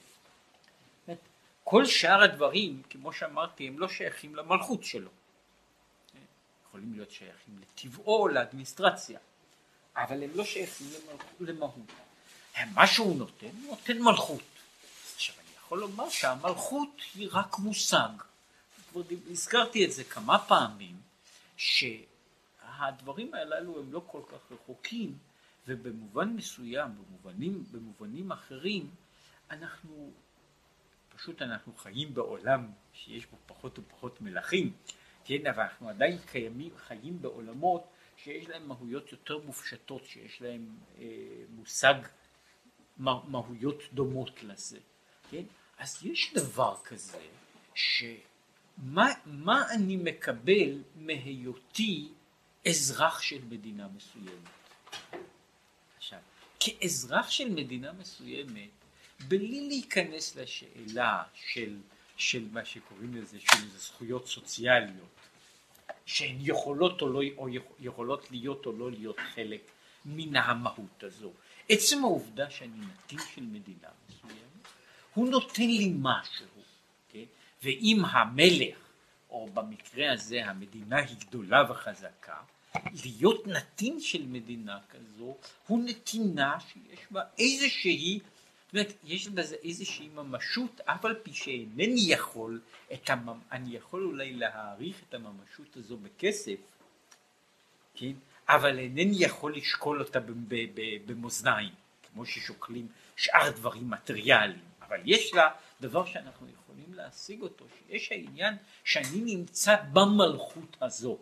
כל 1.64 1.86
שאר 1.86 2.24
הדברים, 2.24 2.82
כמו 2.90 3.14
שאמרתי, 3.14 3.68
הם 3.68 3.80
לא 3.80 3.90
שייכים 3.90 4.36
למלכות 4.36 4.84
שלו. 4.84 5.10
יכולים 6.74 6.94
להיות 6.94 7.12
שייכים 7.12 7.60
לטבעו, 7.62 8.28
לאדמיניסטרציה, 8.28 9.20
אבל 9.96 10.24
הם 10.24 10.30
לא 10.36 10.46
שייכים 10.46 10.88
למהות. 11.40 11.92
מה 12.74 12.88
שהוא 12.88 13.18
נותן, 13.18 13.50
הוא 13.64 13.70
נותן 13.70 14.02
מלכות. 14.02 14.42
עכשיו 15.16 15.36
אני 15.36 15.56
יכול 15.58 15.80
לומר 15.80 16.10
שהמלכות 16.10 17.02
היא 17.16 17.30
רק 17.32 17.60
מושג. 17.60 18.10
כבר 18.92 19.02
הזכרתי 19.32 19.86
את 19.86 19.92
זה 19.92 20.04
כמה 20.04 20.40
פעמים, 20.40 21.02
שהדברים 21.58 23.34
הללו 23.34 23.80
הם 23.80 23.94
לא 23.94 24.02
כל 24.08 24.22
כך 24.32 24.52
רחוקים, 24.52 25.18
ובמובן 25.68 26.30
מסוים, 26.30 26.92
במובנים, 26.96 27.64
במובנים 27.72 28.32
אחרים, 28.32 28.90
אנחנו 29.52 30.12
פשוט 31.16 31.42
אנחנו 31.42 31.74
חיים 31.76 32.14
בעולם 32.14 32.72
שיש 32.94 33.26
בו 33.26 33.38
פחות 33.46 33.80
ופחות 33.80 34.22
מלכים, 34.22 34.74
כן, 35.26 35.48
אבל 35.48 35.64
אנחנו 35.64 35.90
עדיין 35.90 36.18
קיימים, 36.32 36.72
חיים 36.78 37.22
בעולמות 37.22 37.84
שיש 38.18 38.50
להם 38.50 38.68
מהויות 38.68 39.12
יותר 39.12 39.38
מופשטות, 39.38 40.06
שיש 40.06 40.42
להם 40.42 40.76
אה, 41.00 41.06
מושג 41.50 41.94
מהויות 42.98 43.84
דומות 43.94 44.44
לזה, 44.44 44.80
כן? 45.32 45.44
אז 45.78 46.06
יש 46.06 46.34
דבר 46.34 46.76
כזה, 46.84 47.22
שמה 47.76 49.14
אני 49.74 49.98
מקבל 49.98 50.82
מהיותי 50.96 52.10
אזרח 52.68 53.22
של 53.22 53.40
מדינה 53.50 53.88
מסוימת? 53.96 54.50
עכשיו, 55.98 56.20
כאזרח 56.60 57.30
של 57.30 57.50
מדינה 57.50 57.94
מסוימת, 57.94 58.70
בלי 59.28 59.68
להיכנס 59.68 60.36
לשאלה 60.36 61.24
של, 61.34 61.78
של 62.18 62.48
מה 62.52 62.66
שקוראים 62.66 63.16
לזה, 63.16 63.40
של 63.40 63.70
זכויות 63.78 64.28
סוציאליות, 64.28 65.10
שהן 66.06 66.38
יכולות 66.40 67.02
או, 67.02 67.08
לא, 67.08 67.22
או 67.38 67.48
יכולות 67.80 68.32
להיות 68.32 68.66
או 68.66 68.72
לא 68.72 68.92
להיות 68.92 69.18
חלק 69.36 69.62
מן 70.06 70.36
המהות 70.36 71.04
הזו. 71.04 71.32
עצם 71.70 72.04
העובדה 72.04 72.50
שאני 72.50 72.78
נתין 72.78 73.20
של 73.36 73.42
מדינה 73.42 73.88
מסוימת, 74.10 74.68
הוא 75.14 75.30
נותן 75.30 75.68
לי 75.68 75.94
משהו, 76.00 76.46
כן? 77.12 77.24
ואם 77.64 78.02
המלך, 78.10 78.78
או 79.30 79.50
במקרה 79.54 80.14
הזה 80.14 80.46
המדינה 80.46 80.98
היא 80.98 81.18
גדולה 81.18 81.72
וחזקה, 81.72 82.38
להיות 83.04 83.48
נתין 83.48 84.00
של 84.00 84.26
מדינה 84.26 84.80
כזו 84.90 85.38
הוא 85.68 85.84
נתינה 85.86 86.60
שיש 86.60 87.00
בה 87.12 87.22
איזושהי 87.40 88.20
אומרת, 88.74 88.94
יש 89.04 89.28
בזה 89.28 89.56
איזושהי 89.64 90.10
ממשות, 90.10 90.82
אף 90.86 91.06
על 91.06 91.16
פי 91.24 91.34
שאינני 91.34 92.02
יכול, 92.08 92.62
הממ... 93.08 93.40
אני 93.52 93.76
יכול 93.76 94.06
אולי 94.06 94.34
להעריך 94.34 95.02
את 95.10 95.14
הממשות 95.14 95.78
הזו 95.78 95.98
בכסף, 95.98 96.60
כן? 97.96 98.12
אבל 98.50 98.80
אינני 98.80 99.16
יכול 99.20 99.56
לשקול 99.56 100.02
אותה 100.02 100.20
במאזניים, 101.06 101.74
כמו 102.12 102.26
ששוקלים 102.26 102.88
שאר 103.16 103.50
דברים 103.52 103.90
מטריאליים, 103.90 104.66
אבל 104.82 105.00
יש 105.06 105.34
לה 105.34 105.50
דבר 105.82 106.06
שאנחנו 106.06 106.48
יכולים 106.50 106.94
להשיג 106.94 107.42
אותו, 107.42 107.66
שיש 107.78 108.12
העניין 108.12 108.56
שאני 108.84 109.36
נמצא 109.36 109.76
במלכות 109.94 110.78
הזו. 110.82 111.18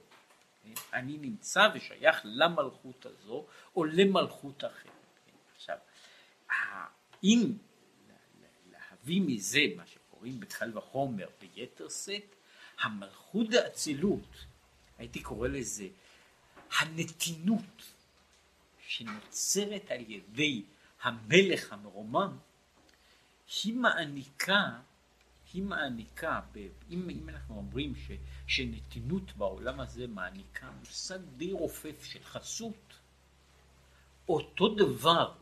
אני 0.94 1.18
נמצא 1.18 1.70
ושייך 1.74 2.22
למלכות 2.24 3.06
הזו 3.06 3.46
או 3.76 3.84
למלכות 3.84 4.64
אחרת. 4.64 5.01
עכשיו, 7.22 7.30
אם 7.30 7.58
להביא 8.72 9.22
מזה 9.22 9.60
מה 9.78 9.86
שקוראים 9.88 10.40
בקל 10.40 10.78
וחומר 10.78 11.28
ביתר 11.42 11.90
שאת, 11.90 12.36
המלכות 12.80 13.54
האצילות, 13.54 14.46
הייתי 14.98 15.22
קורא 15.22 15.48
לזה 15.48 15.88
הנתינות 16.80 17.94
שנוצרת 18.80 19.92
על 19.92 20.12
ידי 20.12 20.64
המלך 21.02 21.74
המרומם, 21.74 22.38
היא 23.64 23.74
מעניקה, 23.74 24.80
היא 25.54 25.64
מעניקה, 25.64 26.42
אם, 26.90 27.10
אם 27.10 27.30
אנחנו 27.30 27.56
אומרים 27.56 27.96
ש, 27.96 28.12
שנתינות 28.48 29.32
בעולם 29.38 29.80
הזה 29.80 30.08
מעניקה 30.08 30.72
מושג 30.80 31.20
די 31.38 31.52
רופף 31.52 32.04
של 32.04 32.24
חסות, 32.24 32.94
אותו 34.30 34.76
דבר 34.76 35.34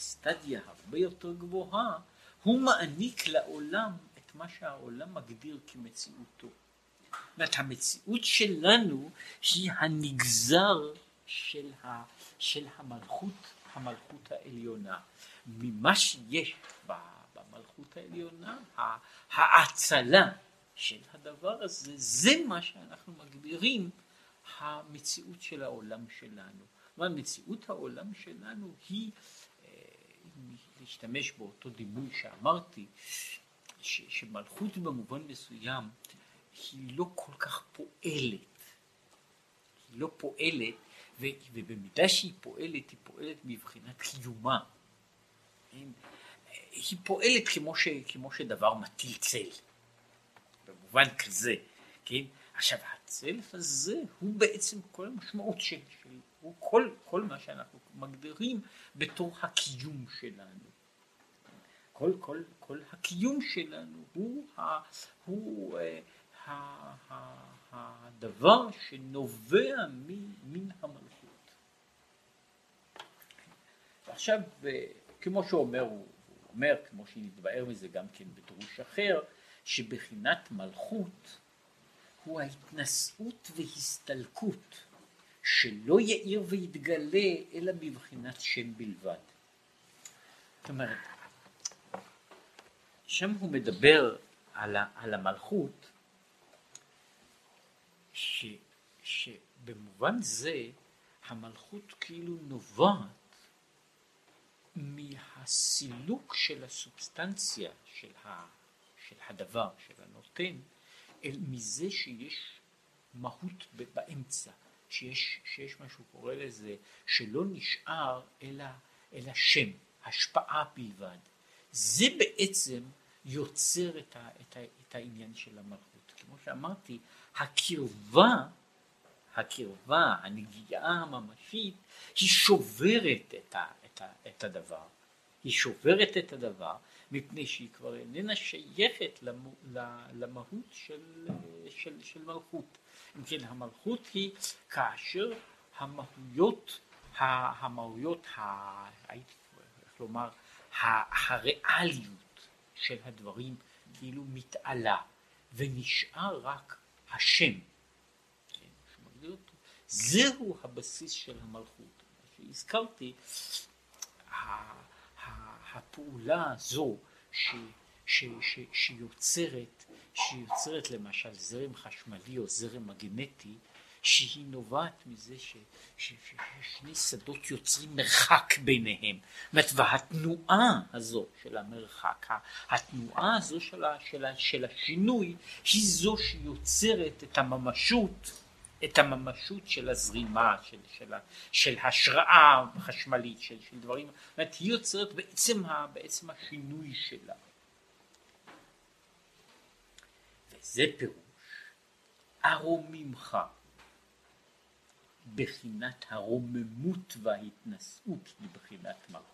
בסטדיה 0.00 0.60
הרבה 0.66 0.98
יותר 0.98 1.32
גבוהה, 1.32 1.98
הוא 2.42 2.60
מעניק 2.60 3.28
לעולם 3.28 3.92
את 4.18 4.34
מה 4.34 4.48
שהעולם 4.48 5.14
מגדיר 5.14 5.58
כמציאותו. 5.66 6.46
זאת 6.46 7.18
אומרת, 7.36 7.54
המציאות 7.58 8.24
שלנו 8.24 9.10
היא 9.54 9.72
הנגזר 9.72 10.92
של, 11.26 11.72
ה, 11.84 12.02
של 12.38 12.66
המלכות, 12.76 13.34
המלכות 13.72 14.32
העליונה. 14.32 15.00
ממה 15.46 15.96
שיש 15.96 16.54
במלכות 16.86 17.96
העליונה, 17.96 18.58
ההאצלה 19.30 20.32
של 20.74 21.00
הדבר 21.12 21.62
הזה, 21.62 21.92
זה 21.96 22.32
מה 22.48 22.62
שאנחנו 22.62 23.12
מגדירים 23.12 23.90
המציאות 24.58 25.42
של 25.42 25.62
העולם 25.62 26.04
שלנו. 26.18 26.64
כלומר, 26.94 27.14
מציאות 27.14 27.70
העולם 27.70 28.14
שלנו 28.14 28.74
היא, 28.88 29.10
להשתמש 30.80 31.32
באותו 31.32 31.70
דימוי 31.70 32.08
שאמרתי, 32.20 32.86
ש, 33.80 34.02
שמלכות 34.08 34.78
במובן 34.78 35.22
מסוים 35.22 35.84
היא 36.72 36.98
לא 36.98 37.10
כל 37.14 37.32
כך 37.38 37.64
פועלת. 37.72 38.40
היא 39.92 40.00
לא 40.00 40.10
פועלת, 40.16 40.74
ו, 41.20 41.26
ובמידה 41.52 42.08
שהיא 42.08 42.32
פועלת, 42.40 42.90
היא 42.90 42.98
פועלת 43.04 43.36
מבחינת 43.44 44.02
קיומה. 44.02 44.58
היא 46.72 46.98
פועלת 47.04 47.48
כמו, 47.54 47.76
ש, 47.76 47.88
כמו 48.08 48.32
שדבר 48.32 48.74
מטיל 48.74 49.14
צל, 49.14 49.50
במובן 50.66 51.14
כזה, 51.18 51.54
כן? 52.04 52.22
עכשיו 52.54 52.78
הצל 52.94 53.40
הזה 53.52 53.96
הוא 54.20 54.34
בעצם 54.34 54.78
כל 54.92 55.06
המשמעות 55.06 55.60
של, 55.60 55.80
של 56.02 56.08
הוא 56.40 56.54
כל, 56.58 56.90
כל 57.04 57.22
מה 57.22 57.38
שאנחנו 57.38 57.78
מגדירים 57.94 58.60
בתור 58.96 59.36
הקיום 59.42 60.06
שלנו. 60.20 60.70
כל, 61.92 62.12
כל, 62.20 62.42
כל 62.60 62.78
הקיום 62.92 63.40
שלנו 63.40 63.98
הוא, 64.14 64.46
ה, 64.56 64.78
הוא 65.24 65.78
ה, 66.46 66.52
ה, 67.10 67.50
הדבר 67.72 68.70
שנובע 68.88 69.76
מן 70.44 70.68
המלכות. 70.82 71.50
עכשיו, 74.06 74.40
כמו 75.20 75.44
שהוא 75.44 75.60
אומר, 75.60 75.80
הוא 75.80 76.06
אומר, 76.54 76.74
כמו 76.90 77.06
שנתבאר 77.06 77.64
מזה 77.64 77.88
גם 77.88 78.06
כן 78.12 78.24
בדרוש 78.34 78.80
אחר, 78.80 79.20
שבחינת 79.64 80.50
מלכות 80.50 81.38
הוא 82.24 82.40
ההתנשאות 82.40 83.50
והסתלקות 83.56 84.89
שלא 85.52 86.00
יאיר 86.00 86.42
ויתגלה 86.46 87.28
אלא 87.54 87.72
בבחינת 87.72 88.40
שם 88.40 88.74
בלבד. 88.74 89.18
זאת 90.60 90.68
אומרת, 90.68 90.98
שם 93.06 93.30
הוא 93.30 93.50
מדבר 93.52 94.16
על, 94.54 94.76
ה, 94.76 94.86
על 94.94 95.14
המלכות, 95.14 95.90
ש, 98.12 98.46
שבמובן 99.02 100.22
זה 100.22 100.70
המלכות 101.26 101.94
כאילו 102.00 102.36
נובעת 102.42 103.36
מהסילוק 104.76 106.34
של 106.34 106.64
הסובסטנציה 106.64 107.70
של, 107.84 108.12
ה, 108.24 108.46
של 109.08 109.16
הדבר, 109.28 109.70
של 109.86 110.02
הנותן, 110.02 110.56
אל 111.24 111.36
מזה 111.48 111.90
שיש 111.90 112.60
מהות 113.14 113.66
באמצע, 113.72 114.50
שיש, 114.90 115.40
שיש 115.54 115.80
מה 115.80 115.88
שהוא 115.88 116.06
קורא 116.12 116.34
לזה, 116.34 116.76
שלא 117.06 117.44
נשאר 117.50 118.22
אלא, 118.42 118.64
אלא 119.12 119.32
שם, 119.34 119.70
השפעה 120.04 120.64
בלבד. 120.76 121.18
זה 121.72 122.04
בעצם 122.18 122.82
יוצר 123.24 123.98
את, 123.98 124.16
ה, 124.16 124.28
את, 124.40 124.56
ה, 124.56 124.60
את 124.64 124.94
העניין 124.94 125.34
של 125.34 125.58
המלכות. 125.58 126.12
כמו 126.20 126.36
שאמרתי, 126.44 126.98
הקרבה, 127.36 128.36
הקרבה, 129.34 130.14
הנגיעה 130.22 130.92
הממשית, 130.92 131.74
היא 132.20 132.28
שוברת 132.28 133.34
את, 133.38 133.54
ה, 133.54 133.66
את, 133.84 134.00
ה, 134.00 134.12
את 134.26 134.44
הדבר. 134.44 134.86
היא 135.44 135.52
שוברת 135.52 136.16
את 136.16 136.32
הדבר 136.32 136.76
מפני 137.12 137.46
שהיא 137.46 137.68
כבר 137.72 137.96
איננה 137.96 138.36
שייכת 138.36 139.18
למהות 140.14 140.70
של, 140.72 141.28
של, 141.68 142.02
של 142.02 142.24
מלכות. 142.24 142.78
אם 143.16 143.24
כן, 143.24 143.44
המלכות 143.44 144.06
היא 144.14 144.30
כאשר 144.70 145.32
המהויות, 145.78 146.80
המהויות, 147.18 148.26
הייתי 149.08 149.34
לומר, 150.00 150.28
הריאליות 150.80 152.48
של 152.74 152.96
הדברים 153.04 153.56
כאילו 153.98 154.24
מתעלה 154.24 155.02
ונשאר 155.52 156.40
רק 156.42 156.76
השם. 157.12 157.52
כן, 158.48 158.66
זהו 159.86 160.58
הבסיס 160.62 161.10
של 161.10 161.38
המלכות. 161.42 162.02
שהזכרתי, 162.36 163.12
הפעולה 165.72 166.52
הזו 166.52 166.98
ש, 167.32 167.54
ש, 168.06 168.24
ש, 168.40 168.58
שיוצרת, 168.72 169.84
שיוצרת 170.14 170.90
למשל 170.90 171.34
זרם 171.34 171.74
חשמלי 171.74 172.38
או 172.38 172.46
זרם 172.46 172.86
מגנטי, 172.86 173.54
שהיא 174.02 174.44
נובעת 174.46 175.02
מזה 175.06 175.38
ש, 175.38 175.56
ש, 175.96 176.12
ששני 176.62 176.94
שדות 176.94 177.50
יוצרים 177.50 177.96
מרחק 177.96 178.58
ביניהם. 178.64 179.18
זאת 179.52 179.72
והתנועה 179.74 180.80
הזו 180.92 181.26
של 181.42 181.56
המרחק, 181.56 182.26
התנועה 182.70 183.36
הזו 183.36 183.60
של, 183.60 183.84
ה, 183.84 183.96
של, 184.10 184.24
ה, 184.24 184.36
של 184.36 184.64
השינוי, 184.64 185.36
היא 185.72 185.86
זו 185.86 186.16
שיוצרת 186.18 187.24
את 187.24 187.38
הממשות 187.38 188.32
את 188.84 188.98
הממשות 188.98 189.68
של 189.68 189.88
הזרימה, 189.88 190.56
של, 190.62 190.76
של, 190.98 191.12
של 191.52 191.78
השראה 191.82 192.64
חשמלית, 192.78 193.40
של, 193.40 193.56
של 193.70 193.80
דברים, 193.80 194.06
זאת 194.06 194.38
אומרת, 194.38 194.54
היא 194.54 194.70
יוצרת 194.70 195.12
בעצם, 195.12 195.62
בעצם 195.92 196.30
השינוי 196.30 196.94
שלה. 196.94 197.34
וזה 200.60 200.82
פירוש 200.98 201.16
ארוממך, 202.44 203.36
בחינת 205.34 206.04
הרוממות 206.08 207.16
וההתנשאות 207.22 208.32
מבחינת 208.40 208.96
מלכות. 209.10 209.26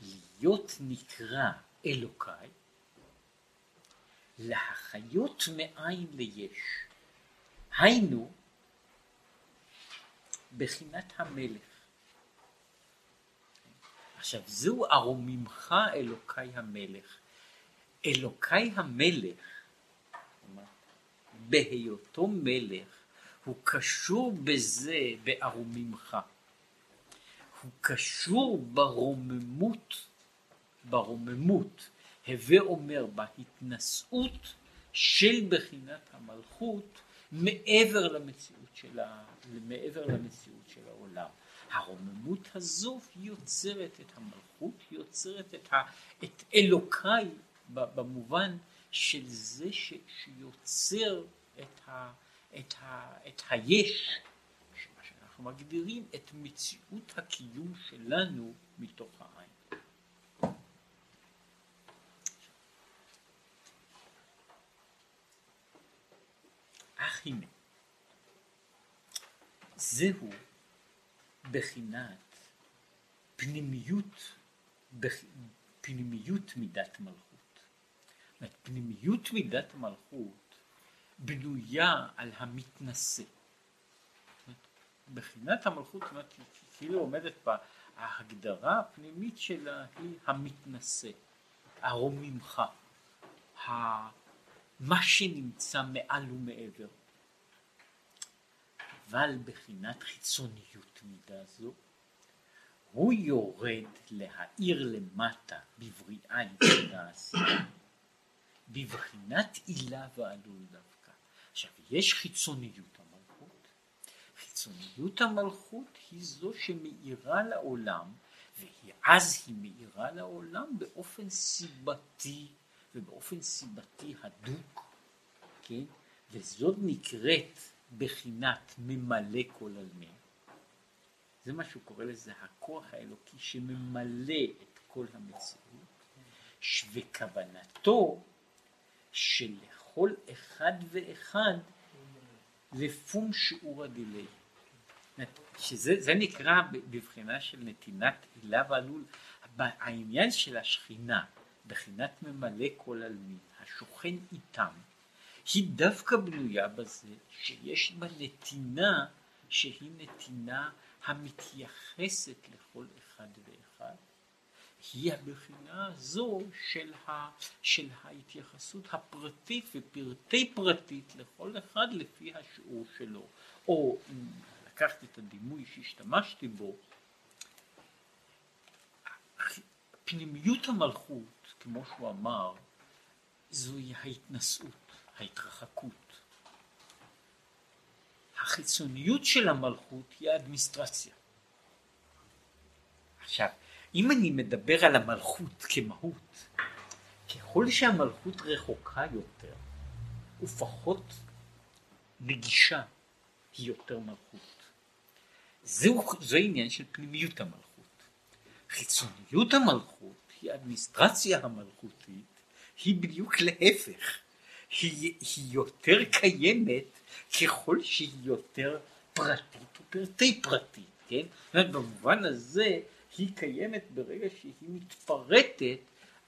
להיות 0.00 0.72
נקרא 0.80 1.52
אלוקיי, 1.86 2.48
להחיות 4.38 5.44
מאין 5.56 6.06
ליש. 6.12 6.58
היינו 7.78 8.32
בחינת 10.56 11.12
המלך. 11.16 11.62
עכשיו 14.16 14.42
זהו 14.46 14.86
ארוממך 14.86 15.74
אלוקי 15.94 16.40
המלך. 16.54 17.18
אלוקי 18.06 18.70
המלך, 18.74 19.54
בהיותו 21.48 22.26
מלך, 22.26 22.88
הוא 23.44 23.56
קשור 23.64 24.32
בזה 24.44 24.98
בארוממך. 25.24 26.16
הוא 27.62 27.70
קשור 27.80 28.58
ברוממות, 28.72 30.06
ברוממות, 30.84 31.88
הווה 32.26 32.60
אומר 32.60 33.06
בהתנשאות 33.06 34.54
של 34.92 35.46
בחינת 35.48 36.00
המלכות 36.12 37.00
מעבר 37.32 38.12
למציאות 38.12 38.68
של, 38.74 39.00
ה, 39.00 39.24
מעבר 39.68 40.06
למציאות 40.06 40.68
של 40.74 40.80
העולם. 40.88 41.28
הרוממות 41.70 42.48
הזו 42.54 43.00
יוצרת 43.16 44.00
את 44.00 44.12
המלכות, 44.16 44.92
יוצרת 44.92 45.54
את, 45.54 45.72
ה, 45.72 45.76
את 46.24 46.42
אלוקיי 46.54 47.28
במובן 47.68 48.56
של 48.90 49.28
זה 49.28 49.72
ש, 49.72 49.92
שיוצר 50.08 51.24
את, 51.60 51.88
ה, 51.88 52.12
את, 52.58 52.74
ה, 52.80 53.16
את 53.28 53.42
היש, 53.50 54.18
מה 54.96 55.04
שאנחנו 55.04 55.44
מגדירים 55.44 56.06
את 56.14 56.30
מציאות 56.34 57.18
הקיום 57.18 57.72
שלנו 57.88 58.54
מתוך 58.78 59.10
העין. 59.20 59.80
אך 66.96 67.26
הנה, 67.26 67.46
זהו 69.76 70.30
בחינת 71.50 72.36
פנימיות, 73.36 74.32
פנימיות 75.80 76.56
מידת 76.56 77.00
מלכות. 77.00 77.33
פנימיות 78.62 79.32
מידת 79.32 79.74
מלכות 79.74 80.54
בנויה 81.18 82.06
על 82.16 82.32
המתנשא. 82.36 83.22
בחינת 85.14 85.66
המלכות, 85.66 86.02
אומרת, 86.10 86.34
כאילו 86.78 86.98
עומדת 87.00 87.34
בה, 87.44 87.56
ההגדרה 87.96 88.80
הפנימית 88.80 89.38
שלה 89.38 89.86
היא 89.98 90.14
המתנשא, 90.26 91.10
הרוממך, 91.82 92.62
מה 94.80 95.02
שנמצא 95.02 95.82
מעל 95.82 96.30
ומעבר. 96.30 96.88
אבל 99.10 99.38
בחינת 99.44 100.02
חיצוניות 100.02 101.00
מידה 101.02 101.44
זו, 101.44 101.72
הוא 102.92 103.12
יורד 103.12 103.84
להאיר 104.10 104.88
למטה 104.92 105.58
בבריאה 105.78 106.42
יצרה 106.42 107.08
עשייה. 107.08 107.64
בבחינת 108.68 109.58
עילה 109.66 110.08
ועלול 110.16 110.62
דווקא. 110.70 111.12
עכשיו, 111.52 111.70
יש 111.90 112.14
חיצוניות 112.14 112.98
המלכות. 112.98 113.68
חיצוניות 114.36 115.20
המלכות 115.20 115.98
היא 116.10 116.24
זו 116.24 116.52
שמאירה 116.54 117.42
לעולם, 117.42 118.12
ואז 118.60 119.44
היא 119.46 119.54
מאירה 119.60 120.10
לעולם 120.10 120.78
באופן 120.78 121.30
סיבתי, 121.30 122.48
ובאופן 122.94 123.42
סיבתי 123.42 124.14
הדוק, 124.22 124.92
כן? 125.62 125.84
וזאת 126.30 126.76
נקראת 126.82 127.58
בחינת 127.98 128.74
ממלא 128.78 129.42
כל 129.58 129.70
עלמין. 129.76 130.14
זה 131.44 131.52
מה 131.52 131.64
שהוא 131.64 131.82
קורא 131.84 132.04
לזה 132.04 132.32
הכוח 132.42 132.84
האלוקי 132.92 133.38
שממלא 133.38 134.44
את 134.62 134.78
כל 134.86 135.06
המציאות, 135.14 135.84
וכוונתו 136.92 138.24
שלכל 139.14 140.10
אחד 140.32 140.72
ואחד 140.90 141.54
לפום 142.72 143.32
שיעור 143.32 143.84
הדיליי. 143.84 144.26
שזה 145.58 146.14
נקרא 146.14 146.62
בבחינה 146.90 147.40
של 147.40 147.58
נתינת 147.60 148.14
הילה 148.42 148.62
ועלול, 148.68 149.04
העניין 149.58 150.30
של 150.30 150.56
השכינה, 150.56 151.24
בחינת 151.66 152.10
ממלא 152.22 152.66
כל 152.76 153.02
עלמין, 153.02 153.38
השוכן 153.60 154.14
איתם, 154.32 154.72
היא 155.54 155.68
דווקא 155.68 156.16
בנויה 156.16 156.68
בזה 156.68 157.14
שיש 157.30 157.92
בה 157.92 158.06
נתינה 158.18 159.06
שהיא 159.48 159.90
נתינה 159.98 160.70
המתייחסת 161.04 162.48
לכל 162.54 162.86
אחד 162.98 163.28
ואחד, 163.44 163.63
היא 164.92 165.12
הבחינה 165.12 165.86
הזו 165.86 166.40
של, 166.72 166.92
ה, 167.06 167.28
של 167.62 167.88
ההתייחסות 168.02 168.94
הפרטית 168.94 169.64
ופרטי 169.74 170.52
פרטית 170.54 171.16
לכל 171.16 171.58
אחד 171.58 171.86
לפי 171.92 172.34
השיעור 172.34 172.84
שלו. 172.98 173.26
או 173.68 173.98
אם 174.10 174.26
לקחתי 174.66 175.06
את 175.12 175.18
הדימוי 175.18 175.64
שהשתמשתי 175.74 176.48
בו, 176.48 176.76
פנימיות 180.04 180.68
המלכות, 180.68 181.54
כמו 181.60 181.84
שהוא 181.84 182.10
אמר, 182.10 182.54
זוהי 183.50 183.94
ההתנשאות, 183.94 184.70
ההתרחקות. 185.18 185.92
החיצוניות 188.38 189.24
של 189.24 189.48
המלכות 189.48 190.04
היא 190.20 190.30
האדמיניסטרציה. 190.30 191.14
עכשיו, 193.20 193.48
אם 193.94 194.10
אני 194.10 194.30
מדבר 194.30 194.84
על 194.84 194.96
המלכות 194.96 195.62
כמהות, 195.68 196.46
ככל 197.34 197.70
שהמלכות 197.70 198.40
רחוקה 198.44 199.02
יותר 199.12 199.54
ופחות 200.42 201.02
נגישה, 202.20 202.82
היא 203.58 203.66
יותר 203.66 203.98
מלכות. 203.98 204.62
זהו, 205.64 206.04
זה 206.20 206.36
עניין 206.36 206.70
של 206.70 206.84
פנימיות 206.92 207.40
המלכות. 207.40 207.64
חיצוניות 208.70 209.54
המלכות 209.54 210.32
היא 210.40 210.52
האדמיניסטרציה 210.52 211.38
המלכותית, 211.42 212.24
היא 212.84 212.96
בדיוק 213.02 213.40
להפך. 213.40 214.18
היא, 214.80 215.14
היא 215.20 215.44
יותר 215.52 216.04
קיימת 216.04 216.84
ככל 217.40 217.82
שהיא 217.82 218.10
יותר 218.22 218.78
פרטית 219.12 219.78
ופרטי 219.80 220.42
פרטית, 220.42 220.84
כן? 221.08 221.22
זאת 221.46 221.54
אומרת, 221.54 221.70
במובן 221.70 222.24
הזה 222.24 222.80
היא 223.18 223.36
קיימת 223.36 223.84
ברגע 223.94 224.26
שהיא 224.40 224.52
מתפרטת 224.68 225.78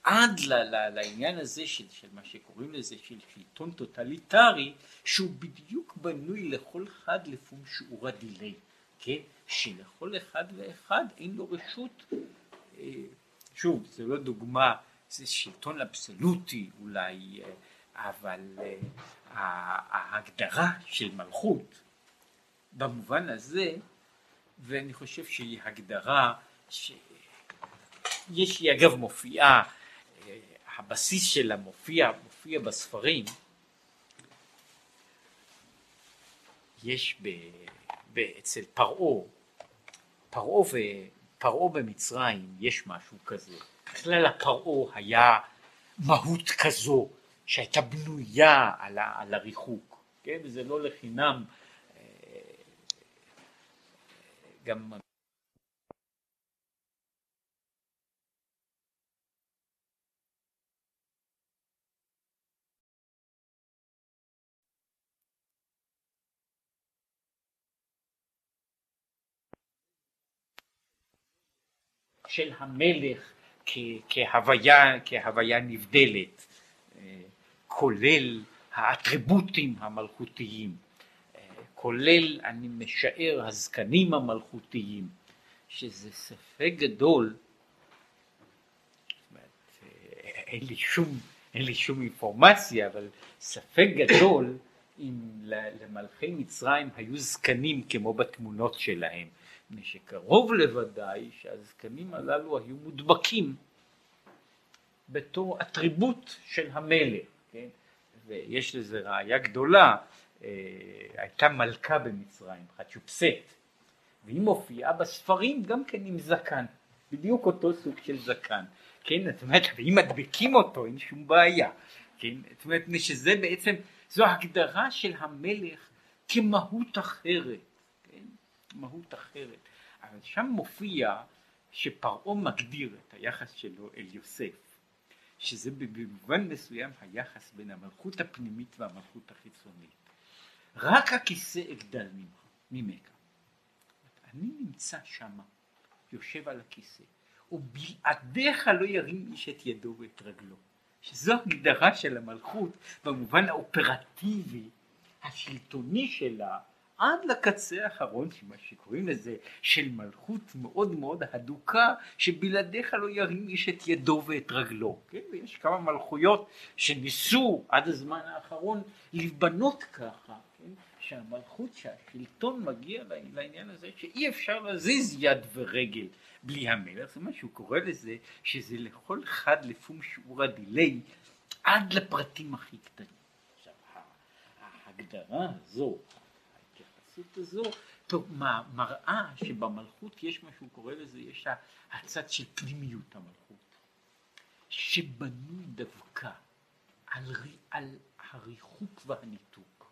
עד 0.03 0.39
ל, 0.39 0.53
ל, 0.53 0.89
לעניין 0.89 1.37
הזה 1.37 1.67
של, 1.67 1.89
של 1.89 2.07
מה 2.13 2.21
שקוראים 2.23 2.73
לזה 2.73 2.95
של 3.03 3.19
שלטון 3.33 3.71
טוטליטרי 3.71 4.73
שהוא 5.05 5.29
בדיוק 5.39 5.97
בנוי 5.97 6.49
לכל 6.49 6.85
אחד 6.87 7.27
לפום 7.27 7.63
שיעורא 7.65 8.07
דיליה, 8.07 8.53
כן? 8.99 9.17
שלכל 9.47 10.17
אחד 10.17 10.45
ואחד 10.55 11.05
אין 11.17 11.35
לו 11.35 11.47
רשות, 11.51 12.03
אה, 12.79 12.85
שוב 13.55 13.85
זה 13.91 14.03
לא 14.03 14.17
דוגמה, 14.17 14.75
זה 15.09 15.25
שלטון 15.25 15.81
אבסולוטי 15.81 16.69
אולי, 16.81 17.41
אה, 17.43 18.09
אבל 18.09 18.39
אה, 18.59 18.75
ההגדרה 19.89 20.71
של 20.85 21.15
מלכות 21.15 21.81
במובן 22.71 23.29
הזה, 23.29 23.75
ואני 24.59 24.93
חושב 24.93 25.25
שהיא 25.25 25.59
הגדרה 25.63 26.33
שיש 26.69 28.61
לי 28.61 28.71
אגב 28.71 28.95
מופיעה, 28.95 29.63
אה, 30.27 30.39
הבסיס 30.77 31.23
שלה 31.23 31.57
מופיע, 31.57 32.11
מופיע 32.23 32.59
בספרים, 32.59 33.25
יש 36.83 37.17
ב, 37.21 37.29
ב, 38.13 38.19
אצל 38.39 38.61
פרעה, 38.73 39.23
פרעה 40.29 40.65
פרעה 41.37 41.69
במצרים 41.69 42.55
יש 42.59 42.87
משהו 42.87 43.17
כזה, 43.25 43.57
בכלל 43.93 44.25
הפרעה 44.25 44.95
היה 44.95 45.39
מהות 45.97 46.49
כזו 46.49 47.09
שהייתה 47.45 47.81
בנויה 47.81 48.71
על, 48.79 48.97
ה, 48.97 49.21
על 49.21 49.33
הריחוק, 49.33 50.03
כן, 50.23 50.37
וזה 50.43 50.63
לא 50.63 50.83
לחינם, 50.83 51.43
אה, 51.97 52.01
גם 54.63 54.93
של 72.27 72.51
המלך 72.57 73.31
כהוויה, 74.09 74.99
כהוויה 75.05 75.59
נבדלת, 75.59 76.45
אה, 76.97 77.21
כולל 77.67 78.41
האטריבוטים 78.73 79.75
המלכותיים, 79.79 80.75
אה, 81.35 81.41
כולל, 81.75 82.39
אני 82.43 82.67
משער, 82.67 83.45
הזקנים 83.47 84.13
המלכותיים, 84.13 85.07
שזה 85.69 86.11
ספק 86.11 86.73
גדול, 86.75 87.35
אה, 89.35 89.41
אין 90.47 90.63
לי 90.63 90.75
שום, 90.75 91.19
אין 91.53 91.65
לי 91.65 91.75
שום 91.75 92.01
אינפורמציה, 92.01 92.87
אבל 92.87 93.07
ספק 93.39 93.87
גדול 93.95 94.57
אם 94.99 95.13
למלכי 95.81 96.27
מצרים 96.27 96.89
היו 96.95 97.17
זקנים 97.17 97.83
כמו 97.89 98.13
בתמונות 98.13 98.79
שלהם. 98.79 99.27
מפני 99.69 99.83
שקרוב 99.83 100.53
לוודאי 100.53 101.29
שהזקנים 101.41 102.13
הללו 102.13 102.57
היו 102.57 102.75
מודבקים 102.83 103.55
בתור 105.09 105.61
אטריבוט 105.61 106.31
של 106.45 106.69
המלך, 106.71 107.27
כן? 107.51 107.67
ויש 108.27 108.75
לזה 108.75 108.99
ראיה 108.99 109.37
גדולה, 109.37 109.95
אה, 110.43 110.49
הייתה 111.17 111.49
מלכה 111.49 111.99
במצרים, 111.99 112.65
חתשופסט, 112.77 113.53
והיא 114.25 114.41
מופיעה 114.41 114.93
בספרים 114.93 115.63
גם 115.63 115.85
כן 115.85 116.05
עם 116.05 116.19
זקן, 116.19 116.65
בדיוק 117.11 117.45
אותו 117.45 117.73
סוג 117.73 117.95
של 118.03 118.17
זקן, 118.17 118.63
כן, 119.03 119.31
זאת 119.31 119.41
אומרת, 119.41 119.63
ואם 119.75 119.95
מדביקים 119.95 120.55
אותו 120.55 120.85
אין 120.85 120.99
שום 120.99 121.27
בעיה, 121.27 121.69
כן, 122.19 122.35
זאת 122.55 122.65
אומרת 122.65 122.83
שזה 122.99 123.35
בעצם, 123.41 123.75
זו 124.09 124.25
הגדרה 124.25 124.91
של 124.91 125.13
המלך 125.17 125.79
כמהות 126.27 126.97
אחרת, 126.97 127.59
מהות 128.77 129.13
אחרת, 129.13 129.59
אבל 130.03 130.19
שם 130.23 130.45
מופיע 130.45 131.23
שפרעה 131.71 132.35
מגדיר 132.35 132.97
את 133.07 133.13
היחס 133.13 133.51
שלו 133.51 133.89
אל 133.97 134.05
יוסף, 134.13 134.79
שזה 135.39 135.71
במובן 135.71 136.47
מסוים 136.47 136.91
היחס 137.01 137.51
בין 137.55 137.71
המלכות 137.71 138.21
הפנימית 138.21 138.75
והמלכות 138.79 139.31
החיצונית. 139.31 139.89
רק 140.75 141.13
הכיסא 141.13 141.61
אגדל 141.71 142.07
ממך. 142.71 143.09
אני 144.33 144.51
נמצא 144.59 144.97
שמה, 145.03 145.43
יושב 146.13 146.49
על 146.49 146.59
הכיסא, 146.59 147.03
ובלעדיך 147.51 148.67
לא 148.79 148.85
ירים 148.85 149.29
איש 149.31 149.49
את 149.49 149.65
ידו 149.65 149.95
ואת 149.99 150.21
רגלו. 150.21 150.55
שזו 151.01 151.33
הגדרה 151.33 151.95
של 151.95 152.17
המלכות 152.17 152.71
במובן 153.03 153.49
האופרטיבי, 153.49 154.69
השלטוני 155.23 156.07
שלה, 156.07 156.59
עד 156.97 157.25
לקצה 157.25 157.83
האחרון, 157.83 158.31
שמה 158.31 158.55
שקוראים 158.57 159.07
לזה, 159.07 159.35
של 159.61 159.89
מלכות 159.89 160.41
מאוד 160.55 160.95
מאוד 160.95 161.23
הדוקה, 161.33 161.93
שבלעדיך 162.17 162.93
לא 162.93 163.09
ירים 163.09 163.49
איש 163.49 163.69
את 163.69 163.87
ידו 163.87 164.23
ואת 164.27 164.51
רגלו. 164.51 164.99
כן? 165.09 165.19
ויש 165.31 165.57
כמה 165.57 165.77
מלכויות 165.77 166.49
שניסו 166.77 167.63
עד 167.69 167.87
הזמן 167.87 168.21
האחרון 168.25 168.81
לבנות 169.13 169.83
ככה, 169.83 170.35
כן? 170.57 170.71
שהמלכות, 170.99 171.69
שהשלטון 171.73 172.63
מגיע 172.63 173.03
לעניין 173.33 173.69
הזה 173.69 173.89
שאי 173.97 174.29
אפשר 174.29 174.59
להזיז 174.59 175.15
יד 175.19 175.37
ורגל 175.53 176.07
בלי 176.43 176.69
המלך, 176.69 177.13
זה 177.13 177.19
מה 177.19 177.33
שהוא 177.33 177.51
קורא 177.51 177.79
לזה, 177.79 178.15
שזה 178.43 178.75
לכל 178.77 179.21
חד 179.25 179.65
לפום 179.65 180.01
שיעור 180.01 180.43
הדיליי 180.43 180.99
עד 181.63 181.93
לפרטים 181.93 182.53
הכי 182.53 182.77
קטנים. 182.77 183.07
עכשיו, 183.57 183.73
ההגדרה 184.61 185.47
הזו, 185.49 185.97
ההתייחסות 187.17 187.37
הזו, 187.37 187.63
טוב, 188.07 188.33
מראה 188.73 189.31
שבמלכות 189.35 190.23
יש 190.23 190.43
מה 190.43 190.49
שהוא 190.57 190.69
קורא 190.71 190.93
לזה, 190.93 191.19
יש 191.19 191.47
הצד 191.91 192.29
של 192.29 192.43
פנימיות 192.55 193.15
המלכות, 193.15 193.57
שבנוי 194.69 195.65
דווקא 195.65 196.29
על, 197.07 197.35
על 197.71 197.95
הריחוק 198.31 199.01
והניתוק, 199.05 199.91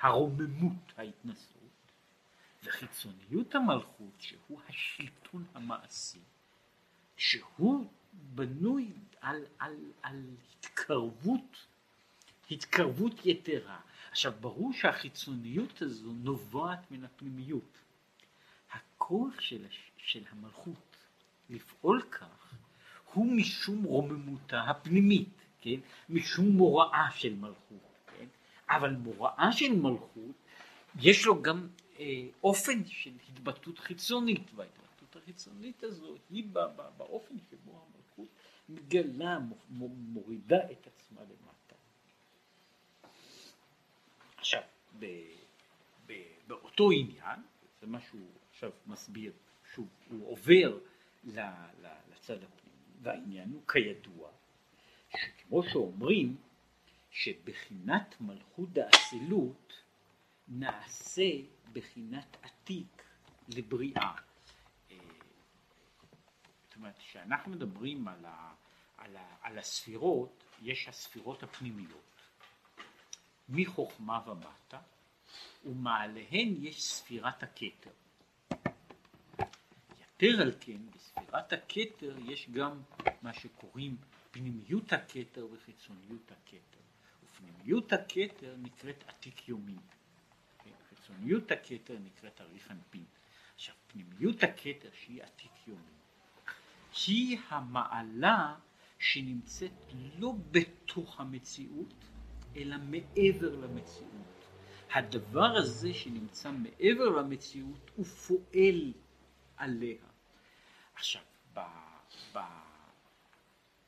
הרוממות, 0.00 0.92
ההתנסות, 0.96 1.62
וחיצוניות 2.64 3.54
המלכות, 3.54 4.14
שהוא 4.18 4.60
השלטון 4.68 5.44
המעשי, 5.54 6.22
שהוא 7.16 7.90
בנוי 8.12 8.92
על, 9.20 9.44
על, 9.58 9.76
על 10.02 10.24
התקרבות, 10.58 11.66
התקרבות 12.50 13.26
יתרה. 13.26 13.80
עכשיו 14.12 14.32
ברור 14.40 14.72
שהחיצוניות 14.72 15.82
הזו 15.82 16.12
נובעת 16.12 16.90
מן 16.90 17.04
הפנימיות. 17.04 17.78
הכוח 18.72 19.40
של, 19.40 19.66
של 19.96 20.22
המלכות 20.30 20.96
לפעול 21.50 22.02
כך 22.02 22.54
הוא 23.12 23.26
משום 23.26 23.84
רוממותה 23.84 24.60
הפנימית, 24.60 25.28
כן? 25.60 25.80
משום 26.08 26.48
מוראה 26.48 27.10
של 27.14 27.34
מלכות, 27.34 28.10
כן? 28.18 28.26
אבל 28.68 28.96
מוראה 28.96 29.52
של 29.52 29.72
מלכות 29.76 30.36
יש 31.00 31.26
לו 31.26 31.42
גם 31.42 31.68
אה, 32.00 32.26
אופן 32.44 32.84
של 32.86 33.12
התבטאות 33.28 33.78
חיצונית, 33.78 34.50
וההתבטאות 34.54 35.16
החיצונית 35.16 35.82
הזו 35.82 36.16
היא 36.30 36.44
באופן 36.96 37.34
שבו 37.50 37.70
המלכות 37.70 38.28
מגלה, 38.68 39.38
מורידה 39.88 40.70
את 40.72 40.86
עצמה 40.86 41.20
למטה. 41.20 41.51
עכשיו, 44.42 44.62
ב, 44.98 45.06
ב, 46.06 46.12
באותו 46.46 46.90
עניין, 46.90 47.40
זה 47.80 47.86
מה 47.86 48.00
שהוא 48.00 48.30
עכשיו 48.50 48.70
מסביר, 48.86 49.32
שהוא 49.72 49.86
עובר 50.30 50.78
ל, 51.24 51.40
ל, 51.82 51.86
לצד 52.12 52.42
הפנימי, 52.42 52.76
והעניין 53.02 53.50
הוא 53.50 53.62
כידוע, 53.68 54.30
שכמו 55.10 55.62
שאומרים, 55.62 56.36
שבחינת 57.10 58.14
מלכות 58.20 58.68
האצילות 58.76 59.82
נעשה 60.48 61.30
בחינת 61.72 62.36
עתיק 62.42 63.02
לבריאה. 63.48 64.14
אה, 64.90 64.96
זאת 66.64 66.76
אומרת, 66.76 66.98
כשאנחנו 66.98 67.52
מדברים 67.52 68.08
על, 68.08 68.24
ה, 68.24 68.54
על, 68.98 69.16
ה, 69.16 69.36
על 69.42 69.58
הספירות, 69.58 70.44
יש 70.62 70.88
הספירות 70.88 71.42
הפנימיות, 71.42 72.11
מחוכמה 73.48 74.20
ומטה, 74.26 74.80
ומעליהן 75.64 76.54
יש 76.58 76.82
ספירת 76.82 77.42
הכתר. 77.42 77.90
יתר 80.00 80.42
על 80.42 80.52
כן, 80.60 80.78
בספירת 80.94 81.52
הכתר 81.52 82.16
יש 82.24 82.50
גם 82.50 82.82
מה 83.22 83.32
שקוראים 83.34 83.96
פנימיות 84.30 84.92
הכתר 84.92 85.46
וחיצוניות 85.52 86.32
הכתר. 86.32 86.80
ופנימיות 87.24 87.92
הכתר 87.92 88.56
נקראת 88.58 89.04
עתיק 89.06 89.48
יומין. 89.48 89.80
חיצוניות 90.88 91.50
הכתר 91.50 91.98
נקראת 91.98 92.40
אריך 92.40 92.70
אנפין. 92.70 93.04
עכשיו 93.54 93.74
פנימיות 93.86 94.42
הכתר 94.42 94.88
שהיא 94.92 95.22
עתיק 95.22 95.52
יומי 95.66 96.02
היא 97.06 97.38
המעלה 97.48 98.54
שנמצאת 98.98 99.72
לא 100.18 100.32
בתוך 100.50 101.20
המציאות 101.20 101.94
אלא 102.56 102.76
מעבר 102.78 103.56
למציאות. 103.56 104.12
הדבר 104.94 105.56
הזה 105.56 105.94
שנמצא 105.94 106.50
מעבר 106.50 107.08
למציאות 107.08 107.90
הוא 107.96 108.06
פועל 108.06 108.92
עליה. 109.56 110.04
עכשיו, 110.94 111.22
ב, 111.54 111.60
ב, 112.34 112.38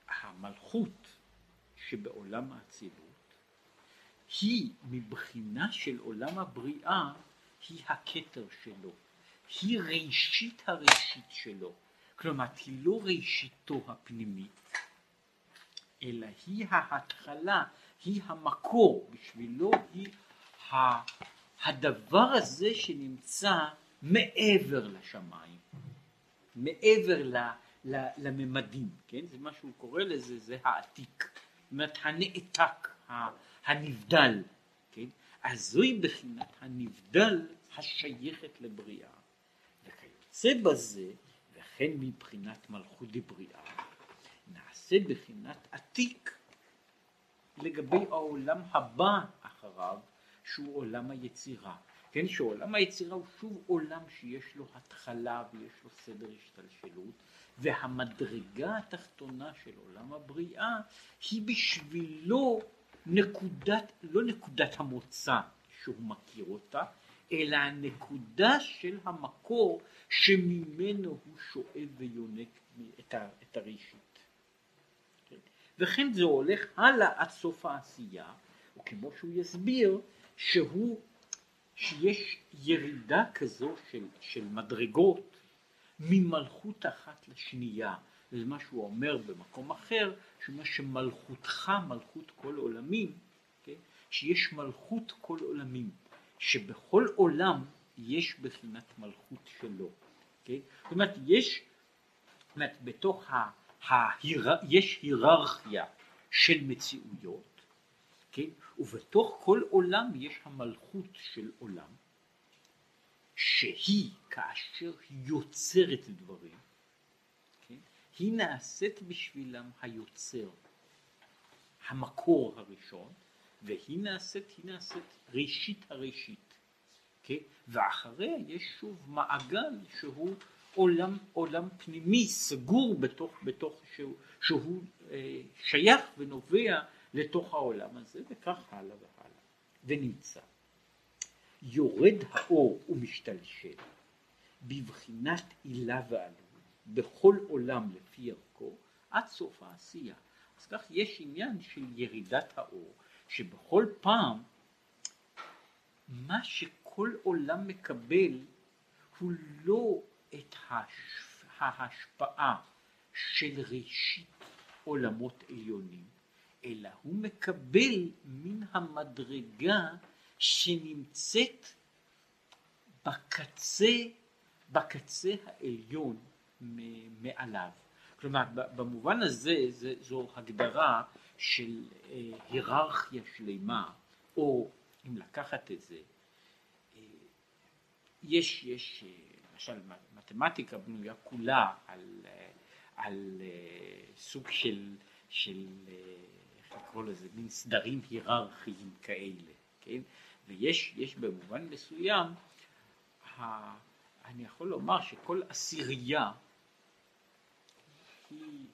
המלכות 0.09 1.09
שבעולם 1.77 2.53
האצילות 2.53 3.05
היא 4.41 4.71
מבחינה 4.85 5.73
של 5.73 5.99
עולם 5.99 6.39
הבריאה 6.39 7.13
היא 7.69 7.83
הכתר 7.89 8.47
שלו, 8.63 8.93
היא 9.61 9.81
ראשית 9.81 10.63
הראשית 10.67 11.31
שלו, 11.31 11.73
כלומר 12.17 12.47
היא 12.67 12.79
לא 12.85 13.01
ראשיתו 13.05 13.85
הפנימית, 13.89 14.79
אלא 16.03 16.27
היא 16.47 16.67
ההתחלה, 16.71 17.65
היא 18.05 18.23
המקור, 18.27 19.11
בשבילו 19.11 19.71
היא 19.95 20.09
הדבר 21.65 22.19
הזה 22.33 22.75
שנמצא 22.75 23.59
מעבר 24.03 24.89
לשמיים, 24.89 25.59
מעבר 26.57 27.23
לממדים, 28.19 28.89
כן? 29.09 29.27
זה 29.31 29.39
מה 29.39 29.53
שהוא 29.53 29.73
קורא 29.79 30.03
לזה, 30.03 30.39
זה 30.39 30.59
העתיק, 30.65 31.25
זאת 31.63 31.73
אומרת 31.73 31.99
הנעתק, 32.03 32.89
הנבדל, 33.65 34.43
כן? 34.93 35.07
אז 35.43 35.71
זוהי 35.71 35.99
בחינת 35.99 36.53
הנבדל 36.61 37.47
השייכת 37.77 38.61
לבריאה. 38.61 39.09
וכיוצא 39.87 40.49
בזה, 40.63 41.11
וכן 41.53 41.91
מבחינת 41.99 42.71
מלכות 42.71 43.09
דבריאה, 43.13 43.61
נעשה 44.53 44.97
בחינת 45.09 45.69
עתיק 45.73 46.35
לגבי 47.63 48.07
העולם 48.11 48.63
הבא 48.73 49.19
אחריו, 49.43 49.99
שהוא 50.45 50.77
עולם 50.77 51.11
היצירה. 51.11 51.77
כן, 52.13 52.29
שעולם 52.29 52.75
היצירה 52.75 53.15
הוא 53.15 53.27
שוב 53.41 53.63
עולם 53.67 54.03
שיש 54.09 54.57
לו 54.57 54.67
התחלה 54.75 55.45
ויש 55.53 55.73
לו 55.85 55.91
סדר 55.91 56.27
השתלשלות, 56.39 57.15
והמדרגה 57.59 58.77
התחתונה 58.77 59.53
של 59.65 59.71
עולם 59.87 60.13
הבריאה 60.13 60.77
היא 61.31 61.43
בשבילו 61.43 62.61
נקודת, 63.07 63.93
לא 64.03 64.25
נקודת 64.25 64.81
המוצא 64.81 65.41
שהוא 65.83 66.03
מכיר 66.03 66.45
אותה, 66.49 66.83
אלא 67.33 67.57
הנקודה 67.57 68.61
של 68.61 68.99
המקור 69.05 69.81
שממנו 70.09 71.11
הוא 71.11 71.39
שואב 71.53 71.89
ויונק 71.97 72.49
את, 73.01 73.15
ה, 73.15 73.29
הראשית. 73.55 74.04
כן? 75.79 75.85
וכן 75.85 76.13
זה 76.13 76.23
הולך 76.23 76.61
הלאה 76.77 77.09
עד 77.17 77.31
סוף 77.31 77.67
העשייה, 77.67 78.33
וכמו 78.77 79.11
שהוא 79.19 79.31
יסביר, 79.35 80.01
שהוא, 80.37 81.01
שיש 81.75 82.39
ירידה 82.63 83.25
כזו 83.35 83.75
של, 83.91 84.05
של 84.21 84.45
מדרגות 84.45 85.37
ממלכות 86.01 86.87
אחת 86.87 87.29
לשנייה, 87.29 87.95
זה 88.33 88.45
מה 88.45 88.61
שהוא 88.61 88.85
אומר 88.85 89.17
במקום 89.17 89.71
אחר, 89.71 90.15
שמה 90.47 90.65
שמלכותך 90.65 91.73
מלכות 91.89 92.31
כל 92.37 92.57
עולמים, 92.57 93.13
כן? 93.63 93.73
שיש 94.11 94.53
מלכות 94.53 95.13
כל 95.21 95.39
עולמים, 95.41 95.91
שבכל 96.39 97.07
עולם 97.17 97.65
יש 97.99 98.41
בחינת 98.41 98.99
מלכות 98.99 99.49
שלו. 99.61 99.91
Okay? 100.45 100.51
זאת 100.83 100.93
אומרת, 100.93 101.15
יש, 101.27 101.63
זאת 102.39 102.55
אומרת, 102.57 102.77
בתוך 102.85 103.31
ה... 103.31 103.51
ההיר... 103.89 104.49
יש 104.69 104.99
היררכיה 105.03 105.85
של 106.31 106.65
מציאויות, 106.65 107.61
כן? 108.33 108.49
ובתוך 108.79 109.41
כל 109.45 109.63
עולם 109.71 110.13
יש 110.15 110.35
המלכות 110.45 111.09
של 111.13 111.51
עולם, 111.59 111.89
שהיא 113.37 114.11
כאשר 114.31 114.93
היא 115.09 115.19
יוצרת 115.25 116.09
דברים, 116.09 116.59
כן? 117.69 117.79
היא 118.19 118.33
נעשית 118.33 119.03
בשבילם 119.03 119.71
היוצר, 119.83 120.51
המקור 121.89 122.55
הראשון, 122.57 123.13
והיא 123.63 123.99
נעשית, 123.99 124.45
היא 124.57 124.73
נעשית 124.73 125.19
ראשית 125.33 125.85
הראשית, 125.91 126.55
כן? 127.23 127.39
ואחריה 127.69 128.37
יש 128.47 128.63
שוב 128.81 129.03
מעגל 129.07 129.79
שהוא 130.01 130.37
עולם, 130.75 131.19
עולם 131.33 131.69
פנימי 131.85 132.27
סגור 132.27 132.95
בתוך, 132.95 133.41
בתוך 133.45 133.81
שהוא, 133.95 134.15
שהוא 134.41 134.83
אה, 135.11 135.41
שייך 135.65 136.01
ונובע 136.19 136.81
לתוך 137.15 137.55
העולם 137.55 137.97
הזה 137.97 138.21
וכך 138.31 138.59
הלאה 138.71 138.97
והלאה 138.97 139.41
ונמצא. 139.85 140.41
יורד 141.63 142.15
האור 142.31 142.81
ומשתלשל 142.89 143.75
בבחינת 144.63 145.45
עילה 145.65 146.03
ועלול 146.09 146.35
בכל 146.87 147.39
עולם 147.49 147.91
לפי 147.95 148.31
ערכו 148.31 148.77
עד 149.11 149.29
סוף 149.29 149.63
העשייה. 149.63 150.15
אז 150.61 150.67
כך 150.67 150.83
יש 150.91 151.21
עניין 151.21 151.61
של 151.61 151.85
ירידת 151.95 152.53
האור 152.59 152.95
שבכל 153.29 153.87
פעם 154.01 154.43
מה 156.09 156.45
שכל 156.45 157.11
עולם 157.23 157.67
מקבל 157.67 158.41
הוא 159.19 159.33
לא 159.65 160.03
את 160.35 160.55
ההשפעה 161.59 162.57
של 163.15 163.61
ראשית 163.61 164.27
עולמות 164.85 165.45
עליונים, 165.49 166.05
אלא 166.65 166.89
הוא 167.03 167.15
מקבל 167.15 168.11
מן 168.25 168.67
המדרגה 168.73 169.89
שנמצאת 170.39 171.67
בקצה, 173.07 173.95
בקצה 174.71 175.35
העליון 175.47 176.17
מעליו. 177.21 177.71
כלומר, 178.21 178.45
במובן 178.55 179.23
הזה 179.23 179.57
זו 180.01 180.29
הגדרה 180.35 181.03
של 181.39 181.85
אה, 182.11 182.31
היררכיה 182.49 183.23
שלמה, 183.37 183.93
או 184.37 184.71
אם 185.07 185.17
לקחת 185.17 185.71
את 185.71 185.83
זה, 185.83 185.99
אה, 186.97 187.01
יש, 188.23 188.65
יש, 188.65 189.05
אה, 189.07 189.11
למשל 189.53 189.81
מתמטיקה 190.25 190.79
בנויה 190.79 191.15
כולה 191.15 191.75
על, 191.87 192.21
על 192.97 193.43
סוג 194.17 194.51
של, 194.51 194.97
של, 195.29 195.67
איך 196.59 196.73
לקרוא 196.73 197.05
לזה, 197.05 197.29
מין 197.35 197.49
סדרים 197.49 198.01
היררכיים 198.11 198.95
כאלה, 199.03 199.53
כן? 199.81 200.01
ויש 200.47 201.17
במובן 201.21 201.67
מסוים, 201.67 202.27
ה, 203.37 203.75
אני 204.25 204.45
יכול 204.45 204.69
לומר 204.69 205.03
שכל 205.03 205.41
עשירייה 205.49 206.33
היא 208.31 208.67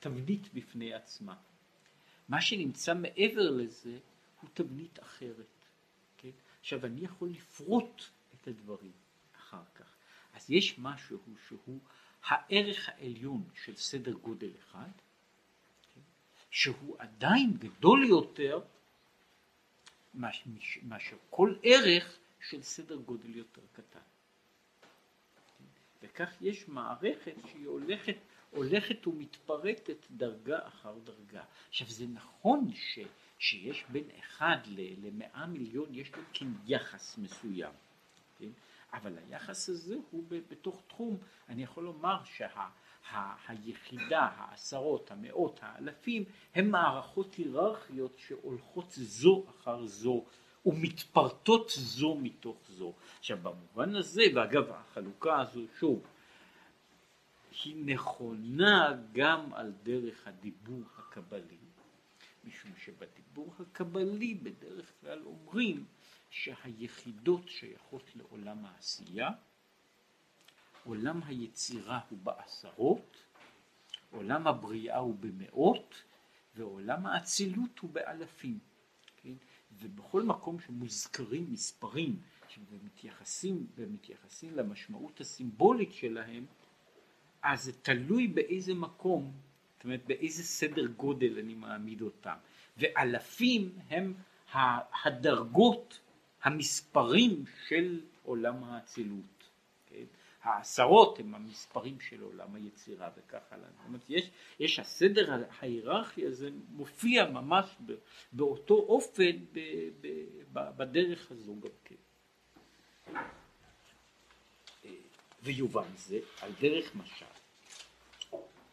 תבנית 0.00 0.54
בפני 0.54 0.94
עצמה. 0.94 1.36
מה 2.28 2.40
שנמצא 2.40 2.94
מעבר 2.94 3.50
לזה 3.50 3.98
הוא 4.40 4.50
תבנית 4.54 5.02
אחרת. 5.02 5.46
כן? 6.18 6.30
עכשיו 6.60 6.86
אני 6.86 7.00
יכול 7.00 7.28
לפרוט 7.28 8.02
את 8.34 8.48
הדברים 8.48 8.92
אחר 9.36 9.62
כך. 9.74 9.99
אז 10.40 10.50
יש 10.50 10.78
משהו 10.78 11.18
שהוא 11.48 11.78
הערך 12.24 12.88
העליון 12.88 13.48
של 13.64 13.76
סדר 13.76 14.12
גודל 14.12 14.50
אחד? 14.58 14.90
שהוא 16.50 16.96
עדיין 16.98 17.52
גדול 17.58 18.04
יותר 18.04 18.60
מאשר 20.84 21.16
כל 21.30 21.54
ערך 21.62 22.18
של 22.48 22.62
סדר 22.62 22.96
גודל 22.96 23.36
יותר 23.36 23.62
קטן. 23.72 24.00
וכך 26.02 26.32
יש 26.40 26.68
מערכת 26.68 27.34
שהיא 27.50 27.66
הולכת, 27.66 28.16
הולכת 28.50 29.06
ומתפרטת 29.06 30.06
דרגה 30.10 30.66
אחר 30.66 30.98
דרגה. 31.04 31.44
עכשיו 31.68 31.86
זה 31.90 32.06
נכון 32.06 32.70
ש, 32.74 32.98
שיש 33.38 33.84
בין 33.88 34.04
אחד 34.18 34.58
למאה 35.02 35.46
מיליון 35.46 35.94
יש 35.94 36.12
לו 36.16 36.22
כן 36.32 36.48
יחס 36.66 37.18
מסוים, 37.18 37.72
כן? 38.38 38.50
אבל 38.92 39.18
היחס 39.18 39.68
הזה 39.68 39.96
הוא 40.10 40.24
בתוך 40.48 40.82
תחום, 40.86 41.16
אני 41.48 41.62
יכול 41.62 41.84
לומר 41.84 42.18
שהיחידה, 42.24 44.08
שה, 44.08 44.28
העשרות, 44.36 45.10
המאות, 45.10 45.60
האלפים, 45.62 46.24
הם 46.54 46.70
מערכות 46.70 47.34
היררכיות 47.34 48.18
שהולכות 48.18 48.90
זו 48.90 49.44
אחר 49.50 49.86
זו 49.86 50.24
ומתפרטות 50.66 51.70
זו 51.76 52.14
מתוך 52.14 52.56
זו. 52.68 52.92
עכשיו 53.18 53.38
במובן 53.42 53.96
הזה, 53.96 54.22
ואגב 54.34 54.70
החלוקה 54.70 55.40
הזו 55.40 55.60
שוב, 55.78 56.02
היא 57.64 57.76
נכונה 57.84 58.92
גם 59.12 59.54
על 59.54 59.72
דרך 59.82 60.26
הדיבור 60.26 60.82
הקבלי, 60.98 61.56
משום 62.44 62.70
שבדיבור 62.84 63.54
הקבלי 63.60 64.34
בדרך 64.34 64.92
כלל 65.00 65.22
אומרים 65.24 65.84
שהיחידות 66.30 67.48
שייכות 67.48 68.16
לעולם 68.16 68.64
העשייה, 68.64 69.30
עולם 70.84 71.22
היצירה 71.22 72.00
הוא 72.10 72.18
בעשרות, 72.22 73.16
עולם 74.10 74.46
הבריאה 74.46 74.98
הוא 74.98 75.14
במאות, 75.20 76.02
ועולם 76.56 77.06
האצילות 77.06 77.78
הוא 77.78 77.90
באלפים. 77.90 78.58
כן? 79.16 79.34
ובכל 79.72 80.22
מקום 80.22 80.60
שמוזכרים 80.60 81.52
מספרים 81.52 82.20
ומתייחסים, 82.70 83.66
ומתייחסים 83.74 84.56
למשמעות 84.56 85.20
הסימבולית 85.20 85.92
שלהם, 85.92 86.46
אז 87.42 87.62
זה 87.64 87.72
תלוי 87.72 88.26
באיזה 88.26 88.74
מקום, 88.74 89.32
זאת 89.76 89.84
אומרת 89.84 90.04
באיזה 90.06 90.42
סדר 90.42 90.86
גודל 90.86 91.38
אני 91.38 91.54
מעמיד 91.54 92.02
אותם. 92.02 92.36
ואלפים 92.76 93.78
הם 93.88 94.14
הדרגות 95.04 96.00
המספרים 96.42 97.44
של 97.68 98.00
עולם 98.22 98.64
האצילות. 98.64 99.48
כן? 99.86 100.04
העשרות 100.42 101.18
הם 101.18 101.34
המספרים 101.34 102.00
של 102.00 102.22
עולם 102.22 102.54
היצירה 102.54 103.10
וכך 103.16 103.42
הלאה. 103.50 103.68
זאת 103.76 103.86
אומרת, 103.86 104.04
יש, 104.08 104.30
יש 104.60 104.78
הסדר 104.78 105.44
ההיררכי 105.60 106.26
הזה 106.26 106.50
מופיע 106.70 107.30
ממש 107.30 107.76
באותו 108.32 108.74
אופן 108.74 109.44
ב, 109.52 109.60
ב, 110.00 110.08
ב, 110.52 110.60
בדרך 110.76 111.30
הזו 111.30 111.60
גם 111.60 111.70
כן. 111.84 111.94
ויובן 115.42 115.96
זה 115.96 116.18
על 116.40 116.52
דרך 116.60 116.94
משל 116.94 117.24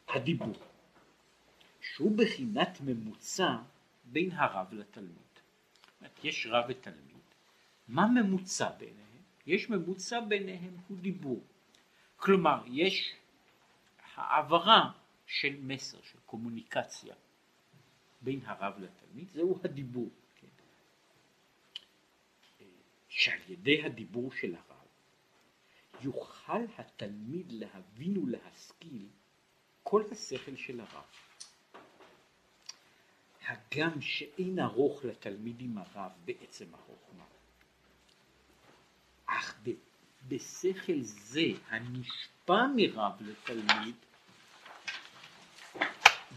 הדיבור 0.07 0.55
שהוא 1.82 2.18
בחינת 2.18 2.82
ממוצע 2.82 3.55
בין 4.03 4.32
הרב 4.32 4.74
לתלמיד. 4.74 5.18
יש 6.24 6.47
רב 6.49 6.65
ותלמיד 6.70 7.16
מה 7.88 8.08
ממוצע 8.08 8.70
ביניהם? 8.72 9.22
יש 9.46 9.70
ממוצע 9.70 10.20
ביניהם 10.20 10.78
הוא 10.88 10.98
דיבור. 10.98 11.44
כלומר, 12.16 12.64
יש 12.68 13.16
העברה 14.16 14.92
של 15.26 15.60
מסר, 15.62 16.02
של 16.02 16.20
קומוניקציה 16.26 17.16
בין 18.22 18.40
הרב 18.46 18.74
לתלמיד, 18.80 19.30
זהו 19.30 19.60
הדיבור. 19.64 20.10
כן? 20.36 20.48
שעל 23.10 23.40
ידי 23.50 23.86
הדיבור 23.86 24.32
של 24.32 24.56
הרב 24.56 24.78
יוכל 26.02 26.66
התלמיד 26.78 27.52
להבין 27.52 28.18
ולהשכיל 28.18 29.08
כל 29.84 30.04
השכל 30.12 30.56
של 30.56 30.80
הרב. 30.80 31.06
הגם 33.48 34.02
שאין 34.02 34.60
ארוך 34.60 35.06
לתלמיד 35.06 35.62
עם 35.62 35.78
הרב 35.78 36.12
בעצם 36.26 36.74
החוכמה. 36.74 37.07
אך 39.28 39.56
בשכל 40.28 41.02
זה 41.02 41.46
הנשפע 41.70 42.66
מרב 42.76 43.12
לתלמיד, 43.22 43.96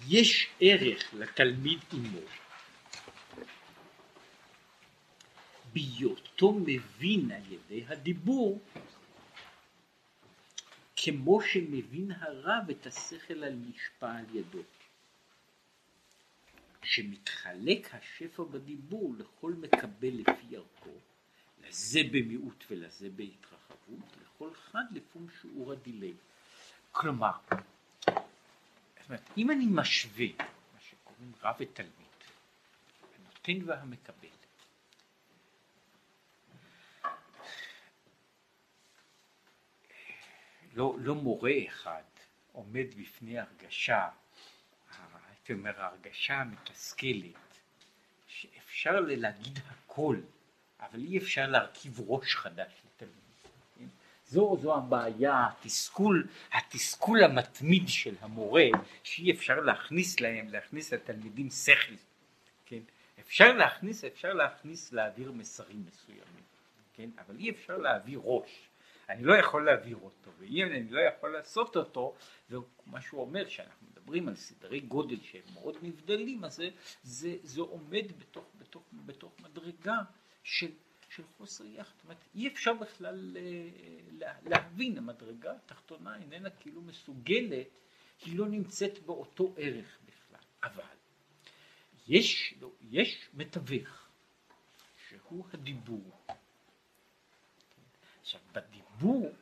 יש 0.08 0.48
ערך 0.60 1.14
לתלמיד 1.14 1.78
עמו. 1.92 2.20
בהיותו 5.72 6.52
מבין 6.52 7.30
על 7.30 7.52
ידי 7.52 7.84
הדיבור, 7.88 8.60
כמו 10.96 11.42
שמבין 11.42 12.10
הרב 12.20 12.70
את 12.70 12.86
השכל 12.86 13.44
הנשפע 13.44 14.12
על 14.12 14.24
ידו. 14.32 14.62
שמתחלק 16.82 17.94
השפע 17.94 18.42
בדיבור 18.42 19.14
לכל 19.18 19.52
מקבל 19.52 20.12
לפי 20.12 20.56
ערכו, 20.56 20.90
לזה 21.70 22.00
במיעוט 22.12 22.64
ולזה 22.70 23.08
בהתרחבות, 23.16 24.16
לכל 24.22 24.50
אחד 24.52 24.84
לפום 24.90 25.26
שיעור 25.40 25.72
הדיליי. 25.72 26.14
כלומר, 26.92 27.32
אם 29.36 29.50
אני 29.50 29.66
משווה 29.70 30.26
מה 30.38 30.80
שקוראים 30.80 31.32
רב 31.42 31.54
ותלמיד, 31.58 31.92
הנותן 33.18 33.68
והמקבל, 33.70 34.28
לא, 40.74 40.96
לא 41.00 41.14
מורה 41.14 41.52
אחד 41.68 42.02
עומד 42.52 42.86
בפני 42.96 43.38
הרגשה, 43.38 44.08
הייתי 45.28 45.52
אומר 45.52 45.80
ההרגשה 45.80 46.34
המתסכלת, 46.34 47.34
שאפשר 48.26 49.00
להגיד 49.00 49.58
הכל, 49.68 50.16
אבל 50.80 51.00
אי 51.00 51.18
אפשר 51.18 51.46
להרכיב 51.46 52.00
ראש 52.06 52.36
חדש 52.36 52.72
לתלמיד. 52.86 53.14
כן? 53.78 53.84
זו, 54.26 54.56
זו 54.62 54.76
הבעיה, 54.76 55.46
התסכול, 55.46 56.26
התסכול 56.52 57.24
המתמיד 57.24 57.88
של 57.88 58.14
המורה, 58.20 58.66
שאי 59.02 59.30
אפשר 59.32 59.60
להכניס 59.60 60.20
להם, 60.20 60.48
להכניס 60.48 60.92
לתלמידים 60.92 61.50
שכל. 61.50 61.94
כן? 62.66 62.80
אפשר 63.20 63.52
להכניס, 63.52 64.04
אפשר 64.04 64.32
להכניס, 64.32 64.92
להעביר 64.92 65.32
מסרים 65.32 65.84
מסוימים, 65.86 66.44
כן? 66.94 67.10
אבל 67.18 67.36
אי 67.36 67.50
אפשר 67.50 67.76
להעביר 67.76 68.20
ראש. 68.24 68.70
אני 69.08 69.24
לא 69.24 69.34
יכול 69.34 69.64
להעביר 69.64 69.96
אותו, 69.96 70.30
ואם 70.38 70.66
אני 70.66 70.90
לא 70.90 71.00
יכול 71.00 71.32
לעשות 71.32 71.76
אותו, 71.76 72.14
ומה 72.50 73.00
שהוא 73.00 73.20
אומר, 73.20 73.48
שאנחנו 73.48 73.86
מדברים 73.90 74.28
על 74.28 74.36
סדרי 74.36 74.80
גודל 74.80 75.16
שהם 75.22 75.42
מאוד 75.54 75.76
נבדלים, 75.82 76.44
אז 76.44 76.54
זה, 76.54 76.68
זה, 77.02 77.36
זה 77.42 77.60
עומד 77.60 78.04
בתוך, 78.18 78.44
בתוך, 78.58 78.82
בתוך 79.06 79.32
מדרגה 79.40 79.96
של, 80.42 80.70
של 81.08 81.22
חוסר 81.36 81.66
יחד. 81.66 81.92
זאת 81.96 82.04
אומרת, 82.04 82.24
אי 82.34 82.48
אפשר 82.48 82.74
בכלל 82.74 83.36
אה, 83.36 84.32
להבין, 84.42 84.98
המדרגה 84.98 85.52
התחתונה 85.52 86.16
איננה 86.16 86.50
כאילו 86.50 86.82
מסוגלת, 86.82 87.66
היא 88.24 88.38
לא 88.38 88.48
נמצאת 88.48 88.98
באותו 88.98 89.54
ערך 89.56 89.98
בכלל. 90.06 90.40
אבל 90.62 90.96
יש, 92.08 92.54
לא, 92.60 92.70
יש 92.80 93.28
מתווך, 93.34 94.08
שהוא 95.08 95.44
הדיבור. 95.52 96.10
עכשיו, 98.20 98.40
בדיבור, 98.52 99.32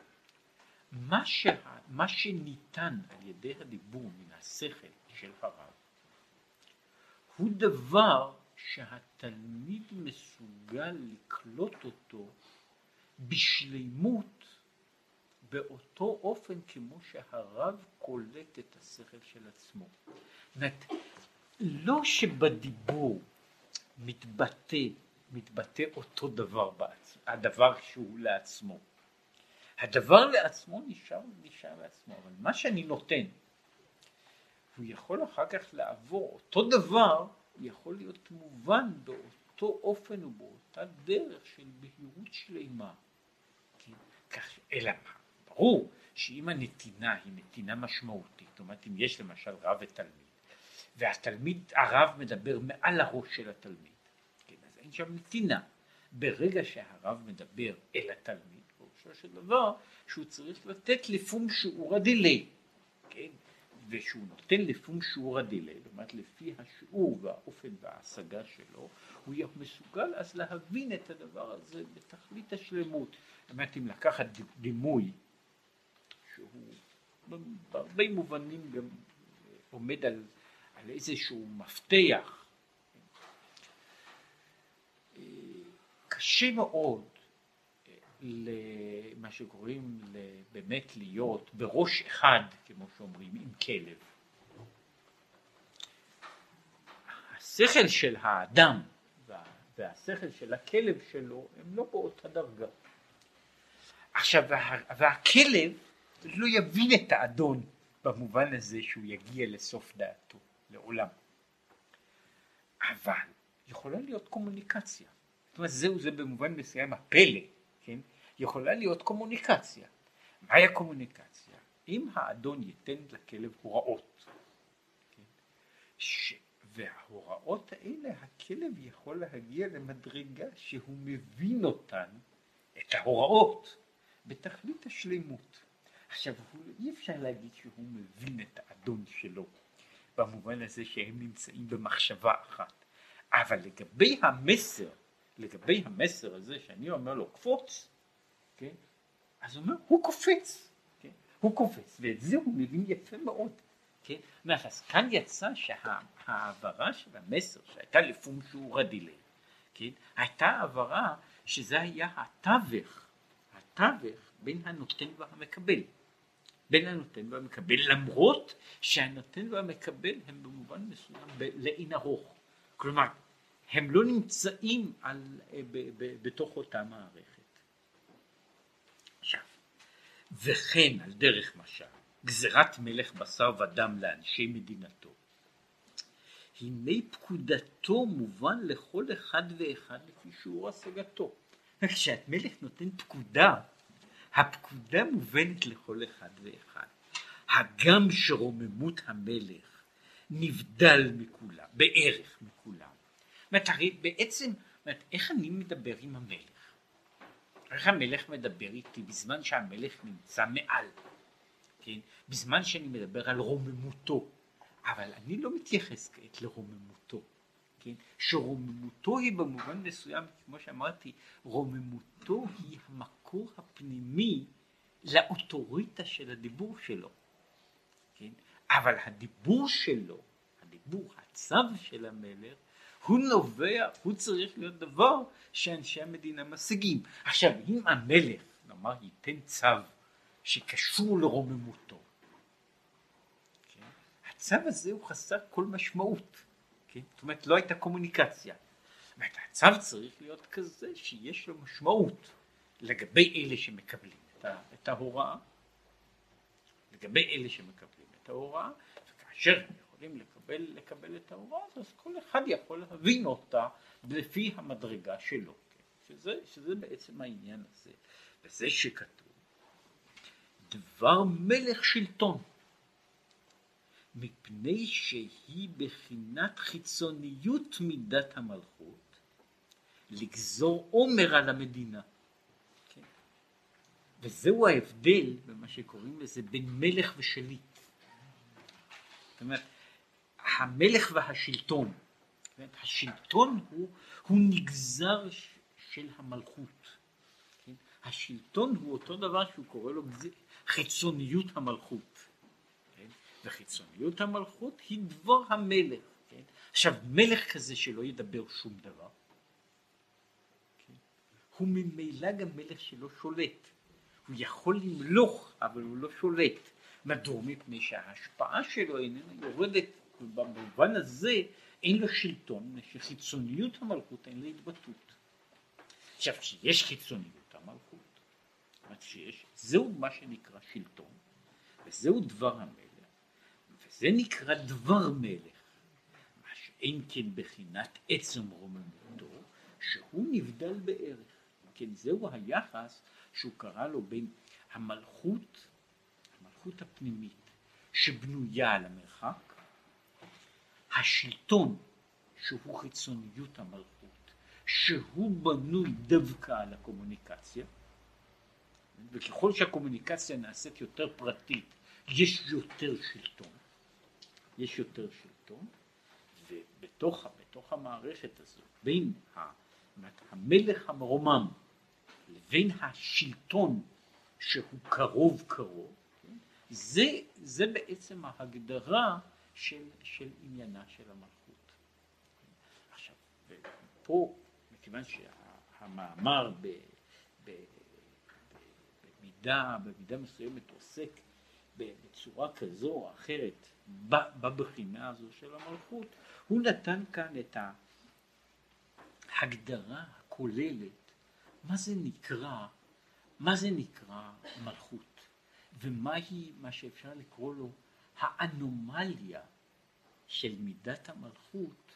מה, 0.92 1.26
שה, 1.26 1.78
מה 1.88 2.08
שניתן 2.08 3.00
על 3.08 3.26
ידי 3.26 3.54
הדיבור 3.60 4.10
מן 4.18 4.32
השכל 4.32 4.86
של 5.14 5.32
הרב, 5.42 5.70
הוא 7.36 7.50
דבר 7.52 8.37
שהתלמיד 8.64 9.82
מסוגל 9.92 10.96
לקלוט 11.12 11.84
אותו 11.84 12.28
בשלימות 13.20 14.44
באותו 15.52 16.18
אופן 16.22 16.60
כמו 16.68 16.98
שהרב 17.10 17.84
קולט 17.98 18.58
את 18.58 18.76
השכל 18.80 19.18
של 19.32 19.48
עצמו. 19.48 19.88
זאת 20.54 20.92
לא 21.60 22.04
שבדיבור 22.04 23.20
מתבטא 23.98 24.86
מתבטא 25.32 25.84
אותו 25.96 26.28
דבר, 26.28 26.70
בעצמו, 26.70 27.22
הדבר 27.26 27.74
שהוא 27.80 28.18
לעצמו. 28.18 28.78
הדבר 29.78 30.26
לעצמו 30.26 30.82
נשאר, 30.88 31.20
נשאר 31.42 31.74
לעצמו, 31.80 32.14
אבל 32.22 32.32
מה 32.38 32.54
שאני 32.54 32.82
נותן, 32.82 33.24
הוא 34.76 34.86
יכול 34.88 35.24
אחר 35.24 35.46
כך 35.46 35.62
לעבור, 35.72 36.32
אותו 36.34 36.68
דבר 36.68 37.26
יכול 37.60 37.96
להיות 37.96 38.30
מובן 38.30 38.90
באותו 39.04 39.80
אופן 39.82 40.24
ובאותה 40.24 40.84
דרך 41.04 41.46
של 41.46 41.64
בהירות 41.80 42.32
שלמה. 42.32 42.94
כן? 43.78 43.92
כך, 44.30 44.58
אלא 44.72 44.90
מה? 45.04 45.10
ברור 45.48 45.90
שאם 46.14 46.48
הנתינה 46.48 47.14
היא 47.24 47.32
נתינה 47.36 47.74
משמעותית, 47.74 48.48
זאת 48.50 48.60
אומרת 48.60 48.86
אם 48.86 48.92
יש 48.96 49.20
למשל 49.20 49.50
רב 49.62 49.78
ותלמיד, 49.80 50.12
והתלמיד, 50.96 51.72
הרב 51.76 52.18
מדבר 52.18 52.58
מעל 52.58 53.00
הראש 53.00 53.36
של 53.36 53.50
התלמיד, 53.50 53.92
אין 54.78 54.92
שם 54.92 55.14
נתינה. 55.14 55.60
ברגע 56.12 56.64
שהרב 56.64 57.22
מדבר 57.26 57.74
אל 57.96 58.10
התלמיד, 58.10 58.62
פירושו 58.78 59.20
של 59.20 59.32
דבר 59.32 59.74
שהוא 60.06 60.24
צריך 60.24 60.66
לתת 60.66 61.08
לפום 61.08 61.50
שיעור 61.50 61.96
הדילי, 61.96 62.46
כן? 63.10 63.28
ושהוא 63.88 64.22
נותן 64.28 64.60
לפום 64.60 65.02
שיעור 65.02 65.38
הדילי, 65.38 65.74
זאת 65.84 65.92
אומרת 65.92 66.14
לפי 66.14 66.54
השיעור 66.58 67.18
והאופן 67.22 67.68
וההשגה 67.80 68.44
שלו, 68.44 68.88
הוא 69.24 69.34
יהיה 69.34 69.46
מסוגל 69.56 70.14
אז 70.14 70.34
להבין 70.34 70.92
את 70.92 71.10
הדבר 71.10 71.52
הזה 71.52 71.82
בתכלית 71.94 72.52
השלמות. 72.52 73.16
זאת 73.42 73.50
אומרת 73.50 73.76
אם 73.76 73.86
לקחת 73.86 74.26
דימוי 74.60 75.12
שהוא 76.34 76.72
בהרבה 77.70 78.08
מובנים 78.08 78.70
גם 78.70 78.88
עומד 79.70 80.04
על, 80.04 80.22
על 80.74 80.90
איזשהו 80.90 81.46
מפתח 81.46 82.44
קשה 86.08 86.50
מאוד 86.50 87.04
אה, 87.04 87.17
למה 88.20 89.30
שקוראים 89.30 90.00
באמת 90.52 90.96
להיות 90.96 91.50
בראש 91.54 92.02
אחד, 92.02 92.40
כמו 92.66 92.86
שאומרים, 92.96 93.30
עם 93.34 93.52
כלב. 93.52 93.98
השכל 97.36 97.88
של 97.88 98.16
האדם 98.20 98.82
והשכל 99.78 100.30
של 100.30 100.54
הכלב 100.54 100.98
שלו 101.10 101.48
הם 101.60 101.76
לא 101.76 101.88
באותה 101.90 102.28
דרגה. 102.28 102.66
עכשיו, 104.14 104.42
והכלב 104.98 105.72
לא 106.24 106.46
יבין 106.48 106.88
את 106.94 107.12
האדון 107.12 107.62
במובן 108.04 108.54
הזה 108.54 108.78
שהוא 108.82 109.04
יגיע 109.04 109.46
לסוף 109.48 109.96
דעתו, 109.96 110.38
לעולם. 110.70 111.08
אבל 112.82 113.12
יכולה 113.68 113.98
להיות 114.00 114.28
קומוניקציה. 114.28 115.06
זאת 115.48 115.58
אומרת 115.58 115.70
זהו 115.70 115.98
זה 115.98 116.10
במובן 116.10 116.52
מסוים 116.52 116.92
הפלא? 116.92 117.40
יכולה 118.38 118.74
להיות 118.74 119.02
קומוניקציה. 119.02 119.88
מהי 120.42 120.64
הקומוניקציה? 120.64 121.54
אם 121.88 122.08
האדון 122.14 122.62
ייתן 122.62 123.02
לכלב 123.10 123.52
הוראות, 123.62 124.24
כן? 125.10 125.22
ש... 125.98 126.34
וההוראות 126.72 127.72
האלה 127.72 128.08
הכלב 128.20 128.78
יכול 128.78 129.20
להגיע 129.20 129.66
למדרגה 129.66 130.46
שהוא 130.56 130.96
מבין 130.98 131.64
אותן, 131.64 132.06
את 132.78 132.94
ההוראות, 132.94 133.76
בתכלית 134.26 134.86
השלמות. 134.86 135.60
עכשיו 136.08 136.34
אי 136.78 136.90
אפשר 136.90 137.12
להגיד 137.16 137.50
שהוא 137.54 137.84
מבין 137.84 138.40
את 138.40 138.60
האדון 138.66 139.04
שלו 139.06 139.46
במובן 140.16 140.62
הזה 140.62 140.84
שהם 140.84 141.18
נמצאים 141.18 141.68
במחשבה 141.68 142.32
אחת, 142.42 142.84
אבל 143.32 143.58
לגבי 143.58 144.20
המסר 144.22 144.90
לגבי 145.38 145.82
המסר 145.86 146.34
הזה 146.34 146.60
שאני 146.60 146.90
אומר 146.90 147.14
לו 147.14 147.30
קפוץ, 147.30 147.88
כן? 148.58 148.74
אז 149.40 149.56
הוא 149.56 149.62
אומר, 149.62 149.74
הוא 149.86 150.04
קופץ, 150.04 150.68
כן? 151.00 151.08
הוא 151.40 151.56
קופץ, 151.56 151.96
ואת 152.00 152.20
זה 152.20 152.36
הוא 152.36 152.54
מבין 152.56 152.84
יפה 152.88 153.16
מאוד. 153.16 153.52
כן? 154.04 154.18
אז 154.48 154.80
כאן 154.80 155.08
יצא 155.12 155.48
שההעברה 155.54 156.92
של 156.92 157.10
המסר 157.16 157.60
שהייתה 157.74 158.00
לפום 158.00 158.38
שיעור 158.50 158.80
הדילי, 158.80 159.14
כן? 159.74 159.90
הייתה 160.16 160.46
העברה 160.46 161.14
שזה 161.44 161.80
היה 161.80 162.08
התווך, 162.16 163.06
התווך 163.54 164.20
בין 164.42 164.62
הנותן 164.64 165.08
והמקבל. 165.16 165.82
בין 166.70 166.86
הנותן 166.88 167.32
והמקבל, 167.32 167.76
למרות 167.88 168.54
שהנותן 168.80 169.52
והמקבל 169.54 170.14
הם 170.26 170.42
במובן 170.42 170.82
מסוים 170.82 171.20
לאין 171.38 171.92
ארוך. 171.92 172.34
כלומר, 172.76 173.06
הם 173.72 173.90
לא 173.90 174.04
נמצאים 174.04 174.92
על, 175.02 175.40
אה, 175.52 175.60
ב, 175.70 175.90
ב, 175.96 176.16
בתוך 176.22 176.56
אותה 176.56 176.84
מערכת. 176.84 177.37
וכן 180.32 181.00
על 181.04 181.12
דרך 181.12 181.56
משל, 181.56 181.84
גזירת 182.24 182.78
מלך 182.78 183.14
בשר 183.14 183.52
ודם 183.60 183.98
לאנשי 184.00 184.46
מדינתו. 184.46 185.14
הנה 186.60 186.92
פקודתו 187.10 188.06
מובן 188.06 188.58
לכל 188.62 189.06
אחד 189.12 189.42
ואחד 189.58 189.98
לפי 190.08 190.28
שיעור 190.42 190.68
השגתו. 190.68 191.34
כשאת 191.88 192.28
מלך 192.28 192.52
נותן 192.62 192.90
פקודה, 192.90 193.54
הפקודה 194.34 195.04
מובנת 195.04 195.66
לכל 195.66 196.00
אחד 196.04 196.30
ואחד. 196.42 196.86
הגם 197.48 198.10
שרוממות 198.10 199.00
המלך 199.06 199.82
נבדל 200.30 201.12
מכולם, 201.16 201.66
בערך 201.72 202.38
מכולם. 202.42 202.90
אומרת, 203.52 203.68
הרי 203.68 203.90
בעצם, 203.90 204.52
אומרת, 204.86 205.04
איך 205.12 205.30
אני 205.30 205.50
מדבר 205.50 205.94
עם 206.00 206.16
המלך? 206.16 206.57
איך 207.70 207.86
המלך 207.88 208.28
מדבר 208.28 208.66
איתי 208.66 209.02
בזמן 209.02 209.42
שהמלך 209.42 210.04
נמצא 210.04 210.44
מעל, 210.46 210.86
כן? 211.78 211.98
בזמן 212.28 212.64
שאני 212.64 212.88
מדבר 212.88 213.30
על 213.30 213.38
רוממותו, 213.38 214.28
אבל 214.84 215.12
אני 215.12 215.36
לא 215.36 215.56
מתייחס 215.56 216.10
כעת 216.12 216.42
לרוממותו, 216.42 217.20
כן? 217.80 217.94
שרוממותו 218.18 219.18
היא 219.18 219.32
במובן 219.32 219.82
מסוים, 219.82 220.24
כמו 220.46 220.58
שאמרתי, 220.58 221.12
רוממותו 221.44 222.46
היא 222.58 222.78
המקור 222.88 223.52
הפנימי 223.56 224.44
לאוטוריטה 225.04 226.04
של 226.04 226.30
הדיבור 226.30 226.78
שלו, 226.78 227.10
כן? 228.14 228.30
אבל 228.70 228.94
הדיבור 229.04 229.68
שלו, 229.68 230.20
הדיבור, 230.62 231.14
הצו 231.16 231.76
של 231.82 232.06
המלך, 232.06 232.56
הוא 233.06 233.18
נובע, 233.18 233.88
הוא 234.02 234.12
צריך 234.12 234.52
להיות 234.58 234.78
דבר 234.78 235.22
שאנשי 235.52 236.02
המדינה 236.02 236.44
משיגים. 236.44 237.02
עכשיו, 237.24 237.50
אם 237.68 237.86
המלך, 237.86 238.40
נאמר, 238.68 238.94
ייתן 239.02 239.40
צו 239.40 239.66
שקשור 240.44 241.18
לרוממותו, 241.18 241.98
כן? 243.74 243.86
הצו 244.30 244.56
הזה 244.66 244.92
הוא 244.92 245.04
חסר 245.04 245.38
כל 245.50 245.64
משמעות. 245.64 246.42
כן? 246.88 247.00
זאת 247.14 247.22
אומרת, 247.22 247.46
לא 247.46 247.56
הייתה 247.56 247.74
קומוניקציה. 247.74 248.54
זאת 249.08 249.16
אומרת, 249.16 249.36
הצו 249.50 249.66
צריך 249.80 250.12
להיות 250.20 250.46
כזה 250.46 250.86
שיש 250.94 251.48
לו 251.48 251.54
משמעות 251.62 252.30
לגבי 252.80 253.44
אלה 253.44 253.56
שמקבלים 253.56 254.16
את, 254.38 254.44
ה, 254.44 254.58
את 254.74 254.88
ההוראה, 254.88 255.36
לגבי 256.92 257.24
אלה 257.24 257.48
שמקבלים 257.48 258.06
את 258.22 258.28
ההוראה, 258.28 258.70
וכאשר 258.94 259.56
הם 259.68 259.74
יכולים 259.86 260.16
לקבל, 260.16 260.37
לקבל 260.48 261.16
את 261.16 261.32
ההוראה, 261.32 261.60
אז 261.76 261.92
כל 261.96 262.18
אחד 262.18 262.40
יכול 262.46 262.80
להבין 262.80 263.26
אותה 263.26 263.68
לפי 264.10 264.52
המדרגה 264.56 265.20
שלו, 265.20 265.52
כן? 265.52 266.14
שזה, 266.14 266.34
שזה 266.54 266.74
בעצם 266.74 267.20
העניין 267.20 267.62
הזה. 267.72 267.90
וזה 268.44 268.70
שכתוב, 268.70 269.28
דבר 270.68 271.24
מלך 271.24 271.84
שלטון. 271.84 272.42
מפני 274.14 274.86
שהיא 274.86 275.68
בחינת 275.76 276.58
חיצוניות 276.58 277.80
מידת 277.80 278.36
המלכות, 278.36 279.18
לגזור 280.10 280.88
עומר 280.90 281.34
על 281.34 281.48
המדינה. 281.48 282.00
כן? 282.88 283.00
וזהו 284.20 284.66
ההבדל 284.66 285.36
במה 285.46 285.68
שקוראים 285.68 286.20
לזה 286.20 286.42
בין 286.42 286.66
מלך 286.68 287.14
ושליט. 287.16 287.60
זאת 289.32 289.40
אומרת, 289.40 289.60
המלך 290.58 291.10
והשלטון. 291.14 291.92
אומרת, 292.58 292.76
השלטון 292.82 293.60
הוא, 293.70 293.88
הוא 294.22 294.38
נגזר 294.40 295.28
של 295.92 296.08
המלכות. 296.16 296.96
כן? 297.66 297.72
השלטון 298.04 298.76
הוא 298.76 298.92
אותו 298.92 299.16
דבר 299.16 299.44
שהוא 299.54 299.64
קורא 299.64 299.92
לו 299.92 300.02
חיצוניות 300.66 301.46
המלכות. 301.56 302.28
וחיצוניות 303.44 304.20
המלכות 304.20 304.80
היא 304.88 305.00
דבר 305.02 305.42
המלך. 305.48 306.00
כן? 306.28 306.42
עכשיו, 306.70 306.94
מלך 307.10 307.52
כזה 307.52 307.76
שלא 307.76 308.04
ידבר 308.04 308.48
שום 308.48 308.72
דבר, 308.82 309.08
כן? 310.86 310.94
הוא 311.56 311.68
ממילא 311.68 312.32
גם 312.32 312.48
מלך 312.56 312.80
שלא 312.80 313.08
שולט. 313.20 313.68
הוא 314.28 314.36
יכול 314.38 314.80
למלוך, 314.80 315.52
אבל 315.62 315.82
הוא 315.82 315.96
לא 315.96 316.08
שולט. 316.20 316.70
מדוע? 317.04 317.42
מפני 317.42 317.80
שההשפעה 317.80 318.64
שלו 318.64 318.98
איננה 318.98 319.46
יורדת, 319.46 319.84
במובן 320.20 320.96
הזה 320.96 321.42
אין 321.82 321.98
לו 321.98 322.08
שלטון, 322.08 322.76
שחיצוניות 322.92 323.78
המלכות 323.82 324.28
אין 324.28 324.40
לה 324.42 324.48
התבטאות. 324.48 325.12
עכשיו, 326.16 326.34
כשיש 326.40 326.84
חיצוניות 326.84 327.54
המלכות, 327.54 327.98
שיש, 329.00 329.46
זהו 329.54 329.92
מה 329.98 330.10
שנקרא 330.10 330.60
שלטון, 330.72 331.12
וזהו 331.86 332.20
דבר 332.20 332.60
המלך. 332.60 332.88
זה 333.90 334.08
נקרא 334.12 334.54
דבר 334.54 335.12
מלך, 335.20 335.58
מה 336.42 336.48
שאין 336.54 337.02
כן 337.08 337.34
בחינת 337.34 337.98
עצם 338.08 338.50
רוממותו, 338.50 339.42
שהוא 339.80 340.26
נבדל 340.30 340.74
בערך. 340.74 341.18
כן, 341.74 341.94
זהו 341.94 342.28
היחס 342.32 343.02
שהוא 343.32 343.52
קרא 343.56 343.86
לו 343.86 344.02
בין 344.02 344.26
המלכות, 344.72 345.66
המלכות 346.40 346.82
הפנימית, 346.82 347.50
שבנויה 347.92 348.72
על 348.72 348.84
המרחק, 348.84 349.47
השלטון, 351.00 351.76
שהוא 352.46 352.78
חיצוניות 352.78 353.58
המלכות, 353.58 354.30
שהוא 354.66 355.30
בנוי 355.42 355.90
דווקא 355.90 356.52
על 356.52 356.74
הקומוניקציה, 356.74 357.64
וככל 359.10 359.52
שהקומוניקציה 359.52 360.36
נעשית 360.36 360.80
יותר 360.80 361.08
פרטית, 361.16 361.64
יש 362.08 362.50
יותר 362.50 362.94
שלטון. 363.12 363.52
יש 364.58 364.78
יותר 364.78 365.08
שלטון, 365.22 365.66
ובתוך 366.50 367.26
בתוך 367.40 367.72
המערכת 367.72 368.40
הזו, 368.40 368.60
בין 368.82 369.12
המלך 370.30 370.88
המרומם 370.90 371.48
לבין 372.28 372.70
השלטון 372.80 373.82
שהוא 374.38 374.78
קרוב 374.88 375.44
קרוב, 375.46 375.94
כן? 376.22 376.32
זה, 376.70 377.06
זה 377.42 377.66
בעצם 377.66 378.24
ההגדרה 378.24 379.18
של, 379.58 379.88
של 380.02 380.28
עניינה 380.42 380.84
של 380.86 381.10
המלכות. 381.10 381.72
עכשיו, 382.92 383.14
פה, 384.02 384.34
מכיוון 384.72 385.02
שהמאמר 385.04 386.52
ב, 386.60 386.68
ב, 387.44 387.64
במידה, 389.02 389.76
במידה 389.84 390.18
מסוימת 390.18 390.70
עוסק 390.70 391.10
בצורה 391.76 392.52
כזו 392.52 392.90
או 392.92 393.10
אחרת 393.10 393.66
בבחינה 394.40 395.08
הזו 395.08 395.32
של 395.32 395.54
המלכות, 395.54 396.06
הוא 396.48 396.62
נתן 396.62 397.04
כאן 397.12 397.38
את 397.40 397.56
ההגדרה 399.30 400.04
הכוללת, 400.18 401.12
מה 401.64 401.76
זה 401.76 401.94
נקרא, 401.96 402.66
מה 403.38 403.56
זה 403.56 403.70
נקרא 403.70 404.32
מלכות, 404.64 405.20
ומהי 405.78 406.52
מה 406.60 406.72
שאפשר 406.72 407.14
לקרוא 407.14 407.54
לו 407.54 407.72
האנומליה 408.18 409.40
של 410.26 410.54
מידת 410.58 411.08
המלכות 411.08 411.92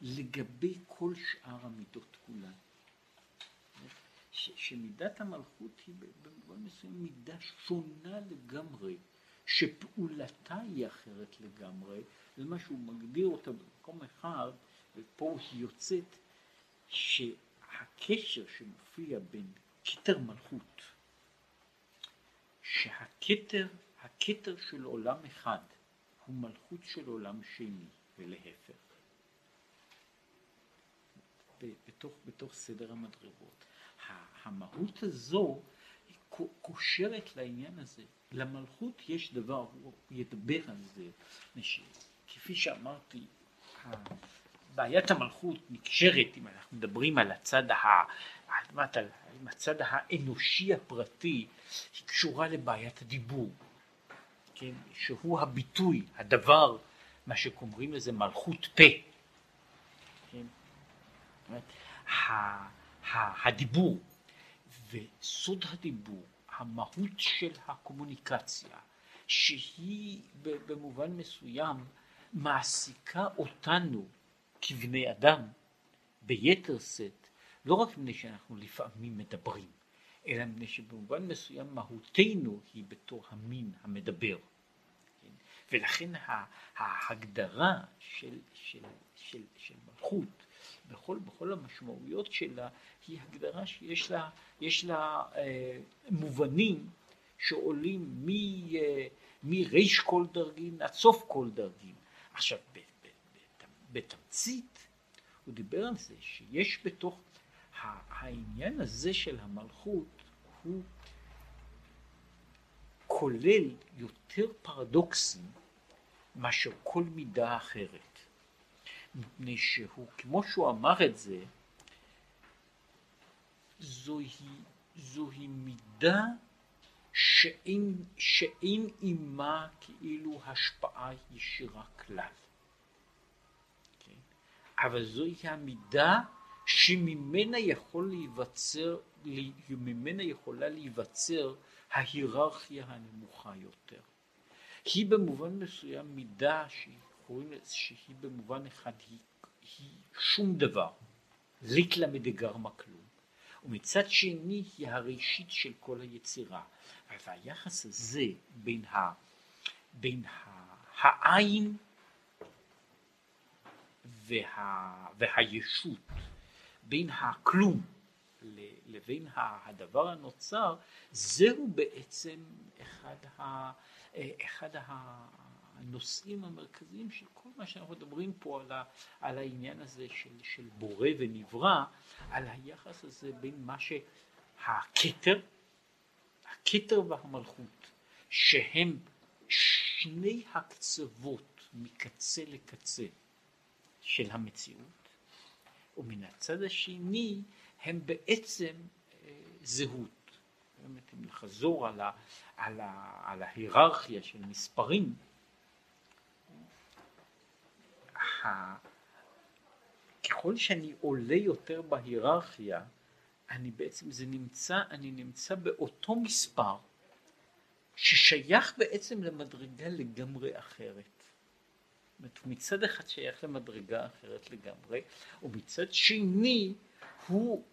לגבי 0.00 0.78
כל 0.86 1.14
שאר 1.14 1.66
המידות 1.66 2.16
כולן. 2.26 2.52
ש, 4.32 4.50
שמידת 4.56 5.20
המלכות 5.20 5.82
היא 5.86 5.94
במובן 6.22 6.62
מסוים 6.64 7.02
מידה 7.02 7.40
שונה 7.40 8.20
לגמרי 8.20 8.96
שפעולתה 9.46 10.60
היא 10.60 10.86
אחרת 10.86 11.36
לגמרי, 11.40 12.00
זה 12.36 12.44
מה 12.44 12.58
שהוא 12.58 12.78
מגדיר 12.78 13.26
אותה 13.26 13.52
במקום 13.52 14.02
אחד, 14.02 14.50
ופה 14.96 15.38
היא 15.40 15.60
יוצאת 15.60 16.16
שהקשר 16.88 18.44
שמופיע 18.58 19.18
בין 19.30 19.52
כתר 19.84 20.18
מלכות, 20.18 20.82
שהכתר, 22.62 23.68
הכתר 24.22 24.56
של 24.56 24.84
עולם 24.84 25.16
אחד 25.26 25.58
הוא 26.26 26.36
מלכות 26.36 26.80
של 26.82 27.06
עולם 27.06 27.40
שני, 27.56 27.86
ולהפך. 28.18 28.72
בתוך, 31.88 32.12
בתוך 32.26 32.54
סדר 32.54 32.92
המדרגות. 32.92 33.64
המהות 34.44 35.02
הזו 35.02 35.62
קושרת 36.60 37.36
לעניין 37.36 37.78
הזה. 37.78 38.02
למלכות 38.32 39.02
יש 39.08 39.34
דבר, 39.34 39.66
הוא 39.82 39.92
ידבר 40.10 40.70
על 40.70 40.82
זה, 40.94 41.04
כפי 42.26 42.54
שאמרתי, 42.54 43.26
בעיית 44.74 45.10
המלכות 45.10 45.70
נקשרת, 45.70 46.36
אם 46.36 46.48
אנחנו 46.48 46.76
מדברים 46.76 47.18
על 47.18 47.32
הצד, 47.32 47.70
ה, 47.70 47.76
על 48.48 49.08
הצד 49.46 49.74
האנושי 49.78 50.74
הפרטי, 50.74 51.46
היא 51.98 52.06
קשורה 52.06 52.48
לבעיית 52.48 53.02
הדיבור, 53.02 53.50
כן, 54.62 54.74
שהוא 54.92 55.40
הביטוי, 55.40 56.06
הדבר, 56.16 56.78
מה 57.26 57.36
שקוראים 57.36 57.92
לזה 57.92 58.12
מלכות 58.12 58.66
פה. 58.66 58.84
כן? 60.30 60.46
הדיבור, 63.44 63.98
וסוד 64.90 65.64
הדיבור 65.68 66.26
המהות 66.58 67.18
של 67.18 67.52
הקומוניקציה, 67.66 68.78
שהיא 69.26 70.22
במובן 70.44 71.16
מסוים 71.16 71.76
מעסיקה 72.32 73.26
אותנו 73.38 74.08
כבני 74.60 75.10
אדם 75.10 75.40
ביתר 76.22 76.78
שאת, 76.78 77.26
לא 77.64 77.74
רק 77.74 77.88
מפני 77.88 78.14
שאנחנו 78.14 78.56
לפעמים 78.56 79.18
מדברים, 79.18 79.70
אלא 80.28 80.44
מפני 80.44 80.66
שבמובן 80.66 81.26
מסוים 81.26 81.74
מהותנו 81.74 82.60
היא 82.74 82.84
בתור 82.88 83.24
המין 83.30 83.72
המדבר. 83.84 84.36
כן? 85.72 85.78
ולכן 85.78 86.10
ההגדרה 86.76 87.80
של, 87.98 88.38
של, 88.54 88.78
של, 89.16 89.42
של 89.56 89.74
מלכות 89.86 90.28
בכל, 90.90 91.18
בכל 91.18 91.52
המשמעויות 91.52 92.32
שלה 92.32 92.68
היא 93.06 93.18
הגדרה 93.22 93.66
שיש 93.66 94.10
לה, 94.10 94.30
יש 94.60 94.84
לה 94.84 95.22
אה, 95.36 95.78
מובנים 96.10 96.90
שעולים 97.38 98.26
אה, 98.74 99.06
מריש 99.42 100.00
כל 100.00 100.24
דרגין 100.32 100.82
עד 100.82 100.92
סוף 100.92 101.24
כל 101.28 101.50
דרגין. 101.50 101.94
עכשיו, 102.34 102.58
בתמצית, 103.92 104.78
הוא 105.44 105.54
דיבר 105.54 105.86
על 105.86 105.96
זה 105.96 106.14
שיש 106.20 106.78
בתוך 106.84 107.20
העניין 108.08 108.80
הזה 108.80 109.14
של 109.14 109.38
המלכות 109.40 110.22
הוא 110.62 110.82
כולל 113.06 113.70
יותר 113.98 114.46
פרדוקסים 114.62 115.42
מאשר 116.36 116.70
כל 116.82 117.02
מידה 117.02 117.56
אחרת. 117.56 118.18
מפני 119.14 119.58
שהוא, 119.58 120.06
כמו 120.18 120.42
שהוא 120.42 120.70
אמר 120.70 121.06
את 121.06 121.18
זה, 121.18 121.44
זוהי, 123.78 124.28
זוהי 124.96 125.46
מידה 125.46 126.22
שאין, 127.12 128.04
שאין 128.16 128.88
עימה 129.00 129.68
כאילו 129.80 130.40
השפעה 130.46 131.10
ישירה 131.34 131.84
כלל. 132.06 132.32
כן? 133.98 134.18
אבל 134.78 135.04
זוהי 135.04 135.34
המידה 135.42 136.20
שממנה 136.66 137.58
יכול 137.58 138.08
להיווצר, 138.10 138.98
ממנה 139.68 140.22
יכולה 140.22 140.68
להיווצר 140.68 141.54
ההיררכיה 141.92 142.84
הנמוכה 142.88 143.56
יותר. 143.56 144.00
היא 144.84 145.06
במובן 145.06 145.58
מסוים 145.58 146.16
מידה 146.16 146.66
שהיא, 146.68 146.98
שהיא 147.66 148.16
במובן 148.20 148.66
אחד 148.66 148.92
היא, 149.10 149.18
היא 149.78 149.96
שום 150.20 150.58
דבר, 150.58 150.92
ליטלה 151.62 152.06
מדגרמה 152.06 152.70
כלום, 152.70 153.02
ומצד 153.64 154.10
שני 154.10 154.64
היא 154.78 154.88
הראשית 154.88 155.50
של 155.50 155.72
כל 155.80 156.00
היצירה. 156.00 156.62
והיחס 157.26 157.86
הזה 157.86 158.26
בין, 158.54 158.84
ה, 158.84 159.12
בין 159.92 160.24
ה, 160.24 160.62
העין 161.00 161.76
וה, 164.04 165.06
והישות, 165.18 165.98
בין 166.82 167.10
הכלום 167.10 167.80
לבין 168.86 169.26
הדבר 169.34 170.08
הנוצר, 170.08 170.76
זהו 171.12 171.68
בעצם 171.74 172.44
אחד, 172.82 173.16
ה, 173.38 173.72
אחד 174.16 174.70
הנושאים 175.82 176.44
המרכזיים 176.44 177.10
של 177.10 177.26
כל 177.34 177.48
מה 177.56 177.66
שאנחנו 177.66 177.94
מדברים 177.94 178.32
פה 178.38 178.60
על, 178.60 178.72
ה, 178.72 178.84
על 179.20 179.38
העניין 179.38 179.80
הזה 179.80 180.06
של, 180.14 180.30
של 180.42 180.68
בורא 180.78 181.08
ונברא, 181.18 181.84
על 182.30 182.48
היחס 182.48 183.04
הזה 183.04 183.32
בין 183.32 183.54
מה 183.64 183.76
שהכתר, 183.78 185.40
הכתר 186.44 187.02
והמלכות, 187.08 187.90
שהם 188.30 188.98
שני 189.48 190.44
הקצוות 190.54 191.60
מקצה 191.74 192.42
לקצה 192.46 193.06
של 194.00 194.30
המציאות, 194.30 195.08
ומן 195.96 196.24
הצד 196.24 196.62
השני 196.62 197.42
הם 197.82 198.06
בעצם 198.06 198.74
אה, 199.24 199.40
זהות. 199.62 200.21
באמת, 200.82 201.14
אם 201.14 201.24
נחזור 201.24 201.86
על, 201.86 202.00
ה, 202.00 202.10
על, 202.56 202.80
ה, 202.80 203.20
על 203.24 203.42
ההיררכיה 203.42 204.22
של 204.22 204.38
מספרים, 204.38 205.14
ככל 210.28 210.56
שאני 210.56 210.94
עולה 211.00 211.34
יותר 211.34 211.82
בהיררכיה, 211.82 212.84
אני 213.50 213.70
בעצם, 213.70 214.10
זה 214.10 214.26
נמצא, 214.26 214.82
אני 214.90 215.10
נמצא 215.10 215.54
באותו 215.54 216.16
מספר 216.16 216.76
ששייך 217.96 218.74
בעצם 218.78 219.22
למדרגה 219.22 219.88
לגמרי 219.88 220.58
אחרת. 220.58 221.04
אומרת, 222.18 222.38
מצד 222.46 222.84
אחד 222.84 223.08
שייך 223.08 223.44
למדרגה 223.44 224.06
אחרת 224.06 224.50
לגמרי, 224.50 225.02
ומצד 225.42 225.92
שני 225.92 226.74
הוא 227.26 227.64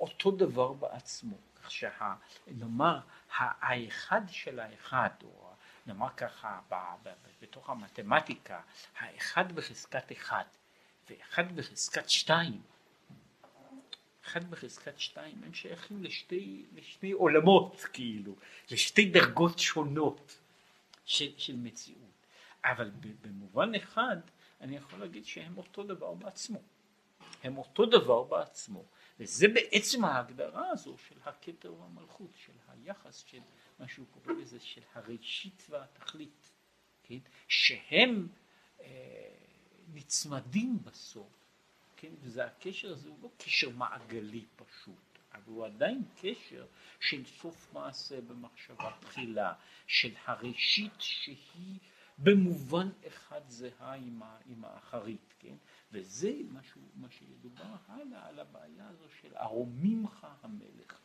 אותו 0.00 0.30
דבר 0.30 0.72
בעצמו, 0.72 1.36
כך 1.62 1.70
שנאמר 1.70 3.00
האחד 3.38 4.20
של 4.28 4.60
האחד, 4.60 5.10
או 5.24 5.50
נאמר 5.86 6.08
ככה 6.16 6.60
בתוך 7.42 7.70
המתמטיקה, 7.70 8.60
האחד 8.98 9.52
בחזקת 9.52 10.12
אחד 10.12 10.44
ואחד 11.10 11.56
בחזקת 11.56 12.10
שתיים, 12.10 12.62
אחד 14.24 14.50
בחזקת 14.50 14.98
שתיים 14.98 15.40
הם 15.44 15.54
שייכים 15.54 16.04
לשתי, 16.04 16.64
לשני 16.74 17.12
עולמות 17.12 17.80
כאילו, 17.92 18.36
לשתי 18.70 19.10
דרגות 19.10 19.58
שונות 19.58 20.38
של, 21.04 21.38
של 21.38 21.56
מציאות, 21.56 22.26
אבל 22.64 22.90
במובן 23.22 23.74
אחד 23.74 24.16
אני 24.60 24.76
יכול 24.76 24.98
להגיד 24.98 25.24
שהם 25.24 25.58
אותו 25.58 25.82
דבר 25.82 26.14
בעצמו, 26.14 26.58
הם 27.42 27.58
אותו 27.58 27.86
דבר 27.86 28.22
בעצמו, 28.22 28.84
וזה 29.20 29.48
בעצם 29.48 30.04
ההגדרה 30.04 30.70
הזו 30.70 30.96
של 31.08 31.16
הכתר 31.24 31.74
והמלכות, 31.74 32.30
של 32.36 32.52
היחס 32.68 33.24
של 33.26 33.40
מה 33.78 33.88
שהוא 33.88 34.06
קורא 34.10 34.34
לזה 34.34 34.60
של 34.60 34.80
הראשית 34.94 35.66
והתכלית, 35.70 36.50
כן? 37.02 37.18
שהם 37.48 38.28
אה, 38.80 38.86
נצמדים 39.94 40.78
בסוף, 40.84 41.32
כן? 41.96 42.12
וזה 42.22 42.44
הקשר 42.44 42.92
הזה 42.92 43.08
הוא 43.08 43.18
לא 43.22 43.30
קשר 43.38 43.70
מעגלי 43.70 44.44
פשוט, 44.56 45.18
אבל 45.32 45.42
הוא 45.46 45.66
עדיין 45.66 46.02
קשר 46.20 46.66
של 47.00 47.24
סוף 47.24 47.72
מעשה 47.72 48.20
במחשבה 48.20 48.90
תחילה, 49.00 49.52
של 49.86 50.14
הראשית 50.24 50.92
שהיא 50.98 51.78
במובן 52.18 52.88
אחד 53.06 53.40
זהה 53.48 53.94
עם, 53.94 54.64
האחרית, 54.64 55.34
כן? 55.38 55.54
וזה 55.92 56.32
מה 56.94 57.10
שידובר 57.10 57.76
הלאה 57.86 58.28
על 58.28 58.38
הבעיה 58.40 58.88
הזו 58.88 59.04
של 59.20 59.36
ארומימך 59.36 60.26
המלך. 60.42 61.01